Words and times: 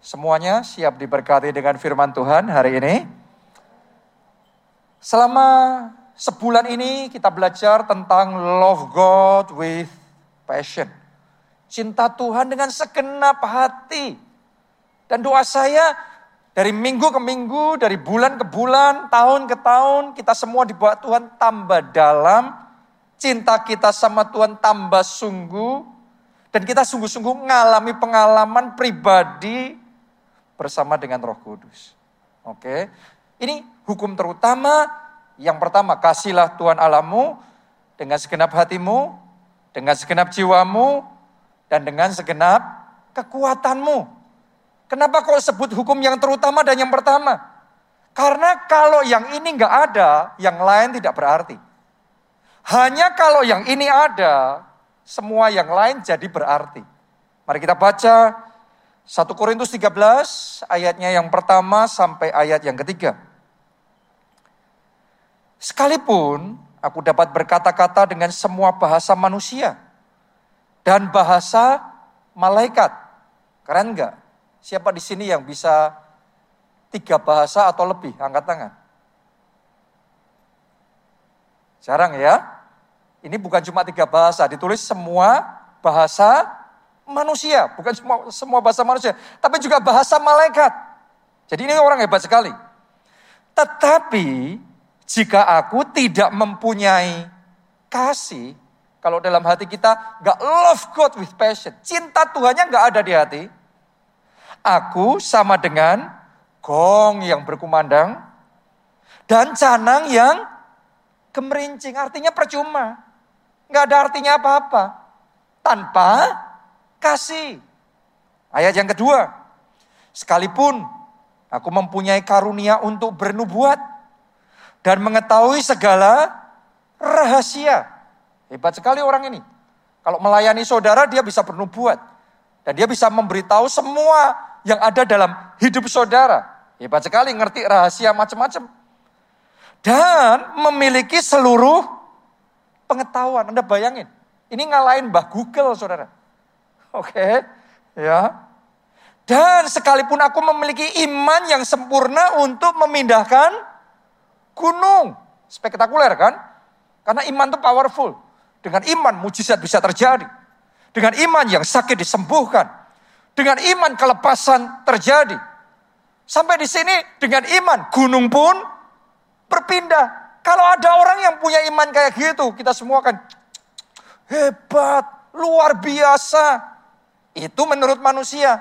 Semuanya 0.00 0.64
siap 0.64 0.96
diberkati 0.96 1.52
dengan 1.52 1.76
firman 1.76 2.08
Tuhan 2.16 2.48
hari 2.48 2.80
ini. 2.80 3.04
Selama 4.96 5.48
sebulan 6.16 6.72
ini 6.72 7.12
kita 7.12 7.28
belajar 7.28 7.84
tentang 7.84 8.32
love 8.32 8.88
God 8.96 9.52
with 9.52 9.92
passion. 10.48 10.88
Cinta 11.68 12.08
Tuhan 12.08 12.48
dengan 12.48 12.72
segenap 12.72 13.44
hati. 13.44 14.16
Dan 15.04 15.20
doa 15.20 15.44
saya 15.44 15.92
dari 16.56 16.72
minggu 16.72 17.12
ke 17.12 17.20
minggu, 17.20 17.76
dari 17.76 18.00
bulan 18.00 18.40
ke 18.40 18.48
bulan, 18.48 19.12
tahun 19.12 19.52
ke 19.52 19.56
tahun, 19.60 20.16
kita 20.16 20.32
semua 20.32 20.64
dibuat 20.64 21.04
Tuhan 21.04 21.36
tambah 21.36 21.92
dalam. 21.92 22.56
Cinta 23.20 23.60
kita 23.60 23.92
sama 23.92 24.24
Tuhan 24.32 24.56
tambah 24.64 25.04
sungguh. 25.04 25.84
Dan 26.48 26.64
kita 26.64 26.88
sungguh-sungguh 26.88 27.44
mengalami 27.44 27.92
pengalaman 28.00 28.80
pribadi 28.80 29.79
bersama 30.60 31.00
dengan 31.00 31.24
Roh 31.24 31.40
Kudus. 31.40 31.96
Oke. 32.44 32.92
Ini 33.40 33.64
hukum 33.88 34.12
terutama 34.12 34.84
yang 35.40 35.56
pertama, 35.56 35.96
kasihlah 35.96 36.60
Tuhan 36.60 36.76
Alamu 36.76 37.40
dengan 37.96 38.20
segenap 38.20 38.52
hatimu, 38.52 39.16
dengan 39.72 39.96
segenap 39.96 40.28
jiwamu, 40.28 41.00
dan 41.72 41.80
dengan 41.80 42.12
segenap 42.12 42.60
kekuatanmu. 43.16 44.04
Kenapa 44.84 45.24
kau 45.24 45.40
sebut 45.40 45.72
hukum 45.72 45.96
yang 46.04 46.20
terutama 46.20 46.60
dan 46.60 46.76
yang 46.76 46.92
pertama? 46.92 47.40
Karena 48.12 48.68
kalau 48.68 49.00
yang 49.00 49.32
ini 49.32 49.56
nggak 49.56 49.74
ada, 49.88 50.36
yang 50.36 50.60
lain 50.60 51.00
tidak 51.00 51.16
berarti. 51.16 51.56
Hanya 52.68 53.16
kalau 53.16 53.40
yang 53.40 53.64
ini 53.64 53.88
ada, 53.88 54.60
semua 55.08 55.48
yang 55.48 55.72
lain 55.72 56.04
jadi 56.04 56.26
berarti. 56.28 56.84
Mari 57.48 57.58
kita 57.64 57.72
baca 57.72 58.44
1 59.06 59.38
Korintus 59.38 59.72
13 59.72 60.66
ayatnya 60.68 61.10
yang 61.14 61.28
pertama 61.32 61.88
sampai 61.90 62.30
ayat 62.30 62.62
yang 62.62 62.76
ketiga. 62.78 63.18
Sekalipun 65.60 66.56
aku 66.80 67.04
dapat 67.04 67.32
berkata-kata 67.36 68.08
dengan 68.08 68.32
semua 68.32 68.72
bahasa 68.72 69.12
manusia 69.12 69.76
dan 70.84 71.12
bahasa 71.12 71.84
malaikat. 72.32 72.88
Keren 73.68 73.92
enggak? 73.92 74.16
Siapa 74.60 74.88
di 74.92 75.00
sini 75.00 75.28
yang 75.28 75.44
bisa 75.44 75.92
tiga 76.88 77.20
bahasa 77.20 77.68
atau 77.68 77.84
lebih? 77.88 78.16
Angkat 78.16 78.44
tangan. 78.44 78.72
Jarang 81.80 82.12
ya? 82.16 82.60
Ini 83.20 83.36
bukan 83.36 83.60
cuma 83.60 83.84
tiga 83.84 84.08
bahasa, 84.08 84.48
ditulis 84.48 84.80
semua 84.80 85.44
bahasa 85.84 86.59
manusia, 87.10 87.68
bukan 87.74 87.92
semua, 87.92 88.16
semua 88.30 88.60
bahasa 88.62 88.86
manusia, 88.86 89.12
tapi 89.42 89.58
juga 89.58 89.82
bahasa 89.82 90.16
malaikat. 90.22 90.70
Jadi 91.50 91.66
ini 91.66 91.74
orang 91.76 91.98
hebat 91.98 92.22
sekali. 92.22 92.54
Tetapi 93.58 94.56
jika 95.04 95.42
aku 95.58 95.82
tidak 95.90 96.30
mempunyai 96.30 97.26
kasih, 97.90 98.54
kalau 99.02 99.18
dalam 99.18 99.42
hati 99.42 99.66
kita 99.66 100.22
nggak 100.22 100.38
love 100.38 100.84
God 100.94 101.12
with 101.18 101.34
passion, 101.34 101.74
cinta 101.82 102.30
Tuhannya 102.30 102.70
nggak 102.70 102.84
ada 102.94 103.00
di 103.02 103.12
hati, 103.12 103.42
aku 104.62 105.18
sama 105.18 105.58
dengan 105.58 106.06
gong 106.62 107.26
yang 107.26 107.42
berkumandang 107.42 108.22
dan 109.26 109.52
canang 109.58 110.06
yang 110.06 110.46
kemerincing. 111.34 111.98
Artinya 111.98 112.30
percuma, 112.30 113.02
nggak 113.66 113.84
ada 113.90 113.96
artinya 114.06 114.38
apa-apa 114.38 114.84
tanpa 115.64 116.10
kasih. 117.00 117.58
Ayat 118.52 118.76
yang 118.76 118.86
kedua, 118.86 119.32
sekalipun 120.12 120.84
aku 121.48 121.68
mempunyai 121.72 122.20
karunia 122.22 122.78
untuk 122.84 123.16
bernubuat 123.16 123.80
dan 124.84 125.00
mengetahui 125.00 125.64
segala 125.64 126.28
rahasia. 127.00 127.88
Hebat 128.52 128.76
sekali 128.76 129.00
orang 129.00 129.32
ini. 129.32 129.40
Kalau 130.00 130.20
melayani 130.20 130.64
saudara 130.64 131.08
dia 131.08 131.24
bisa 131.24 131.40
bernubuat 131.40 132.00
dan 132.64 132.72
dia 132.76 132.84
bisa 132.84 133.08
memberitahu 133.08 133.68
semua 133.68 134.36
yang 134.64 134.80
ada 134.80 135.08
dalam 135.08 135.32
hidup 135.60 135.88
saudara. 135.88 136.44
Hebat 136.80 137.04
sekali 137.04 137.32
ngerti 137.32 137.64
rahasia 137.64 138.12
macam-macam. 138.12 138.68
Dan 139.80 140.36
memiliki 140.60 141.20
seluruh 141.24 141.84
pengetahuan. 142.84 143.48
Anda 143.48 143.64
bayangin, 143.64 144.08
ini 144.52 144.62
ngalahin 144.68 145.08
Mbah 145.08 145.32
Google 145.32 145.72
saudara. 145.72 146.19
Oke, 146.90 147.46
ya. 147.94 148.50
Dan 149.22 149.70
sekalipun 149.70 150.18
aku 150.18 150.42
memiliki 150.42 151.06
iman 151.06 151.46
yang 151.46 151.62
sempurna 151.62 152.42
untuk 152.42 152.74
memindahkan 152.82 153.54
gunung. 154.58 155.14
Spektakuler 155.46 156.18
kan? 156.18 156.34
Karena 157.06 157.22
iman 157.30 157.46
itu 157.46 157.58
powerful. 157.62 158.10
Dengan 158.58 158.82
iman 158.90 159.14
mujizat 159.22 159.62
bisa 159.62 159.78
terjadi. 159.78 160.26
Dengan 160.90 161.14
iman 161.14 161.46
yang 161.46 161.62
sakit 161.62 161.94
disembuhkan. 161.94 162.66
Dengan 163.38 163.62
iman 163.62 163.94
kelepasan 163.94 164.82
terjadi. 164.82 165.38
Sampai 166.26 166.58
di 166.58 166.66
sini 166.66 166.94
dengan 167.22 167.46
iman 167.46 167.86
gunung 167.90 168.26
pun 168.26 168.54
berpindah. 169.46 170.38
Kalau 170.42 170.62
ada 170.62 170.98
orang 170.98 171.18
yang 171.22 171.34
punya 171.38 171.62
iman 171.70 171.90
kayak 171.90 172.18
gitu, 172.18 172.54
kita 172.54 172.74
semua 172.74 173.02
akan 173.02 173.18
hebat, 174.30 175.04
luar 175.34 175.78
biasa. 175.78 176.62
Itu 177.40 177.64
menurut 177.64 177.98
manusia. 178.04 178.60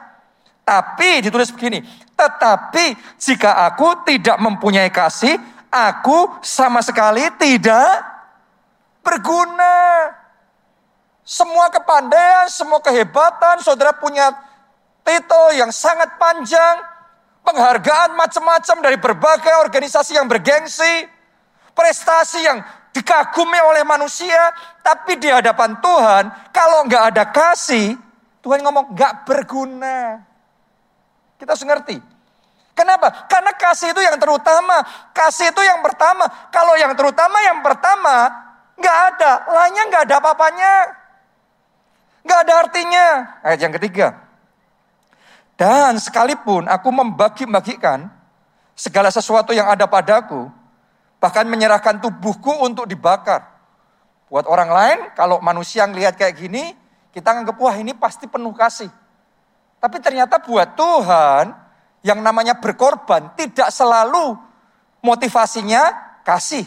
Tapi 0.63 1.25
ditulis 1.25 1.49
begini, 1.49 1.81
tetapi 2.13 2.93
jika 3.17 3.65
aku 3.65 4.05
tidak 4.05 4.37
mempunyai 4.37 4.93
kasih, 4.93 5.33
aku 5.73 6.37
sama 6.45 6.85
sekali 6.85 7.25
tidak 7.41 8.05
berguna. 9.01 10.13
Semua 11.25 11.73
kepandaian, 11.73 12.45
semua 12.53 12.81
kehebatan, 12.85 13.65
saudara 13.65 13.97
punya 13.97 14.29
titel 15.01 15.57
yang 15.57 15.73
sangat 15.73 16.21
panjang, 16.21 16.85
penghargaan 17.41 18.13
macam-macam 18.13 18.77
dari 18.81 18.97
berbagai 19.01 19.53
organisasi 19.65 20.21
yang 20.21 20.29
bergengsi, 20.29 21.05
prestasi 21.73 22.45
yang 22.45 22.61
dikagumi 22.93 23.57
oleh 23.61 23.85
manusia, 23.85 24.53
tapi 24.81 25.21
di 25.21 25.29
hadapan 25.29 25.77
Tuhan, 25.81 26.23
kalau 26.49 26.85
nggak 26.89 27.03
ada 27.13 27.29
kasih, 27.29 27.93
Tuhan 28.49 28.65
ngomong 28.65 28.97
gak 28.97 29.29
berguna. 29.29 30.25
Kita 31.37 31.53
harus 31.53 31.61
ngerti. 31.69 32.01
Kenapa? 32.73 33.29
Karena 33.29 33.53
kasih 33.53 33.93
itu 33.93 34.01
yang 34.01 34.17
terutama. 34.17 34.81
Kasih 35.13 35.53
itu 35.53 35.61
yang 35.61 35.85
pertama. 35.85 36.25
Kalau 36.49 36.73
yang 36.73 36.97
terutama 36.97 37.37
yang 37.45 37.61
pertama 37.61 38.25
gak 38.81 38.97
ada. 39.13 39.45
Lainnya 39.53 39.83
gak 39.93 40.03
ada 40.09 40.15
apa-apanya. 40.17 40.73
Gak 42.25 42.39
ada 42.41 42.53
artinya. 42.65 43.05
Ayat 43.45 43.69
yang 43.69 43.73
ketiga. 43.77 44.17
Dan 45.53 46.01
sekalipun 46.01 46.65
aku 46.65 46.89
membagi-bagikan 46.89 48.09
segala 48.73 49.13
sesuatu 49.13 49.53
yang 49.53 49.69
ada 49.69 49.85
padaku, 49.85 50.49
bahkan 51.21 51.45
menyerahkan 51.45 52.01
tubuhku 52.01 52.65
untuk 52.65 52.89
dibakar. 52.89 53.45
Buat 54.33 54.49
orang 54.49 54.71
lain, 54.73 54.99
kalau 55.13 55.37
manusia 55.37 55.85
ngelihat 55.85 56.17
kayak 56.17 56.33
gini, 56.33 56.78
kita 57.19 57.35
anggap, 57.35 57.59
wah 57.59 57.75
ini 57.75 57.91
pasti 57.91 58.25
penuh 58.31 58.55
kasih. 58.55 58.87
Tapi 59.83 59.99
ternyata 59.99 60.39
buat 60.39 60.71
Tuhan, 60.79 61.51
yang 61.99 62.23
namanya 62.23 62.55
berkorban 62.55 63.35
tidak 63.35 63.67
selalu 63.75 64.39
motivasinya 65.03 65.83
kasih. 66.23 66.63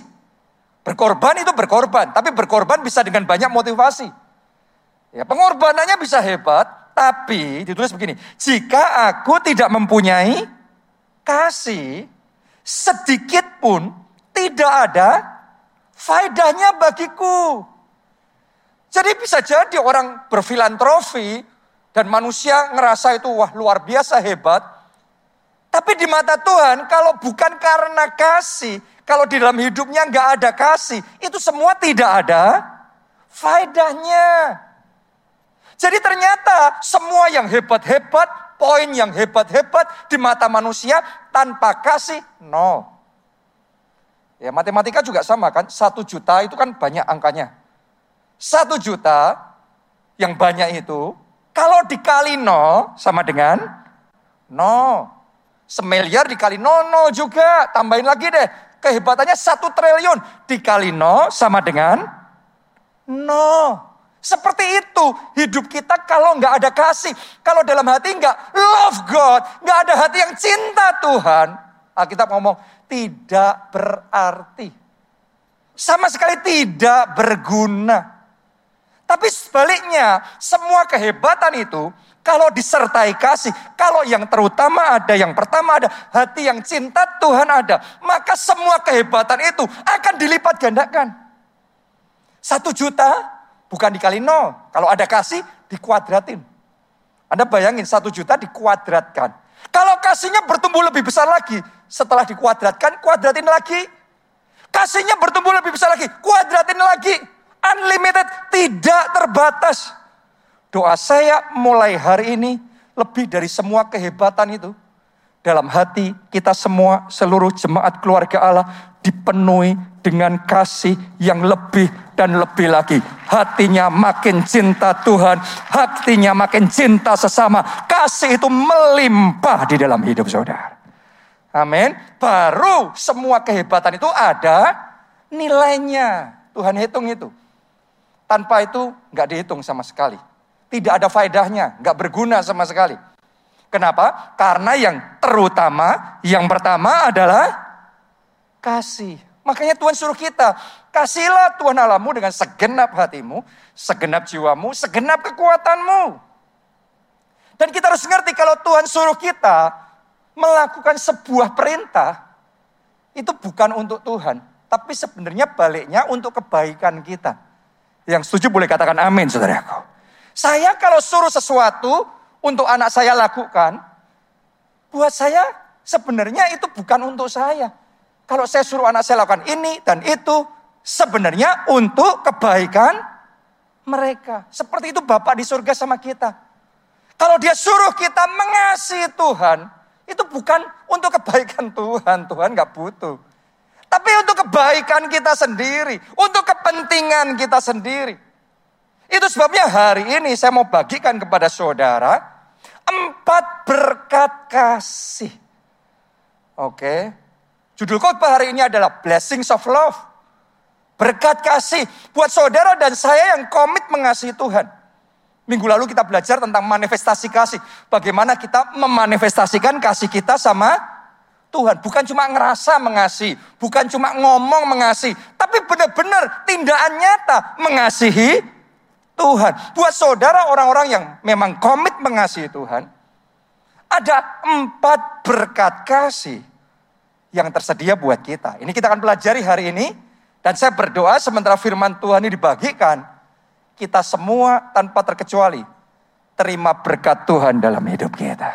Berkorban 0.85 1.41
itu 1.41 1.53
berkorban, 1.57 2.13
tapi 2.13 2.37
berkorban 2.37 2.85
bisa 2.85 3.01
dengan 3.01 3.25
banyak 3.25 3.49
motivasi. 3.49 4.09
Ya, 5.13 5.25
pengorbanannya 5.25 5.97
bisa 5.97 6.21
hebat, 6.21 6.69
tapi 6.93 7.65
ditulis 7.65 7.93
begini, 7.93 8.17
jika 8.37 9.09
aku 9.13 9.41
tidak 9.41 9.73
mempunyai 9.73 10.45
kasih, 11.25 12.05
sedikit 12.61 13.61
pun 13.63 13.89
tidak 14.35 14.73
ada 14.91 15.11
faedahnya 15.97 16.77
bagiku. 16.77 17.72
Jadi 18.93 19.17
bisa 19.17 19.41
jadi 19.41 19.81
orang 19.81 20.29
berfilantrofi 20.29 21.41
dan 21.97 22.13
manusia 22.13 22.77
ngerasa 22.77 23.17
itu 23.17 23.33
wah 23.33 23.49
luar 23.57 23.81
biasa 23.89 24.21
hebat. 24.21 24.61
Tapi 25.73 25.97
di 25.97 26.05
mata 26.05 26.37
Tuhan 26.37 26.85
kalau 26.85 27.17
bukan 27.17 27.57
karena 27.57 28.13
kasih, 28.13 28.85
kalau 29.09 29.25
di 29.25 29.41
dalam 29.41 29.57
hidupnya 29.57 30.05
nggak 30.05 30.29
ada 30.37 30.51
kasih, 30.53 31.01
itu 31.25 31.41
semua 31.41 31.73
tidak 31.81 32.29
ada 32.29 32.69
faedahnya. 33.33 34.61
Jadi 35.81 35.97
ternyata 35.97 36.85
semua 36.85 37.33
yang 37.33 37.49
hebat-hebat, 37.49 38.61
poin 38.61 38.93
yang 38.93 39.09
hebat-hebat 39.09 39.89
di 40.13 40.21
mata 40.21 40.53
manusia 40.53 41.01
tanpa 41.33 41.81
kasih, 41.81 42.21
no. 42.45 42.93
Ya 44.37 44.53
matematika 44.53 45.01
juga 45.01 45.25
sama 45.25 45.49
kan, 45.49 45.73
satu 45.73 46.05
juta 46.05 46.45
itu 46.45 46.53
kan 46.61 46.77
banyak 46.77 47.09
angkanya. 47.09 47.62
Satu 48.43 48.75
juta 48.75 49.39
yang 50.19 50.35
banyak 50.35 50.83
itu, 50.83 51.15
kalau 51.55 51.87
dikali 51.87 52.35
nol 52.35 52.91
sama 52.99 53.23
dengan 53.23 53.63
No. 54.53 55.09
Semiliar 55.65 56.29
dikali 56.29 56.61
no, 56.61 56.93
no 56.93 57.09
juga. 57.09 57.73
Tambahin 57.73 58.05
lagi 58.05 58.29
deh. 58.29 58.45
Kehebatannya 58.85 59.33
satu 59.33 59.73
triliun. 59.73 60.45
Dikali 60.45 60.93
no 60.93 61.33
sama 61.33 61.65
dengan 61.65 62.05
no. 63.09 63.81
Seperti 64.23 64.63
itu 64.79 65.07
hidup 65.41 65.67
kita 65.73 66.05
kalau 66.05 66.37
nggak 66.37 66.61
ada 66.61 66.71
kasih. 66.71 67.17
Kalau 67.41 67.65
dalam 67.65 67.89
hati 67.89 68.13
nggak 68.13 68.37
love 68.53 69.01
God. 69.09 69.41
nggak 69.65 69.79
ada 69.89 69.95
hati 70.05 70.17
yang 70.21 70.35
cinta 70.37 70.87
Tuhan. 71.01 71.49
Alkitab 71.97 72.29
ngomong 72.29 72.61
tidak 72.85 73.73
berarti. 73.73 74.69
Sama 75.73 76.13
sekali 76.13 76.37
tidak 76.45 77.17
berguna. 77.17 78.22
Tapi 79.13 79.29
sebaliknya, 79.29 80.25
semua 80.41 80.89
kehebatan 80.89 81.53
itu 81.61 81.93
kalau 82.25 82.49
disertai 82.49 83.13
kasih, 83.13 83.53
kalau 83.77 84.09
yang 84.09 84.25
terutama 84.25 84.97
ada, 84.97 85.13
yang 85.13 85.37
pertama 85.37 85.77
ada, 85.77 85.93
hati 86.09 86.49
yang 86.49 86.65
cinta 86.65 87.05
Tuhan 87.21 87.45
ada, 87.45 87.77
maka 88.01 88.33
semua 88.41 88.81
kehebatan 88.81 89.37
itu 89.53 89.69
akan 89.85 90.15
dilipat 90.17 90.57
gandakan. 90.57 91.13
Satu 92.41 92.73
juta 92.73 93.05
bukan 93.69 93.93
dikali 93.93 94.17
nol. 94.17 94.57
Kalau 94.73 94.89
ada 94.89 95.05
kasih, 95.05 95.45
dikuadratin. 95.69 96.41
Anda 97.29 97.45
bayangin 97.45 97.85
satu 97.85 98.09
juta 98.09 98.41
dikuadratkan. 98.41 99.29
Kalau 99.69 100.01
kasihnya 100.01 100.49
bertumbuh 100.49 100.89
lebih 100.89 101.05
besar 101.05 101.29
lagi, 101.29 101.61
setelah 101.85 102.25
dikuadratkan, 102.25 102.97
kuadratin 103.05 103.45
lagi. 103.45 103.85
Kasihnya 104.73 105.21
bertumbuh 105.21 105.53
lebih 105.53 105.77
besar 105.77 105.93
lagi, 105.93 106.09
kuadratin 106.25 106.81
lagi. 106.81 107.32
Unlimited, 107.63 108.27
tidak 108.51 109.15
terbatas. 109.15 109.95
Doa 110.75 110.99
saya 110.99 111.53
mulai 111.55 111.95
hari 111.95 112.35
ini 112.35 112.59
lebih 112.99 113.31
dari 113.31 113.47
semua 113.47 113.87
kehebatan 113.87 114.59
itu. 114.59 114.71
Dalam 115.43 115.67
hati 115.67 116.15
kita 116.31 116.55
semua, 116.55 117.11
seluruh 117.11 117.51
jemaat 117.55 117.99
keluarga 117.99 118.39
Allah 118.39 118.67
dipenuhi 119.03 119.75
dengan 119.99 120.39
kasih 120.47 120.95
yang 121.19 121.43
lebih 121.43 121.91
dan 122.15 122.39
lebih 122.39 122.71
lagi. 122.71 122.99
Hatinya 123.27 123.91
makin 123.91 124.47
cinta 124.47 124.95
Tuhan, 125.03 125.43
hatinya 125.71 126.31
makin 126.35 126.71
cinta 126.71 127.19
sesama. 127.19 127.63
Kasih 127.91 128.39
itu 128.39 128.47
melimpah 128.47 129.67
di 129.67 129.77
dalam 129.83 129.99
hidup 130.07 130.31
saudara. 130.31 130.79
Amin. 131.53 131.93
Baru 132.23 132.95
semua 132.95 133.43
kehebatan 133.43 133.99
itu 133.99 134.09
ada 134.09 134.79
nilainya. 135.29 136.39
Tuhan 136.55 136.79
hitung 136.79 137.11
itu. 137.11 137.29
Tanpa 138.33 138.65
itu 138.65 138.97
nggak 139.13 139.29
dihitung 139.29 139.61
sama 139.61 139.85
sekali. 139.85 140.17
Tidak 140.73 140.89
ada 140.97 141.13
faedahnya, 141.13 141.77
nggak 141.85 141.97
berguna 142.01 142.41
sama 142.41 142.65
sekali. 142.65 142.97
Kenapa? 143.69 144.33
Karena 144.41 144.73
yang 144.73 144.97
terutama, 145.21 146.17
yang 146.25 146.49
pertama 146.49 147.13
adalah 147.13 147.53
kasih. 148.65 149.21
Makanya 149.45 149.77
Tuhan 149.77 149.93
suruh 149.93 150.17
kita, 150.17 150.57
kasihlah 150.89 151.61
Tuhan 151.61 151.77
Allahmu 151.77 152.17
dengan 152.17 152.33
segenap 152.33 152.97
hatimu, 152.97 153.45
segenap 153.77 154.25
jiwamu, 154.25 154.73
segenap 154.73 155.21
kekuatanmu. 155.29 156.17
Dan 157.61 157.69
kita 157.69 157.93
harus 157.93 158.09
ngerti 158.09 158.33
kalau 158.33 158.57
Tuhan 158.65 158.89
suruh 158.89 159.21
kita 159.21 159.77
melakukan 160.33 160.97
sebuah 160.97 161.53
perintah, 161.53 162.33
itu 163.13 163.29
bukan 163.29 163.77
untuk 163.77 164.01
Tuhan, 164.01 164.41
tapi 164.73 164.97
sebenarnya 164.97 165.53
baliknya 165.53 166.09
untuk 166.09 166.41
kebaikan 166.41 167.05
kita. 167.05 167.52
Yang 168.09 168.29
setuju 168.29 168.51
boleh 168.51 168.67
katakan 168.67 168.99
amin 168.99 169.31
saudaraku. 169.31 169.83
Saya 170.33 170.75
kalau 170.81 170.99
suruh 170.99 171.31
sesuatu 171.31 172.09
untuk 172.43 172.67
anak 172.67 172.91
saya 172.91 173.15
lakukan, 173.15 173.79
buat 174.91 175.13
saya 175.13 175.45
sebenarnya 175.87 176.51
itu 176.57 176.67
bukan 176.73 177.15
untuk 177.15 177.31
saya. 177.31 177.71
Kalau 178.27 178.49
saya 178.49 178.65
suruh 178.65 178.89
anak 178.89 179.05
saya 179.07 179.23
lakukan 179.23 179.45
ini 179.47 179.83
dan 179.85 180.01
itu, 180.03 180.47
sebenarnya 180.83 181.71
untuk 181.71 182.27
kebaikan 182.27 182.99
mereka. 183.87 184.47
Seperti 184.51 184.95
itu 184.95 185.01
Bapak 185.03 185.39
di 185.39 185.45
surga 185.47 185.75
sama 185.75 185.99
kita. 185.99 186.35
Kalau 187.19 187.39
dia 187.39 187.55
suruh 187.55 187.95
kita 187.95 188.25
mengasihi 188.27 189.15
Tuhan, 189.15 189.69
itu 190.11 190.23
bukan 190.27 190.61
untuk 190.91 191.15
kebaikan 191.21 191.71
Tuhan. 191.71 192.27
Tuhan 192.27 192.49
gak 192.59 192.71
butuh. 192.75 193.17
Tapi 193.93 194.11
untuk 194.25 194.49
kebaikan 194.49 195.05
kita 195.13 195.37
sendiri, 195.37 196.01
untuk 196.17 196.49
kepentingan 196.49 197.37
kita 197.37 197.61
sendiri. 197.61 198.17
Itu 199.13 199.29
sebabnya 199.29 199.69
hari 199.69 200.09
ini 200.09 200.33
saya 200.33 200.49
mau 200.49 200.65
bagikan 200.65 201.21
kepada 201.21 201.53
saudara 201.53 202.17
empat 202.89 203.69
berkat 203.69 204.33
kasih. 204.49 205.29
Oke. 206.57 207.13
Judul 207.77 208.01
khotbah 208.01 208.41
hari 208.41 208.57
ini 208.57 208.65
adalah 208.65 209.05
Blessings 209.05 209.53
of 209.53 209.61
Love. 209.69 209.97
Berkat 210.97 211.45
kasih 211.45 211.85
buat 212.17 212.33
saudara 212.33 212.73
dan 212.81 212.97
saya 212.97 213.37
yang 213.37 213.53
komit 213.53 213.85
mengasihi 213.93 214.33
Tuhan. 214.33 214.65
Minggu 215.45 215.69
lalu 215.69 215.91
kita 215.91 216.01
belajar 216.07 216.41
tentang 216.41 216.65
manifestasi 216.65 217.29
kasih. 217.29 217.61
Bagaimana 217.93 218.41
kita 218.41 218.73
memanifestasikan 218.73 219.77
kasih 219.83 220.09
kita 220.09 220.41
sama 220.41 220.92
Tuhan. 221.53 221.85
Bukan 221.85 222.03
cuma 222.09 222.25
ngerasa 222.33 222.81
mengasihi, 222.81 223.37
bukan 223.61 223.85
cuma 223.93 224.17
ngomong 224.17 224.73
mengasihi, 224.73 225.13
tapi 225.37 225.61
benar-benar 225.69 226.49
tindakan 226.49 226.93
nyata 226.97 227.39
mengasihi 227.61 228.41
Tuhan. 229.13 229.53
Buat 229.77 229.93
saudara 229.93 230.49
orang-orang 230.49 230.87
yang 230.89 231.05
memang 231.21 231.61
komit 231.61 231.93
mengasihi 232.01 232.49
Tuhan, 232.49 232.89
ada 233.93 234.17
empat 234.49 235.21
berkat 235.21 235.85
kasih 235.85 236.41
yang 237.37 237.53
tersedia 237.53 237.93
buat 238.01 238.25
kita. 238.25 238.57
Ini 238.65 238.73
kita 238.73 238.89
akan 238.89 239.01
pelajari 239.05 239.45
hari 239.45 239.69
ini. 239.69 239.93
Dan 240.43 240.59
saya 240.59 240.75
berdoa 240.75 241.23
sementara 241.23 241.55
firman 241.55 242.03
Tuhan 242.03 242.27
ini 242.27 242.35
dibagikan, 242.35 243.07
kita 243.79 244.03
semua 244.03 244.75
tanpa 244.75 245.07
terkecuali 245.07 245.63
terima 246.35 246.75
berkat 246.83 247.31
Tuhan 247.31 247.63
dalam 247.63 247.79
hidup 247.87 248.11
kita. 248.11 248.51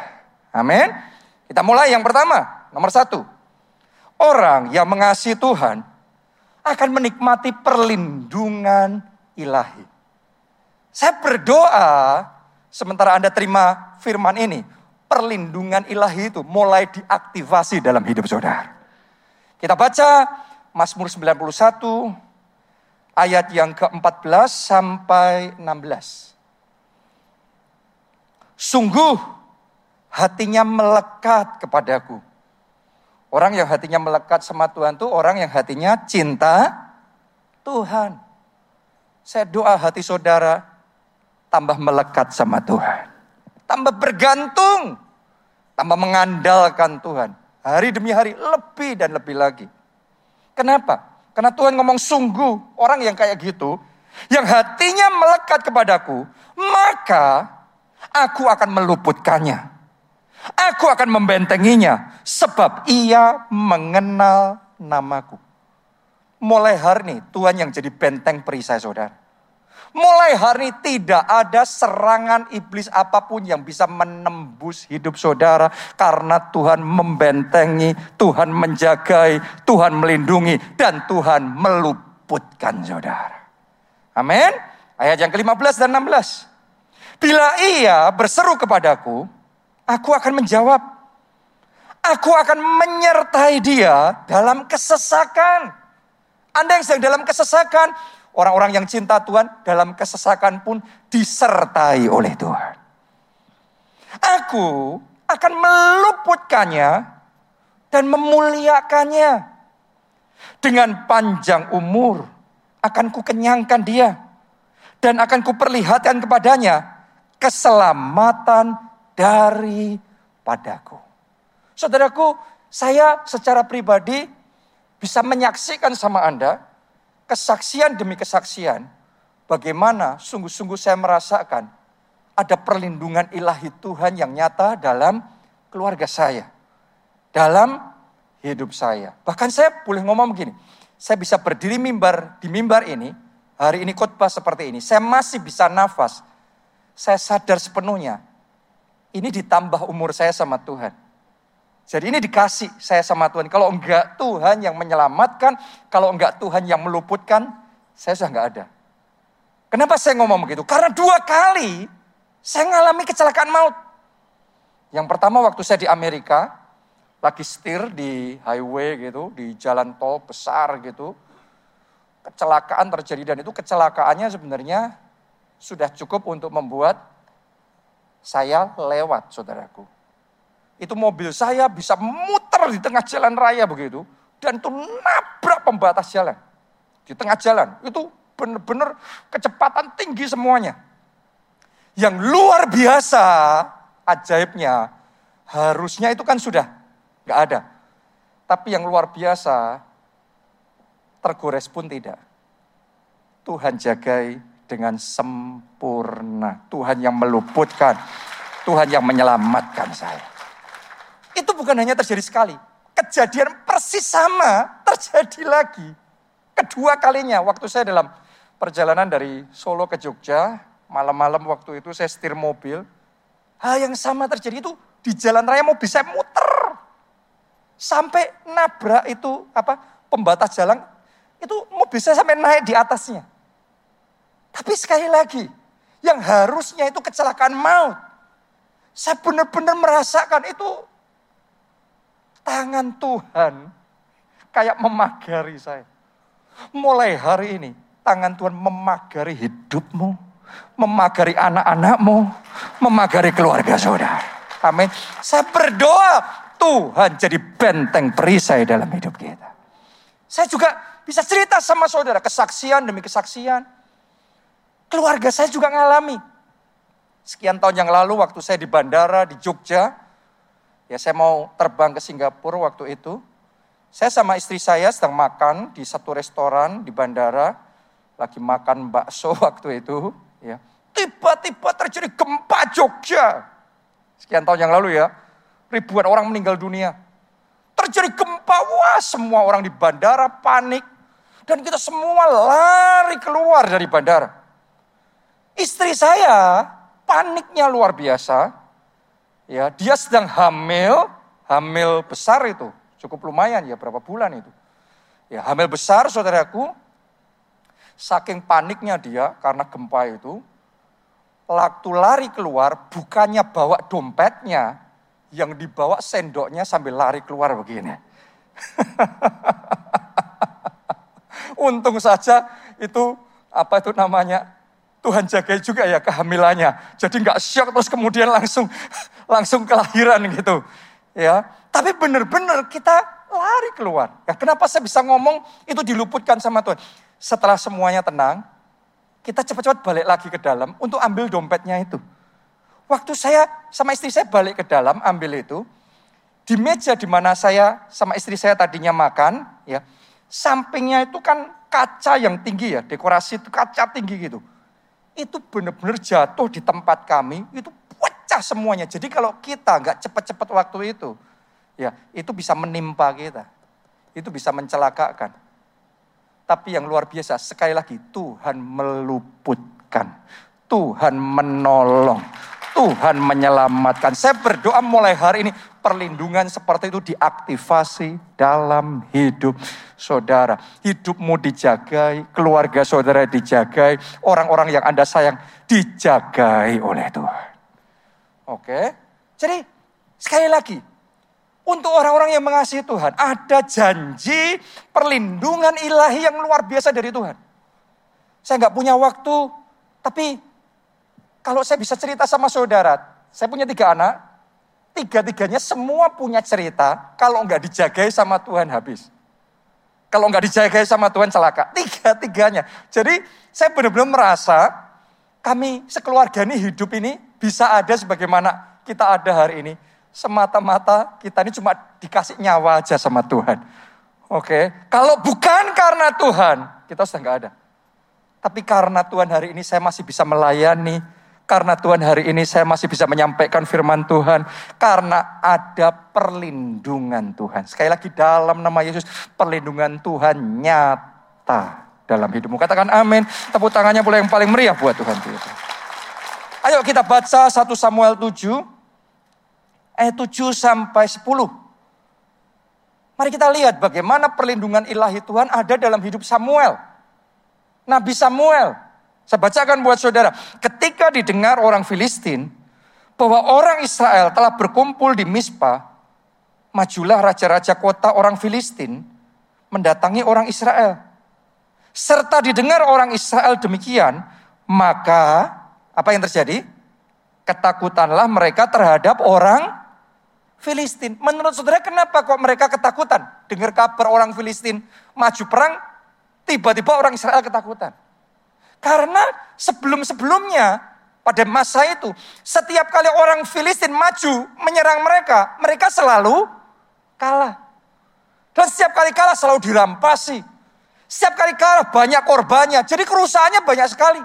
Amin. 0.51 0.91
Kita 1.47 1.63
mulai 1.63 1.95
yang 1.95 2.03
pertama. 2.03 2.66
Nomor 2.77 2.93
satu, 2.93 3.25
orang 4.21 4.69
yang 4.69 4.85
mengasihi 4.85 5.33
Tuhan 5.33 5.81
akan 6.61 6.89
menikmati 6.93 7.49
perlindungan 7.49 9.01
ilahi. 9.33 9.81
Saya 10.93 11.17
berdoa 11.17 12.21
sementara 12.69 13.17
Anda 13.17 13.33
terima 13.33 13.97
firman 13.97 14.37
ini, 14.37 14.61
perlindungan 15.09 15.89
ilahi 15.89 16.29
itu 16.29 16.45
mulai 16.45 16.85
diaktifasi 16.85 17.81
dalam 17.81 18.05
hidup 18.05 18.29
saudara. 18.29 18.69
Kita 19.57 19.73
baca 19.73 20.29
Mazmur 20.69 21.09
91 21.09 22.13
ayat 23.17 23.49
yang 23.57 23.73
ke-14 23.73 24.53
sampai 24.53 25.49
16. 25.57 25.65
Sungguh 28.53 29.17
hatinya 30.13 30.61
melekat 30.61 31.57
kepadaku 31.57 32.21
Orang 33.27 33.59
yang 33.59 33.67
hatinya 33.67 33.99
melekat 33.99 34.39
sama 34.39 34.71
Tuhan 34.71 34.95
itu 34.95 35.07
orang 35.07 35.43
yang 35.43 35.51
hatinya 35.51 35.99
cinta 36.07 36.71
Tuhan. 37.67 38.15
Saya 39.27 39.43
doa 39.43 39.75
hati 39.75 39.99
saudara 39.99 40.63
tambah 41.51 41.75
melekat 41.75 42.31
sama 42.31 42.63
Tuhan. 42.63 43.11
Tambah 43.67 43.91
bergantung, 43.99 44.95
tambah 45.75 45.99
mengandalkan 45.99 47.03
Tuhan. 47.03 47.35
Hari 47.59 47.91
demi 47.91 48.15
hari 48.15 48.31
lebih 48.31 48.95
dan 48.95 49.11
lebih 49.11 49.35
lagi. 49.35 49.67
Kenapa? 50.55 51.03
Karena 51.35 51.51
Tuhan 51.51 51.75
ngomong 51.75 51.99
sungguh 51.99 52.79
orang 52.79 53.03
yang 53.03 53.13
kayak 53.13 53.35
gitu, 53.43 53.75
yang 54.31 54.47
hatinya 54.47 55.11
melekat 55.11 55.67
kepadaku, 55.67 56.23
maka 56.55 57.51
aku 58.09 58.47
akan 58.47 58.69
meluputkannya. 58.71 59.76
Aku 60.55 60.87
akan 60.87 61.09
membentenginya 61.11 62.21
sebab 62.23 62.87
ia 62.87 63.47
mengenal 63.51 64.61
namaku. 64.79 65.35
Mulai 66.37 66.77
hari 66.77 67.01
ini 67.09 67.15
Tuhan 67.33 67.57
yang 67.57 67.69
jadi 67.73 67.89
benteng 67.89 68.45
perisai 68.45 68.77
saudara. 68.77 69.25
Mulai 69.97 70.37
hari 70.37 70.69
ini 70.69 70.77
tidak 70.85 71.25
ada 71.25 71.65
serangan 71.65 72.53
iblis 72.53 72.85
apa 72.93 73.25
pun 73.25 73.41
yang 73.41 73.65
bisa 73.65 73.89
menembus 73.89 74.85
hidup 74.93 75.17
saudara. 75.17 75.73
Karena 75.97 76.53
Tuhan 76.53 76.85
membentengi, 76.85 77.97
Tuhan 78.13 78.53
menjagai, 78.53 79.65
Tuhan 79.65 79.97
melindungi, 79.97 80.77
dan 80.77 81.09
Tuhan 81.09 81.49
meluputkan 81.49 82.85
saudara. 82.85 83.49
Amin. 84.13 84.53
Ayat 84.97 85.17
yang 85.17 85.33
ke-15 85.33 85.81
dan 85.81 85.89
16. 85.97 86.45
Bila 87.17 87.47
ia 87.65 88.09
berseru 88.13 88.53
kepadaku, 88.61 89.25
Aku 89.87 90.11
akan 90.11 90.43
menjawab. 90.43 90.81
Aku 92.03 92.31
akan 92.31 92.59
menyertai 92.59 93.63
dia 93.63 94.23
dalam 94.27 94.67
kesesakan. 94.67 95.71
Anda 96.55 96.79
yang 96.79 96.85
sedang 96.87 97.03
dalam 97.03 97.21
kesesakan, 97.27 97.95
orang-orang 98.35 98.75
yang 98.75 98.85
cinta 98.87 99.19
Tuhan 99.23 99.47
dalam 99.63 99.95
kesesakan 99.95 100.63
pun 100.63 100.79
disertai 101.11 102.07
oleh 102.07 102.35
Tuhan. 102.35 102.75
Aku 104.17 104.97
akan 105.27 105.53
meluputkannya 105.55 106.91
dan 107.91 108.03
memuliakannya. 108.07 109.55
Dengan 110.57 111.09
panjang 111.09 111.73
umur 111.73 112.23
akan 112.81 113.09
kukenyangkan 113.09 113.81
dia 113.81 114.15
dan 115.01 115.17
akan 115.17 115.41
kuperlihatkan 115.41 116.21
kepadanya 116.23 117.05
keselamatan 117.41 118.86
daripadaku. 119.17 121.01
Saudaraku, 121.73 122.37
saya 122.69 123.25
secara 123.25 123.65
pribadi 123.65 124.29
bisa 125.01 125.25
menyaksikan 125.25 125.97
sama 125.97 126.21
Anda 126.21 126.61
kesaksian 127.25 127.97
demi 127.97 128.13
kesaksian 128.13 128.85
bagaimana 129.49 130.21
sungguh-sungguh 130.21 130.77
saya 130.77 130.95
merasakan 130.95 131.67
ada 132.37 132.55
perlindungan 132.61 133.25
ilahi 133.33 133.73
Tuhan 133.81 134.21
yang 134.21 134.29
nyata 134.29 134.77
dalam 134.77 135.25
keluarga 135.73 136.05
saya. 136.05 136.53
Dalam 137.33 137.81
hidup 138.45 138.71
saya. 138.73 139.17
Bahkan 139.25 139.49
saya 139.49 139.81
boleh 139.81 140.05
ngomong 140.05 140.33
begini, 140.33 140.53
saya 140.97 141.17
bisa 141.17 141.41
berdiri 141.41 141.81
mimbar 141.81 142.37
di 142.41 142.47
mimbar 142.49 142.85
ini, 142.85 143.13
hari 143.57 143.81
ini 143.81 143.93
khotbah 143.93 144.29
seperti 144.29 144.69
ini, 144.69 144.79
saya 144.81 145.01
masih 145.01 145.41
bisa 145.41 145.65
nafas. 145.69 146.21
Saya 146.97 147.21
sadar 147.21 147.61
sepenuhnya, 147.61 148.25
ini 149.17 149.33
ditambah 149.33 149.89
umur 149.89 150.13
saya 150.13 150.29
sama 150.29 150.61
Tuhan. 150.61 150.93
Jadi 151.87 152.05
ini 152.11 152.19
dikasih 152.19 152.67
saya 152.77 152.99
sama 153.01 153.31
Tuhan. 153.31 153.47
Kalau 153.47 153.71
enggak 153.71 154.19
Tuhan 154.19 154.59
yang 154.59 154.75
menyelamatkan, 154.75 155.55
kalau 155.87 156.11
enggak 156.11 156.35
Tuhan 156.37 156.67
yang 156.67 156.83
meluputkan, 156.83 157.47
saya 157.95 158.13
sudah 158.13 158.29
enggak 158.29 158.47
ada. 158.53 158.65
Kenapa 159.71 159.95
saya 159.95 160.19
ngomong 160.19 160.43
begitu? 160.43 160.67
Karena 160.67 160.91
dua 160.91 161.23
kali 161.23 161.87
saya 162.43 162.67
mengalami 162.67 163.03
kecelakaan 163.07 163.51
maut. 163.51 163.75
Yang 164.91 165.07
pertama 165.11 165.43
waktu 165.43 165.61
saya 165.63 165.79
di 165.79 165.87
Amerika, 165.87 166.55
lagi 167.19 167.43
setir 167.43 167.91
di 167.91 168.39
highway 168.43 169.07
gitu, 169.07 169.31
di 169.35 169.55
jalan 169.55 169.95
tol 169.99 170.23
besar 170.23 170.79
gitu. 170.83 171.15
Kecelakaan 172.23 172.91
terjadi 172.99 173.33
dan 173.33 173.37
itu 173.43 173.51
kecelakaannya 173.55 174.27
sebenarnya 174.27 174.95
sudah 175.55 175.87
cukup 175.91 176.27
untuk 176.27 176.51
membuat 176.51 177.16
saya 178.21 178.73
lewat, 178.75 179.31
saudaraku 179.31 179.97
itu 180.77 180.93
mobil 180.93 181.33
saya 181.33 181.65
bisa 181.65 181.97
muter 181.97 182.69
di 182.69 182.77
tengah 182.77 183.01
jalan 183.01 183.33
raya 183.33 183.65
begitu. 183.65 184.05
Dan 184.37 184.61
itu 184.61 184.69
nabrak 184.69 185.65
pembatas 185.65 186.13
jalan. 186.13 186.37
Di 187.01 187.17
tengah 187.17 187.33
jalan. 187.41 187.81
Itu 187.81 188.13
benar-benar 188.37 188.93
kecepatan 189.33 189.97
tinggi 189.97 190.29
semuanya. 190.29 190.77
Yang 191.97 192.15
luar 192.29 192.69
biasa 192.69 193.25
ajaibnya 194.05 194.93
harusnya 195.49 196.13
itu 196.13 196.21
kan 196.21 196.37
sudah 196.37 196.69
nggak 197.25 197.39
ada. 197.49 197.59
Tapi 198.45 198.77
yang 198.77 198.85
luar 198.85 199.09
biasa 199.09 199.81
tergores 201.25 201.65
pun 201.65 201.89
tidak. 201.89 202.21
Tuhan 203.41 203.81
jagai 203.81 204.37
dengan 204.67 204.99
sempurna. 204.99 206.67
Tuhan 206.67 206.99
yang 206.99 207.15
meluputkan. 207.15 207.95
Tuhan 208.67 208.91
yang 208.91 209.01
menyelamatkan 209.01 209.95
saya. 209.95 210.19
Itu 211.31 211.55
bukan 211.55 211.79
hanya 211.79 211.95
terjadi 211.95 212.19
sekali. 212.19 212.55
Kejadian 212.91 213.63
persis 213.63 214.03
sama 214.03 214.83
terjadi 214.83 215.47
lagi. 215.47 215.87
Kedua 216.51 216.99
kalinya 216.99 217.39
waktu 217.39 217.69
saya 217.71 217.87
dalam 217.87 218.11
perjalanan 218.59 219.07
dari 219.07 219.45
Solo 219.53 219.87
ke 219.87 219.95
Jogja, 219.95 220.59
malam-malam 220.91 221.45
waktu 221.47 221.79
itu 221.79 221.95
saya 221.95 222.11
setir 222.11 222.35
mobil. 222.35 222.83
Hal 223.61 223.79
yang 223.79 223.95
sama 223.95 224.27
terjadi 224.27 224.59
itu 224.59 224.73
di 224.99 225.15
jalan 225.15 225.45
raya 225.47 225.63
mobil 225.63 225.87
saya 225.87 226.03
muter. 226.09 226.75
Sampai 227.77 228.25
nabrak 228.43 229.05
itu 229.05 229.45
apa 229.53 229.77
pembatas 230.09 230.57
jalan, 230.57 230.81
itu 231.37 231.55
mobil 231.69 232.01
saya 232.01 232.17
sampai 232.17 232.33
naik 232.33 232.65
di 232.65 232.73
atasnya. 232.73 233.36
Tapi 234.57 234.73
sekali 234.73 235.05
lagi, 235.05 235.45
yang 236.01 236.17
harusnya 236.17 236.89
itu 236.89 236.97
kecelakaan 236.97 237.53
maut. 237.53 237.93
Saya 238.97 239.21
benar-benar 239.21 239.77
merasakan 239.77 240.49
itu 240.49 240.69
tangan 242.41 242.97
Tuhan 242.97 243.53
kayak 244.49 244.81
memagari 244.81 245.61
saya. 245.61 245.85
Mulai 246.73 247.13
hari 247.13 247.61
ini, 247.61 247.69
tangan 248.01 248.33
Tuhan 248.33 248.57
memagari 248.57 249.37
hidupmu, 249.37 250.09
memagari 250.73 251.37
anak-anakmu, 251.37 252.17
memagari 252.81 253.29
keluarga 253.37 253.77
saudara. 253.77 254.25
Amin. 254.65 254.89
Saya 255.21 255.45
berdoa 255.45 256.25
Tuhan 256.57 257.21
jadi 257.21 257.37
benteng 257.37 258.09
perisai 258.17 258.65
dalam 258.65 258.89
hidup 258.89 259.13
kita. 259.13 259.53
Saya 260.25 260.49
juga 260.49 260.73
bisa 261.05 261.21
cerita 261.21 261.61
sama 261.61 261.85
saudara, 261.85 262.17
kesaksian 262.17 262.81
demi 262.89 263.05
kesaksian. 263.05 263.76
Keluarga 264.87 265.29
saya 265.31 265.51
juga 265.51 265.67
ngalami. 265.67 266.15
Sekian 267.27 267.59
tahun 267.59 267.83
yang 267.85 267.91
lalu 267.91 268.23
waktu 268.23 268.39
saya 268.39 268.55
di 268.55 268.67
bandara 268.67 269.27
di 269.27 269.35
Jogja, 269.43 270.07
Ya 270.87 270.95
saya 270.95 271.11
mau 271.11 271.51
terbang 271.59 271.91
ke 271.91 271.99
Singapura 271.99 272.55
waktu 272.63 272.95
itu. 272.95 273.19
Saya 273.91 274.11
sama 274.11 274.39
istri 274.39 274.59
saya 274.59 274.87
sedang 274.91 275.15
makan 275.15 275.75
di 275.75 275.83
satu 275.83 276.15
restoran 276.15 276.83
di 276.87 276.91
bandara. 276.95 277.55
Lagi 278.15 278.39
makan 278.39 278.87
bakso 278.87 279.35
waktu 279.45 279.83
itu. 279.83 280.15
Ya. 280.39 280.63
Tiba-tiba 280.95 281.75
terjadi 281.75 282.07
gempa 282.15 282.71
Jogja. 282.71 283.45
Sekian 284.17 284.47
tahun 284.47 284.67
yang 284.67 284.73
lalu 284.79 284.95
ya. 284.95 285.11
Ribuan 285.67 286.07
orang 286.07 286.31
meninggal 286.31 286.55
dunia. 286.55 286.95
Terjadi 287.75 288.09
gempa, 288.15 288.57
wah 288.57 288.99
semua 289.03 289.43
orang 289.43 289.61
di 289.61 289.69
bandara 289.69 290.31
panik. 290.31 290.81
Dan 291.43 291.61
kita 291.61 291.75
semua 291.75 292.25
lari 292.31 293.19
keluar 293.19 293.67
dari 293.67 293.85
bandara. 293.85 294.46
Istri 295.57 295.97
saya 295.97 296.69
paniknya 297.09 297.65
luar 297.65 297.97
biasa 297.97 298.67
Ya, 299.47 299.71
dia 299.71 299.95
sedang 299.95 300.27
hamil, 300.27 301.07
hamil 301.47 302.03
besar 302.03 302.43
itu, 302.51 302.67
cukup 302.99 303.31
lumayan 303.31 303.63
ya 303.63 303.79
berapa 303.79 304.03
bulan 304.03 304.43
itu. 304.43 304.51
Ya, 305.31 305.39
hamil 305.47 305.71
besar 305.71 306.11
saudaraku, 306.11 306.67
saking 307.95 308.43
paniknya 308.43 308.99
dia 308.99 309.39
karena 309.39 309.63
gempa 309.63 310.03
itu, 310.11 310.43
waktu 311.47 311.89
lari 311.95 312.27
keluar 312.35 312.91
bukannya 312.91 313.39
bawa 313.47 313.87
dompetnya, 313.87 314.83
yang 315.31 315.55
dibawa 315.55 316.03
sendoknya 316.03 316.67
sambil 316.67 316.99
lari 316.99 317.23
keluar 317.23 317.55
begini. 317.55 317.87
Untung 321.67 322.03
saja 322.03 322.51
itu 322.83 323.15
apa 323.47 323.79
itu 323.79 323.95
namanya 323.95 324.56
Tuhan 325.07 325.23
jaga 325.23 325.55
juga 325.63 325.87
ya 325.87 326.03
kehamilannya. 326.03 326.99
Jadi 326.99 327.23
nggak 327.23 327.39
shock 327.39 327.71
terus 327.71 327.87
kemudian 327.87 328.27
langsung 328.27 328.67
langsung 329.33 329.63
kelahiran 329.63 330.19
gitu. 330.35 330.59
Ya, 331.15 331.47
tapi 331.71 331.95
benar-benar 331.95 332.67
kita 332.67 332.91
lari 333.31 333.71
keluar. 333.79 334.19
Ya, 334.27 334.35
kenapa 334.35 334.67
saya 334.67 334.83
bisa 334.83 334.99
ngomong 334.99 335.39
itu 335.63 335.79
diluputkan 335.79 336.43
sama 336.43 336.59
Tuhan? 336.59 336.75
Setelah 337.17 337.55
semuanya 337.55 338.03
tenang, 338.03 338.43
kita 339.23 339.47
cepat-cepat 339.47 339.79
balik 339.81 340.05
lagi 340.05 340.27
ke 340.27 340.37
dalam 340.37 340.75
untuk 340.77 340.99
ambil 340.99 341.31
dompetnya 341.31 341.79
itu. 341.79 341.97
Waktu 342.91 343.15
saya 343.15 343.47
sama 343.71 343.95
istri 343.95 344.11
saya 344.11 344.27
balik 344.27 344.59
ke 344.59 344.63
dalam 344.67 344.99
ambil 345.01 345.39
itu, 345.39 345.63
di 346.43 346.59
meja 346.59 346.93
di 346.93 347.07
mana 347.07 347.33
saya 347.33 347.87
sama 347.89 348.13
istri 348.19 348.35
saya 348.35 348.53
tadinya 348.53 348.91
makan, 348.91 349.47
ya, 349.65 349.81
sampingnya 350.29 351.09
itu 351.09 351.17
kan 351.23 351.49
kaca 351.71 352.19
yang 352.19 352.37
tinggi 352.43 352.77
ya, 352.77 352.85
dekorasi 352.85 353.39
itu 353.41 353.49
kaca 353.49 353.89
tinggi 353.95 354.29
gitu 354.29 354.43
itu 355.17 355.41
benar-benar 355.41 355.97
jatuh 355.97 356.47
di 356.47 356.61
tempat 356.61 357.09
kami, 357.09 357.41
itu 357.49 357.73
pecah 357.97 358.41
semuanya. 358.45 358.85
Jadi 358.85 359.09
kalau 359.09 359.33
kita 359.41 359.81
nggak 359.81 359.97
cepat-cepat 360.05 360.47
waktu 360.53 360.93
itu, 360.93 361.17
ya 361.73 361.91
itu 362.13 362.29
bisa 362.31 362.53
menimpa 362.53 363.09
kita. 363.17 363.49
Itu 364.13 364.29
bisa 364.29 364.53
mencelakakan. 364.53 365.33
Tapi 366.47 366.77
yang 366.77 366.85
luar 366.85 367.09
biasa, 367.09 367.35
sekali 367.41 367.73
lagi 367.73 367.97
Tuhan 368.13 368.55
meluputkan. 368.61 370.15
Tuhan 370.69 371.17
menolong. 371.17 372.21
Tuhan 372.77 373.17
menyelamatkan. 373.17 374.13
Saya 374.13 374.37
berdoa 374.37 374.77
mulai 374.85 375.17
hari 375.17 375.49
ini 375.49 375.51
perlindungan 375.81 376.45
seperti 376.45 376.93
itu 376.93 377.01
diaktifasi 377.09 378.37
dalam 378.37 379.01
hidup 379.09 379.57
saudara. 379.97 380.61
Hidupmu 380.85 381.41
dijagai, 381.41 382.29
keluarga 382.29 382.85
saudara 382.85 383.25
dijagai, 383.25 383.97
orang-orang 384.21 384.77
yang 384.77 384.85
Anda 384.85 385.09
sayang 385.09 385.41
dijagai 385.65 386.77
oleh 386.77 387.09
Tuhan. 387.09 387.49
Oke, 388.45 388.81
jadi 389.41 389.65
sekali 390.21 390.45
lagi, 390.45 390.77
untuk 391.65 391.89
orang-orang 391.89 392.37
yang 392.37 392.45
mengasihi 392.45 392.85
Tuhan, 392.85 393.17
ada 393.17 393.65
janji 393.65 394.61
perlindungan 394.93 395.73
ilahi 395.81 396.29
yang 396.29 396.37
luar 396.37 396.61
biasa 396.61 396.93
dari 396.93 397.09
Tuhan. 397.09 397.33
Saya 398.45 398.55
nggak 398.61 398.75
punya 398.77 398.93
waktu, 398.93 399.49
tapi 399.99 400.46
kalau 401.47 401.63
saya 401.63 401.79
bisa 401.79 401.95
cerita 401.95 402.27
sama 402.27 402.51
saudara, 402.51 402.99
saya 403.31 403.47
punya 403.47 403.63
tiga 403.63 403.95
anak. 403.95 404.27
tiga-tiganya 404.97 405.61
semua 405.61 406.09
punya 406.09 406.41
cerita, 406.41 407.13
kalau 407.21 407.45
nggak 407.45 407.69
dijagai 407.69 408.09
sama 408.09 408.41
Tuhan 408.41 408.65
habis. 408.65 409.13
Kalau 410.09 410.25
nggak 410.25 410.49
dijagai 410.49 410.89
sama 410.89 411.13
Tuhan 411.13 411.29
celaka. 411.29 411.69
Tiga-tiganya. 411.69 412.65
Jadi 412.89 413.21
saya 413.53 413.69
benar-benar 413.77 414.09
merasa 414.09 414.73
kami 415.45 415.85
sekeluarga 415.85 416.41
ini 416.49 416.57
hidup 416.57 416.89
ini 416.97 417.13
bisa 417.37 417.77
ada 417.77 417.93
sebagaimana 417.93 418.81
kita 418.89 419.05
ada 419.05 419.31
hari 419.31 419.61
ini. 419.61 419.73
Semata-mata 420.09 421.13
kita 421.21 421.45
ini 421.45 421.53
cuma 421.53 421.77
dikasih 422.01 422.41
nyawa 422.41 422.81
aja 422.81 422.97
sama 422.97 423.21
Tuhan. 423.21 423.61
Oke, 424.33 424.73
kalau 424.89 425.21
bukan 425.21 425.77
karena 425.77 426.09
Tuhan, 426.17 426.57
kita 426.89 427.05
sudah 427.05 427.21
nggak 427.21 427.37
ada. 427.45 427.49
Tapi 428.41 428.65
karena 428.65 429.05
Tuhan 429.05 429.29
hari 429.29 429.53
ini 429.53 429.61
saya 429.61 429.77
masih 429.77 430.01
bisa 430.01 430.25
melayani, 430.25 431.05
karena 431.47 431.79
Tuhan 431.79 432.03
hari 432.03 432.27
ini 432.27 432.43
saya 432.43 432.67
masih 432.67 432.91
bisa 432.91 433.07
menyampaikan 433.07 433.63
firman 433.63 434.03
Tuhan. 434.03 434.43
Karena 434.75 435.39
ada 435.39 435.95
perlindungan 435.95 437.31
Tuhan. 437.31 437.63
Sekali 437.63 437.87
lagi 437.87 438.11
dalam 438.11 438.59
nama 438.59 438.83
Yesus, 438.83 439.07
perlindungan 439.39 440.03
Tuhan 440.03 440.35
nyata 440.59 441.87
dalam 442.03 442.27
hidupmu. 442.27 442.59
Katakan 442.59 442.91
amin. 442.91 443.23
Tepuk 443.55 443.71
tangannya 443.71 444.03
boleh 444.03 444.27
yang 444.27 444.27
paling 444.27 444.51
meriah 444.51 444.75
buat 444.75 444.91
Tuhan. 444.99 445.15
Ayo 446.67 446.83
kita 446.83 446.99
baca 446.99 447.47
1 447.47 447.63
Samuel 447.79 448.19
7. 448.19 448.59
Ayat 449.95 450.19
7 450.19 450.51
sampai 450.51 451.07
10. 451.07 451.23
Mari 453.15 453.29
kita 453.31 453.47
lihat 453.55 453.79
bagaimana 453.79 454.35
perlindungan 454.35 454.83
ilahi 454.83 455.23
Tuhan 455.23 455.47
ada 455.47 455.79
dalam 455.79 456.03
hidup 456.03 456.27
Samuel. 456.27 456.75
Nabi 457.87 458.11
Samuel. 458.11 458.86
Saya 459.27 459.43
bacakan 459.43 459.83
buat 459.83 459.99
saudara. 459.99 460.31
Ketika 460.63 461.11
didengar 461.11 461.59
orang 461.59 461.83
Filistin 461.83 462.47
bahwa 463.19 463.43
orang 463.51 463.83
Israel 463.83 464.31
telah 464.31 464.55
berkumpul 464.55 465.19
di 465.19 465.27
Mispa, 465.27 465.83
majulah 466.71 467.19
raja-raja 467.19 467.75
kota 467.75 468.15
orang 468.15 468.39
Filistin 468.39 469.03
mendatangi 469.67 470.23
orang 470.23 470.47
Israel. 470.47 471.03
Serta 471.91 472.39
didengar 472.39 472.87
orang 472.87 473.11
Israel 473.11 473.59
demikian, 473.59 474.23
maka 474.63 475.51
apa 475.91 476.15
yang 476.15 476.23
terjadi? 476.23 476.63
Ketakutanlah 477.43 478.31
mereka 478.31 478.71
terhadap 478.71 479.19
orang 479.19 479.75
Filistin. 480.55 481.19
Menurut 481.19 481.51
saudara 481.51 481.83
kenapa 481.83 482.23
kok 482.23 482.39
mereka 482.39 482.71
ketakutan? 482.71 483.27
Dengar 483.51 483.75
kabar 483.75 484.07
orang 484.07 484.31
Filistin 484.31 484.79
maju 485.11 485.43
perang, 485.51 485.83
tiba-tiba 486.47 486.95
orang 486.95 487.11
Israel 487.11 487.43
ketakutan. 487.43 488.06
Karena 488.77 489.23
sebelum-sebelumnya 489.57 490.79
pada 491.27 491.43
masa 491.43 491.83
itu 491.91 492.07
setiap 492.39 492.87
kali 492.87 493.11
orang 493.11 493.43
Filistin 493.43 493.91
maju 493.91 494.47
menyerang 494.63 495.03
mereka, 495.03 495.59
mereka 495.59 495.91
selalu 495.91 496.47
kalah. 497.19 497.59
Dan 498.55 498.65
setiap 498.71 498.95
kali 498.95 499.11
kalah 499.11 499.35
selalu 499.35 499.59
dirampasi. 499.69 500.39
Setiap 501.05 501.35
kali 501.35 501.53
kalah 501.59 501.91
banyak 501.93 502.23
korbannya. 502.25 502.81
Jadi 502.87 503.03
kerusakannya 503.05 503.61
banyak 503.61 503.87
sekali. 503.91 504.21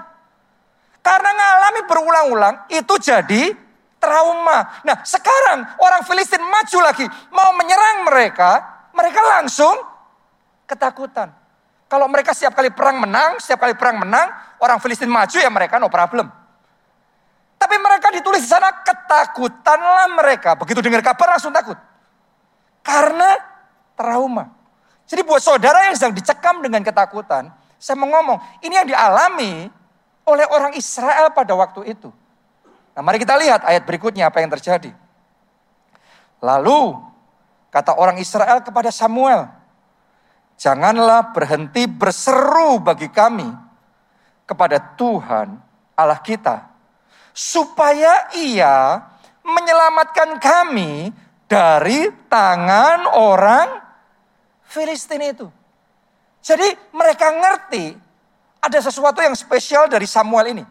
Karena 1.03 1.29
mengalami 1.35 1.81
berulang-ulang 1.83 2.55
itu 2.71 2.95
jadi 2.97 3.51
trauma. 3.99 4.83
Nah 4.87 5.03
sekarang 5.03 5.67
orang 5.79 6.01
Filistin 6.07 6.41
maju 6.41 6.77
lagi 6.81 7.05
mau 7.35 7.51
menyerang 7.59 8.07
mereka. 8.07 8.51
Mereka 8.95 9.19
langsung 9.19 9.75
ketakutan. 10.65 11.42
Kalau 11.93 12.09
mereka 12.09 12.33
setiap 12.33 12.57
kali 12.57 12.73
perang 12.73 13.05
menang, 13.05 13.37
setiap 13.37 13.69
kali 13.69 13.77
perang 13.77 14.01
menang, 14.01 14.33
orang 14.57 14.81
Filistin 14.81 15.13
maju 15.13 15.37
ya 15.37 15.45
mereka 15.53 15.77
no 15.77 15.93
problem. 15.93 16.25
Tapi 17.61 17.75
mereka 17.77 18.09
ditulis 18.09 18.41
di 18.41 18.49
sana 18.49 18.81
ketakutanlah 18.81 20.09
mereka. 20.17 20.57
Begitu 20.57 20.81
dengar 20.81 21.05
kabar 21.05 21.37
langsung 21.37 21.53
takut. 21.53 21.77
Karena 22.81 23.37
trauma. 23.93 24.49
Jadi 25.05 25.21
buat 25.21 25.37
saudara 25.37 25.85
yang 25.85 25.93
sedang 25.93 26.17
dicekam 26.17 26.65
dengan 26.65 26.81
ketakutan, 26.81 27.53
saya 27.77 27.93
mau 27.93 28.09
ngomong, 28.09 28.41
ini 28.65 28.73
yang 28.73 28.89
dialami 28.89 29.69
oleh 30.25 30.49
orang 30.49 30.73
Israel 30.73 31.29
pada 31.29 31.53
waktu 31.53 31.93
itu. 31.93 32.09
Nah 32.97 33.05
mari 33.05 33.21
kita 33.21 33.37
lihat 33.37 33.69
ayat 33.69 33.85
berikutnya 33.85 34.33
apa 34.33 34.41
yang 34.41 34.49
terjadi. 34.49 34.89
Lalu 36.41 36.97
kata 37.69 37.93
orang 38.01 38.17
Israel 38.17 38.65
kepada 38.65 38.89
Samuel, 38.89 39.45
Janganlah 40.57 41.33
berhenti 41.35 41.89
berseru 41.89 42.79
bagi 42.79 43.09
kami 43.09 43.49
kepada 44.47 44.79
Tuhan 44.95 45.57
Allah 45.97 46.21
kita. 46.21 46.69
Supaya 47.33 48.29
ia 48.37 49.01
menyelamatkan 49.41 50.37
kami 50.37 51.09
dari 51.49 52.09
tangan 52.29 53.09
orang 53.17 53.81
Filistin 54.69 55.21
itu. 55.21 55.47
Jadi 56.41 56.65
mereka 56.93 57.29
ngerti 57.29 57.93
ada 58.63 58.79
sesuatu 58.81 59.21
yang 59.21 59.37
spesial 59.37 59.85
dari 59.85 60.09
Samuel 60.09 60.57
ini. 60.57 60.65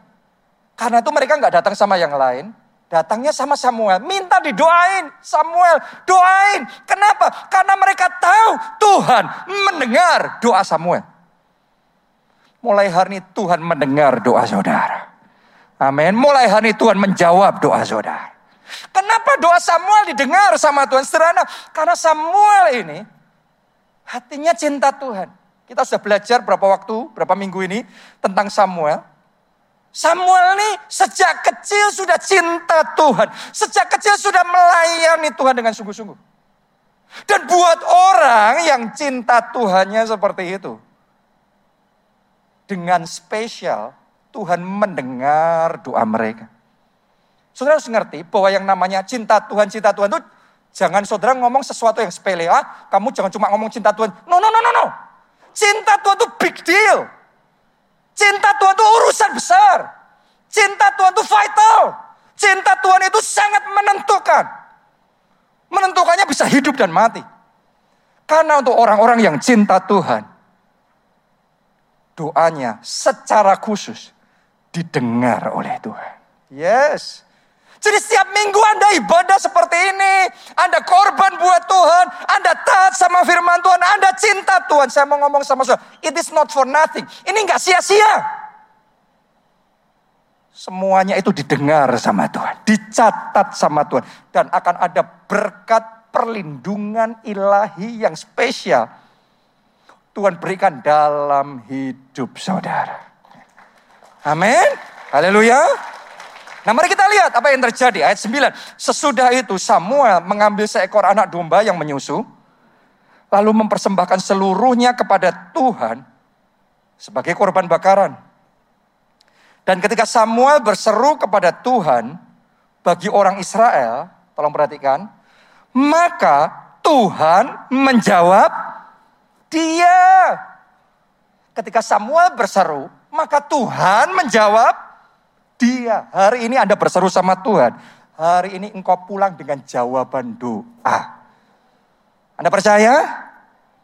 Karena 0.75 0.99
itu 0.99 1.11
mereka 1.15 1.39
nggak 1.39 1.63
datang 1.63 1.75
sama 1.79 2.01
yang 2.01 2.11
lain. 2.17 2.51
Datangnya 2.93 3.33
sama 3.33 3.57
Samuel, 3.57 4.05
minta 4.05 4.37
didoain. 4.45 5.09
Samuel, 5.25 5.81
doain. 6.05 6.69
Kenapa? 6.85 7.49
Karena 7.49 7.73
mereka 7.73 8.05
tahu 8.21 8.53
Tuhan 8.77 9.25
mendengar 9.49 10.37
doa 10.45 10.61
Samuel. 10.61 11.01
Mulai 12.61 12.93
hari 12.93 13.17
ini 13.17 13.21
Tuhan 13.33 13.65
mendengar 13.65 14.21
doa 14.21 14.45
saudara. 14.45 15.09
Amin. 15.81 16.13
Mulai 16.13 16.53
hari 16.53 16.71
ini 16.71 16.77
Tuhan 16.77 17.01
menjawab 17.01 17.65
doa 17.65 17.81
saudara. 17.81 18.29
Kenapa 18.93 19.41
doa 19.41 19.57
Samuel 19.57 20.13
didengar 20.13 20.53
sama 20.61 20.85
Tuhan? 20.85 21.09
Sederhana, 21.09 21.49
karena 21.73 21.97
Samuel 21.97 22.65
ini 22.77 22.99
hatinya 24.05 24.53
cinta 24.53 24.93
Tuhan. 24.93 25.33
Kita 25.65 25.81
sudah 25.89 26.01
belajar 26.05 26.45
berapa 26.45 26.67
waktu, 26.69 27.09
berapa 27.17 27.33
minggu 27.33 27.57
ini 27.65 27.89
tentang 28.21 28.53
Samuel. 28.53 29.01
Samuel 29.93 30.57
ini 30.57 30.71
sejak 30.89 31.45
kecil 31.45 31.93
sudah 31.93 32.17
cinta 32.17 32.81
Tuhan. 32.97 33.29
Sejak 33.53 33.93
kecil 33.93 34.17
sudah 34.17 34.41
melayani 34.41 35.29
Tuhan 35.37 35.53
dengan 35.53 35.77
sungguh-sungguh. 35.77 36.17
Dan 37.29 37.45
buat 37.45 37.81
orang 37.85 38.65
yang 38.65 38.83
cinta 38.97 39.53
Tuhannya 39.53 40.09
seperti 40.09 40.57
itu. 40.57 40.81
Dengan 42.65 43.05
spesial 43.05 43.93
Tuhan 44.33 44.65
mendengar 44.65 45.85
doa 45.85 46.09
mereka. 46.09 46.49
Saudara 47.53 47.77
harus 47.77 47.85
ngerti 47.85 48.25
bahwa 48.25 48.49
yang 48.49 48.65
namanya 48.65 49.05
cinta 49.05 49.45
Tuhan, 49.45 49.69
cinta 49.69 49.93
Tuhan 49.93 50.09
itu 50.09 50.21
jangan 50.73 51.05
saudara 51.05 51.37
ngomong 51.37 51.61
sesuatu 51.61 52.01
yang 52.01 52.09
sepele. 52.09 52.49
Ah, 52.49 52.89
kamu 52.89 53.13
jangan 53.13 53.29
cuma 53.29 53.53
ngomong 53.53 53.69
cinta 53.69 53.93
Tuhan. 53.93 54.09
No, 54.25 54.41
no, 54.41 54.49
no, 54.49 54.61
no, 54.65 54.71
no. 54.73 54.87
Cinta 55.53 56.01
Tuhan 56.01 56.17
itu 56.17 56.29
big 56.41 56.57
deal. 56.65 57.05
Cinta 58.13 58.51
Tuhan 58.61 58.75
itu 58.77 58.85
urusan 58.85 59.31
besar. 59.37 59.79
Cinta 60.53 60.93
Tuhan 60.97 61.13
itu 61.17 61.25
vital. 61.25 61.81
Cinta 62.37 62.73
Tuhan 62.81 63.03
itu 63.09 63.21
sangat 63.25 63.63
menentukan. 63.73 64.45
Menentukannya 65.73 66.27
bisa 66.29 66.45
hidup 66.45 66.77
dan 66.77 66.93
mati. 66.93 67.25
Karena 68.29 68.61
untuk 68.61 68.77
orang-orang 68.77 69.21
yang 69.25 69.37
cinta 69.41 69.81
Tuhan, 69.81 70.25
doanya 72.17 72.81
secara 72.85 73.57
khusus 73.57 74.13
didengar 74.73 75.53
oleh 75.53 75.77
Tuhan. 75.81 76.13
Yes. 76.53 77.25
Jadi 77.83 77.99
setiap 77.99 78.31
minggu 78.31 78.63
Anda 78.63 78.89
ibadah 79.03 79.39
seperti 79.43 79.75
ini. 79.75 80.31
Anda 80.55 80.87
korban 80.87 81.35
buat 81.35 81.67
Tuhan. 81.67 82.07
Anda 82.31 82.53
taat 82.63 82.95
sama 82.95 83.27
firman 83.27 83.59
Tuhan. 83.59 83.83
Anda 83.83 84.11
cinta 84.15 84.63
Tuhan. 84.71 84.87
Saya 84.87 85.03
mau 85.11 85.19
ngomong 85.19 85.43
sama 85.43 85.67
saudara. 85.67 85.83
It 85.99 86.15
is 86.15 86.31
not 86.31 86.55
for 86.55 86.63
nothing. 86.63 87.03
Ini 87.27 87.39
nggak 87.43 87.59
sia-sia. 87.59 88.23
Semuanya 90.55 91.19
itu 91.19 91.35
didengar 91.35 91.91
sama 91.99 92.31
Tuhan. 92.31 92.63
Dicatat 92.63 93.59
sama 93.59 93.83
Tuhan. 93.91 94.07
Dan 94.31 94.47
akan 94.47 94.77
ada 94.79 95.03
berkat 95.03 96.15
perlindungan 96.15 97.19
ilahi 97.27 98.07
yang 98.07 98.15
spesial. 98.15 98.87
Tuhan 100.15 100.39
berikan 100.39 100.79
dalam 100.87 101.67
hidup 101.67 102.39
saudara. 102.39 103.11
Amin. 104.23 104.71
Haleluya. 105.11 105.92
Nah 106.63 106.71
mari 106.71 106.87
kita 106.87 107.03
lihat 107.11 107.35
apa 107.35 107.51
yang 107.51 107.63
terjadi. 107.71 108.07
Ayat 108.07 108.23
9. 108.23 108.79
Sesudah 108.79 109.35
itu 109.35 109.59
Samuel 109.59 110.23
mengambil 110.23 110.71
seekor 110.71 111.03
anak 111.03 111.31
domba 111.31 111.67
yang 111.67 111.75
menyusu. 111.75 112.23
Lalu 113.33 113.51
mempersembahkan 113.65 114.21
seluruhnya 114.23 114.95
kepada 114.95 115.53
Tuhan 115.57 116.05
sebagai 117.01 117.35
korban 117.35 117.67
bakaran. 117.67 118.15
Dan 119.67 119.83
ketika 119.83 120.07
Samuel 120.07 120.63
berseru 120.63 121.19
kepada 121.19 121.51
Tuhan 121.51 122.15
bagi 122.83 123.09
orang 123.11 123.39
Israel, 123.43 124.11
tolong 124.35 124.53
perhatikan, 124.53 125.07
maka 125.75 126.51
Tuhan 126.83 127.73
menjawab 127.73 128.51
dia. 129.49 129.99
Ketika 131.57 131.81
Samuel 131.81 132.35
berseru, 132.35 132.91
maka 133.09 133.39
Tuhan 133.41 134.13
menjawab 134.13 134.92
dia. 135.63 136.11
Hari 136.11 136.51
ini 136.51 136.59
Anda 136.59 136.75
berseru 136.75 137.07
sama 137.07 137.39
Tuhan. 137.39 137.79
Hari 138.19 138.59
ini 138.59 138.75
engkau 138.75 139.07
pulang 139.07 139.39
dengan 139.39 139.63
jawaban 139.63 140.35
doa. 140.35 140.99
Anda 142.35 142.51
percaya? 142.51 142.95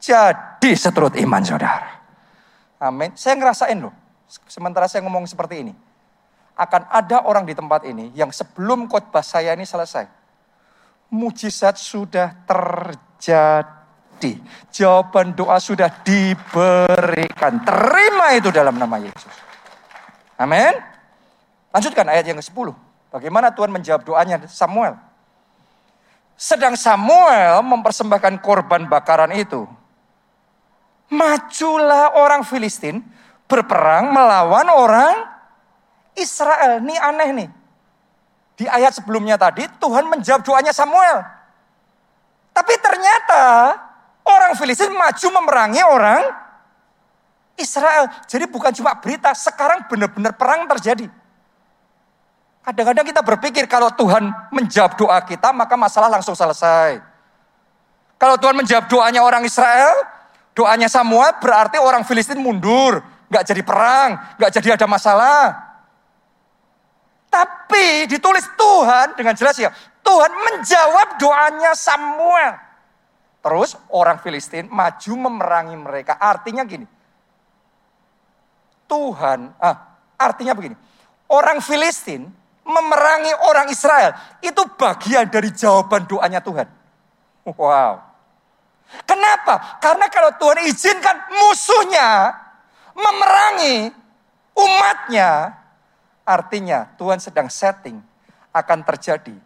Jadi 0.03 0.75
seturut 0.75 1.14
iman 1.14 1.43
saudara. 1.47 2.03
Amin. 2.83 3.14
Saya 3.14 3.38
ngerasain 3.38 3.79
loh. 3.79 3.95
Sementara 4.51 4.91
saya 4.91 5.07
ngomong 5.07 5.31
seperti 5.31 5.62
ini. 5.62 5.73
Akan 6.59 6.91
ada 6.91 7.23
orang 7.23 7.47
di 7.47 7.55
tempat 7.55 7.87
ini 7.87 8.11
yang 8.19 8.35
sebelum 8.35 8.91
khotbah 8.91 9.23
saya 9.23 9.55
ini 9.55 9.62
selesai. 9.62 10.11
Mujizat 11.14 11.79
sudah 11.79 12.35
terjadi 12.45 13.79
di 14.19 14.35
Jawaban 14.75 15.33
doa 15.33 15.62
sudah 15.62 16.03
diberikan. 16.03 17.62
Terima 17.62 18.35
itu 18.35 18.51
dalam 18.51 18.75
nama 18.75 18.99
Yesus. 18.99 19.31
Amin. 20.35 20.98
Lanjutkan 21.75 22.07
ayat 22.09 22.25
yang 22.29 22.39
ke-10. 22.41 22.73
Bagaimana 23.09 23.53
Tuhan 23.53 23.73
menjawab 23.73 24.03
doanya 24.05 24.45
Samuel? 24.49 24.97
Sedang 26.39 26.79
Samuel 26.79 27.65
mempersembahkan 27.65 28.41
korban 28.45 28.87
bakaran 28.87 29.33
itu. 29.35 29.67
Majulah 31.09 32.21
orang 32.21 32.45
Filistin 32.45 33.01
berperang 33.49 34.13
melawan 34.13 34.69
orang 34.69 35.25
Israel. 36.15 36.85
Ini 36.85 36.95
aneh 37.01 37.31
nih. 37.33 37.49
Di 38.59 38.65
ayat 38.69 38.93
sebelumnya 38.93 39.41
tadi 39.41 39.65
Tuhan 39.81 40.05
menjawab 40.07 40.45
doanya 40.45 40.73
Samuel. 40.75 41.25
Tapi 42.53 42.75
ternyata 42.83 43.45
Orang 44.29 44.53
Filistin 44.61 44.93
maju 44.93 45.29
memerangi 45.41 45.83
orang 45.89 46.23
Israel. 47.57 48.13
Jadi 48.29 48.45
bukan 48.45 48.77
cuma 48.77 48.93
berita, 49.01 49.33
sekarang 49.33 49.89
benar-benar 49.89 50.37
perang 50.37 50.69
terjadi. 50.77 51.09
Kadang-kadang 52.69 53.07
kita 53.09 53.25
berpikir 53.25 53.65
kalau 53.65 53.89
Tuhan 53.97 54.29
menjawab 54.53 54.93
doa 55.01 55.17
kita, 55.25 55.57
maka 55.57 55.73
masalah 55.73 56.13
langsung 56.13 56.37
selesai. 56.37 57.01
Kalau 58.21 58.37
Tuhan 58.37 58.53
menjawab 58.61 58.85
doanya 58.93 59.25
orang 59.25 59.41
Israel, 59.49 60.05
doanya 60.53 60.85
Samuel 60.85 61.33
berarti 61.41 61.81
orang 61.81 62.05
Filistin 62.05 62.37
mundur. 62.45 63.01
Gak 63.33 63.49
jadi 63.49 63.65
perang, 63.65 64.21
gak 64.37 64.53
jadi 64.53 64.77
ada 64.77 64.85
masalah. 64.85 65.57
Tapi 67.33 68.05
ditulis 68.05 68.45
Tuhan 68.53 69.17
dengan 69.17 69.33
jelas 69.33 69.57
ya, 69.57 69.73
Tuhan 70.05 70.29
menjawab 70.29 71.17
doanya 71.17 71.73
Samuel. 71.73 72.53
Terus 73.41 73.81
orang 73.89 74.21
Filistin 74.21 74.69
maju 74.69 75.13
memerangi 75.17 75.77
mereka. 75.81 76.21
Artinya 76.21 76.69
gini. 76.69 76.85
Tuhan, 78.85 79.57
ah, 79.57 80.05
artinya 80.21 80.53
begini. 80.53 80.77
Orang 81.33 81.65
Filistin 81.65 82.37
memerangi 82.69 83.33
orang 83.49 83.73
Israel. 83.73 84.13
Itu 84.45 84.69
bagian 84.77 85.33
dari 85.33 85.49
jawaban 85.51 86.05
doanya 86.05 86.45
Tuhan. 86.45 86.69
Wow. 87.49 88.05
Kenapa? 89.09 89.81
Karena 89.81 90.07
kalau 90.13 90.37
Tuhan 90.37 90.65
izinkan 90.69 91.17
musuhnya 91.33 92.33
memerangi 92.93 93.93
umatnya, 94.57 95.57
artinya 96.25 96.89
Tuhan 96.97 97.21
sedang 97.21 97.49
setting 97.49 98.01
akan 98.53 98.79
terjadi 98.85 99.37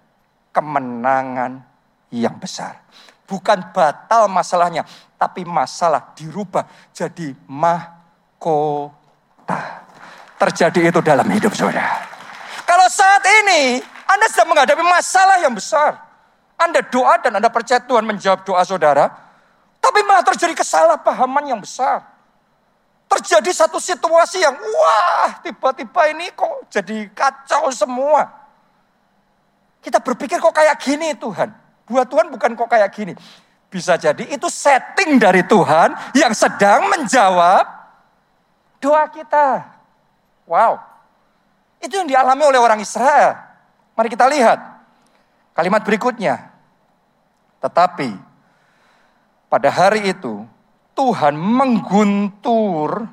kemenangan 0.54 1.62
yang 2.10 2.38
besar. 2.38 2.82
Bukan 3.26 3.72
batal 3.72 4.28
masalahnya, 4.28 4.84
tapi 5.16 5.46
masalah 5.46 6.12
dirubah 6.14 6.66
jadi 6.92 7.34
mahkota. 7.48 9.00
Terjadi 10.38 10.90
itu 10.90 11.00
dalam 11.00 11.26
hidup 11.30 11.54
saudara. 11.54 12.11
Saat 12.92 13.24
ini 13.24 13.80
Anda 14.04 14.28
sedang 14.28 14.52
menghadapi 14.52 14.84
masalah 14.84 15.40
yang 15.40 15.56
besar. 15.56 15.96
Anda 16.60 16.84
doa 16.84 17.16
dan 17.24 17.40
Anda 17.40 17.48
percaya 17.48 17.80
Tuhan 17.80 18.04
menjawab 18.04 18.44
doa 18.44 18.60
saudara. 18.68 19.08
Tapi 19.80 20.04
malah 20.04 20.20
terjadi 20.20 20.52
kesalahpahaman 20.52 21.48
yang 21.48 21.58
besar. 21.58 22.04
Terjadi 23.08 23.50
satu 23.52 23.80
situasi 23.80 24.44
yang 24.44 24.56
wah 24.56 25.40
tiba-tiba 25.40 26.12
ini 26.12 26.32
kok 26.36 26.68
jadi 26.68 27.08
kacau 27.16 27.72
semua. 27.72 28.28
Kita 29.80 29.98
berpikir 29.98 30.38
kok 30.38 30.52
kayak 30.52 30.76
gini 30.78 31.16
Tuhan. 31.16 31.48
Buat 31.88 32.06
Tuhan 32.12 32.28
bukan 32.28 32.50
kok 32.54 32.68
kayak 32.70 32.92
gini. 32.92 33.16
Bisa 33.72 33.96
jadi 33.96 34.28
itu 34.28 34.52
setting 34.52 35.16
dari 35.16 35.40
Tuhan 35.48 35.96
yang 36.12 36.36
sedang 36.36 36.92
menjawab 36.92 37.64
doa 38.84 39.08
kita. 39.08 39.64
Wow. 40.44 40.91
Itu 41.82 41.98
yang 41.98 42.06
dialami 42.06 42.46
oleh 42.46 42.60
orang 42.62 42.78
Israel. 42.78 43.34
Mari 43.98 44.08
kita 44.08 44.30
lihat. 44.30 44.58
Kalimat 45.52 45.82
berikutnya. 45.82 46.54
Tetapi 47.58 48.10
pada 49.50 49.68
hari 49.68 50.14
itu 50.14 50.46
Tuhan 50.94 51.34
mengguntur 51.36 53.04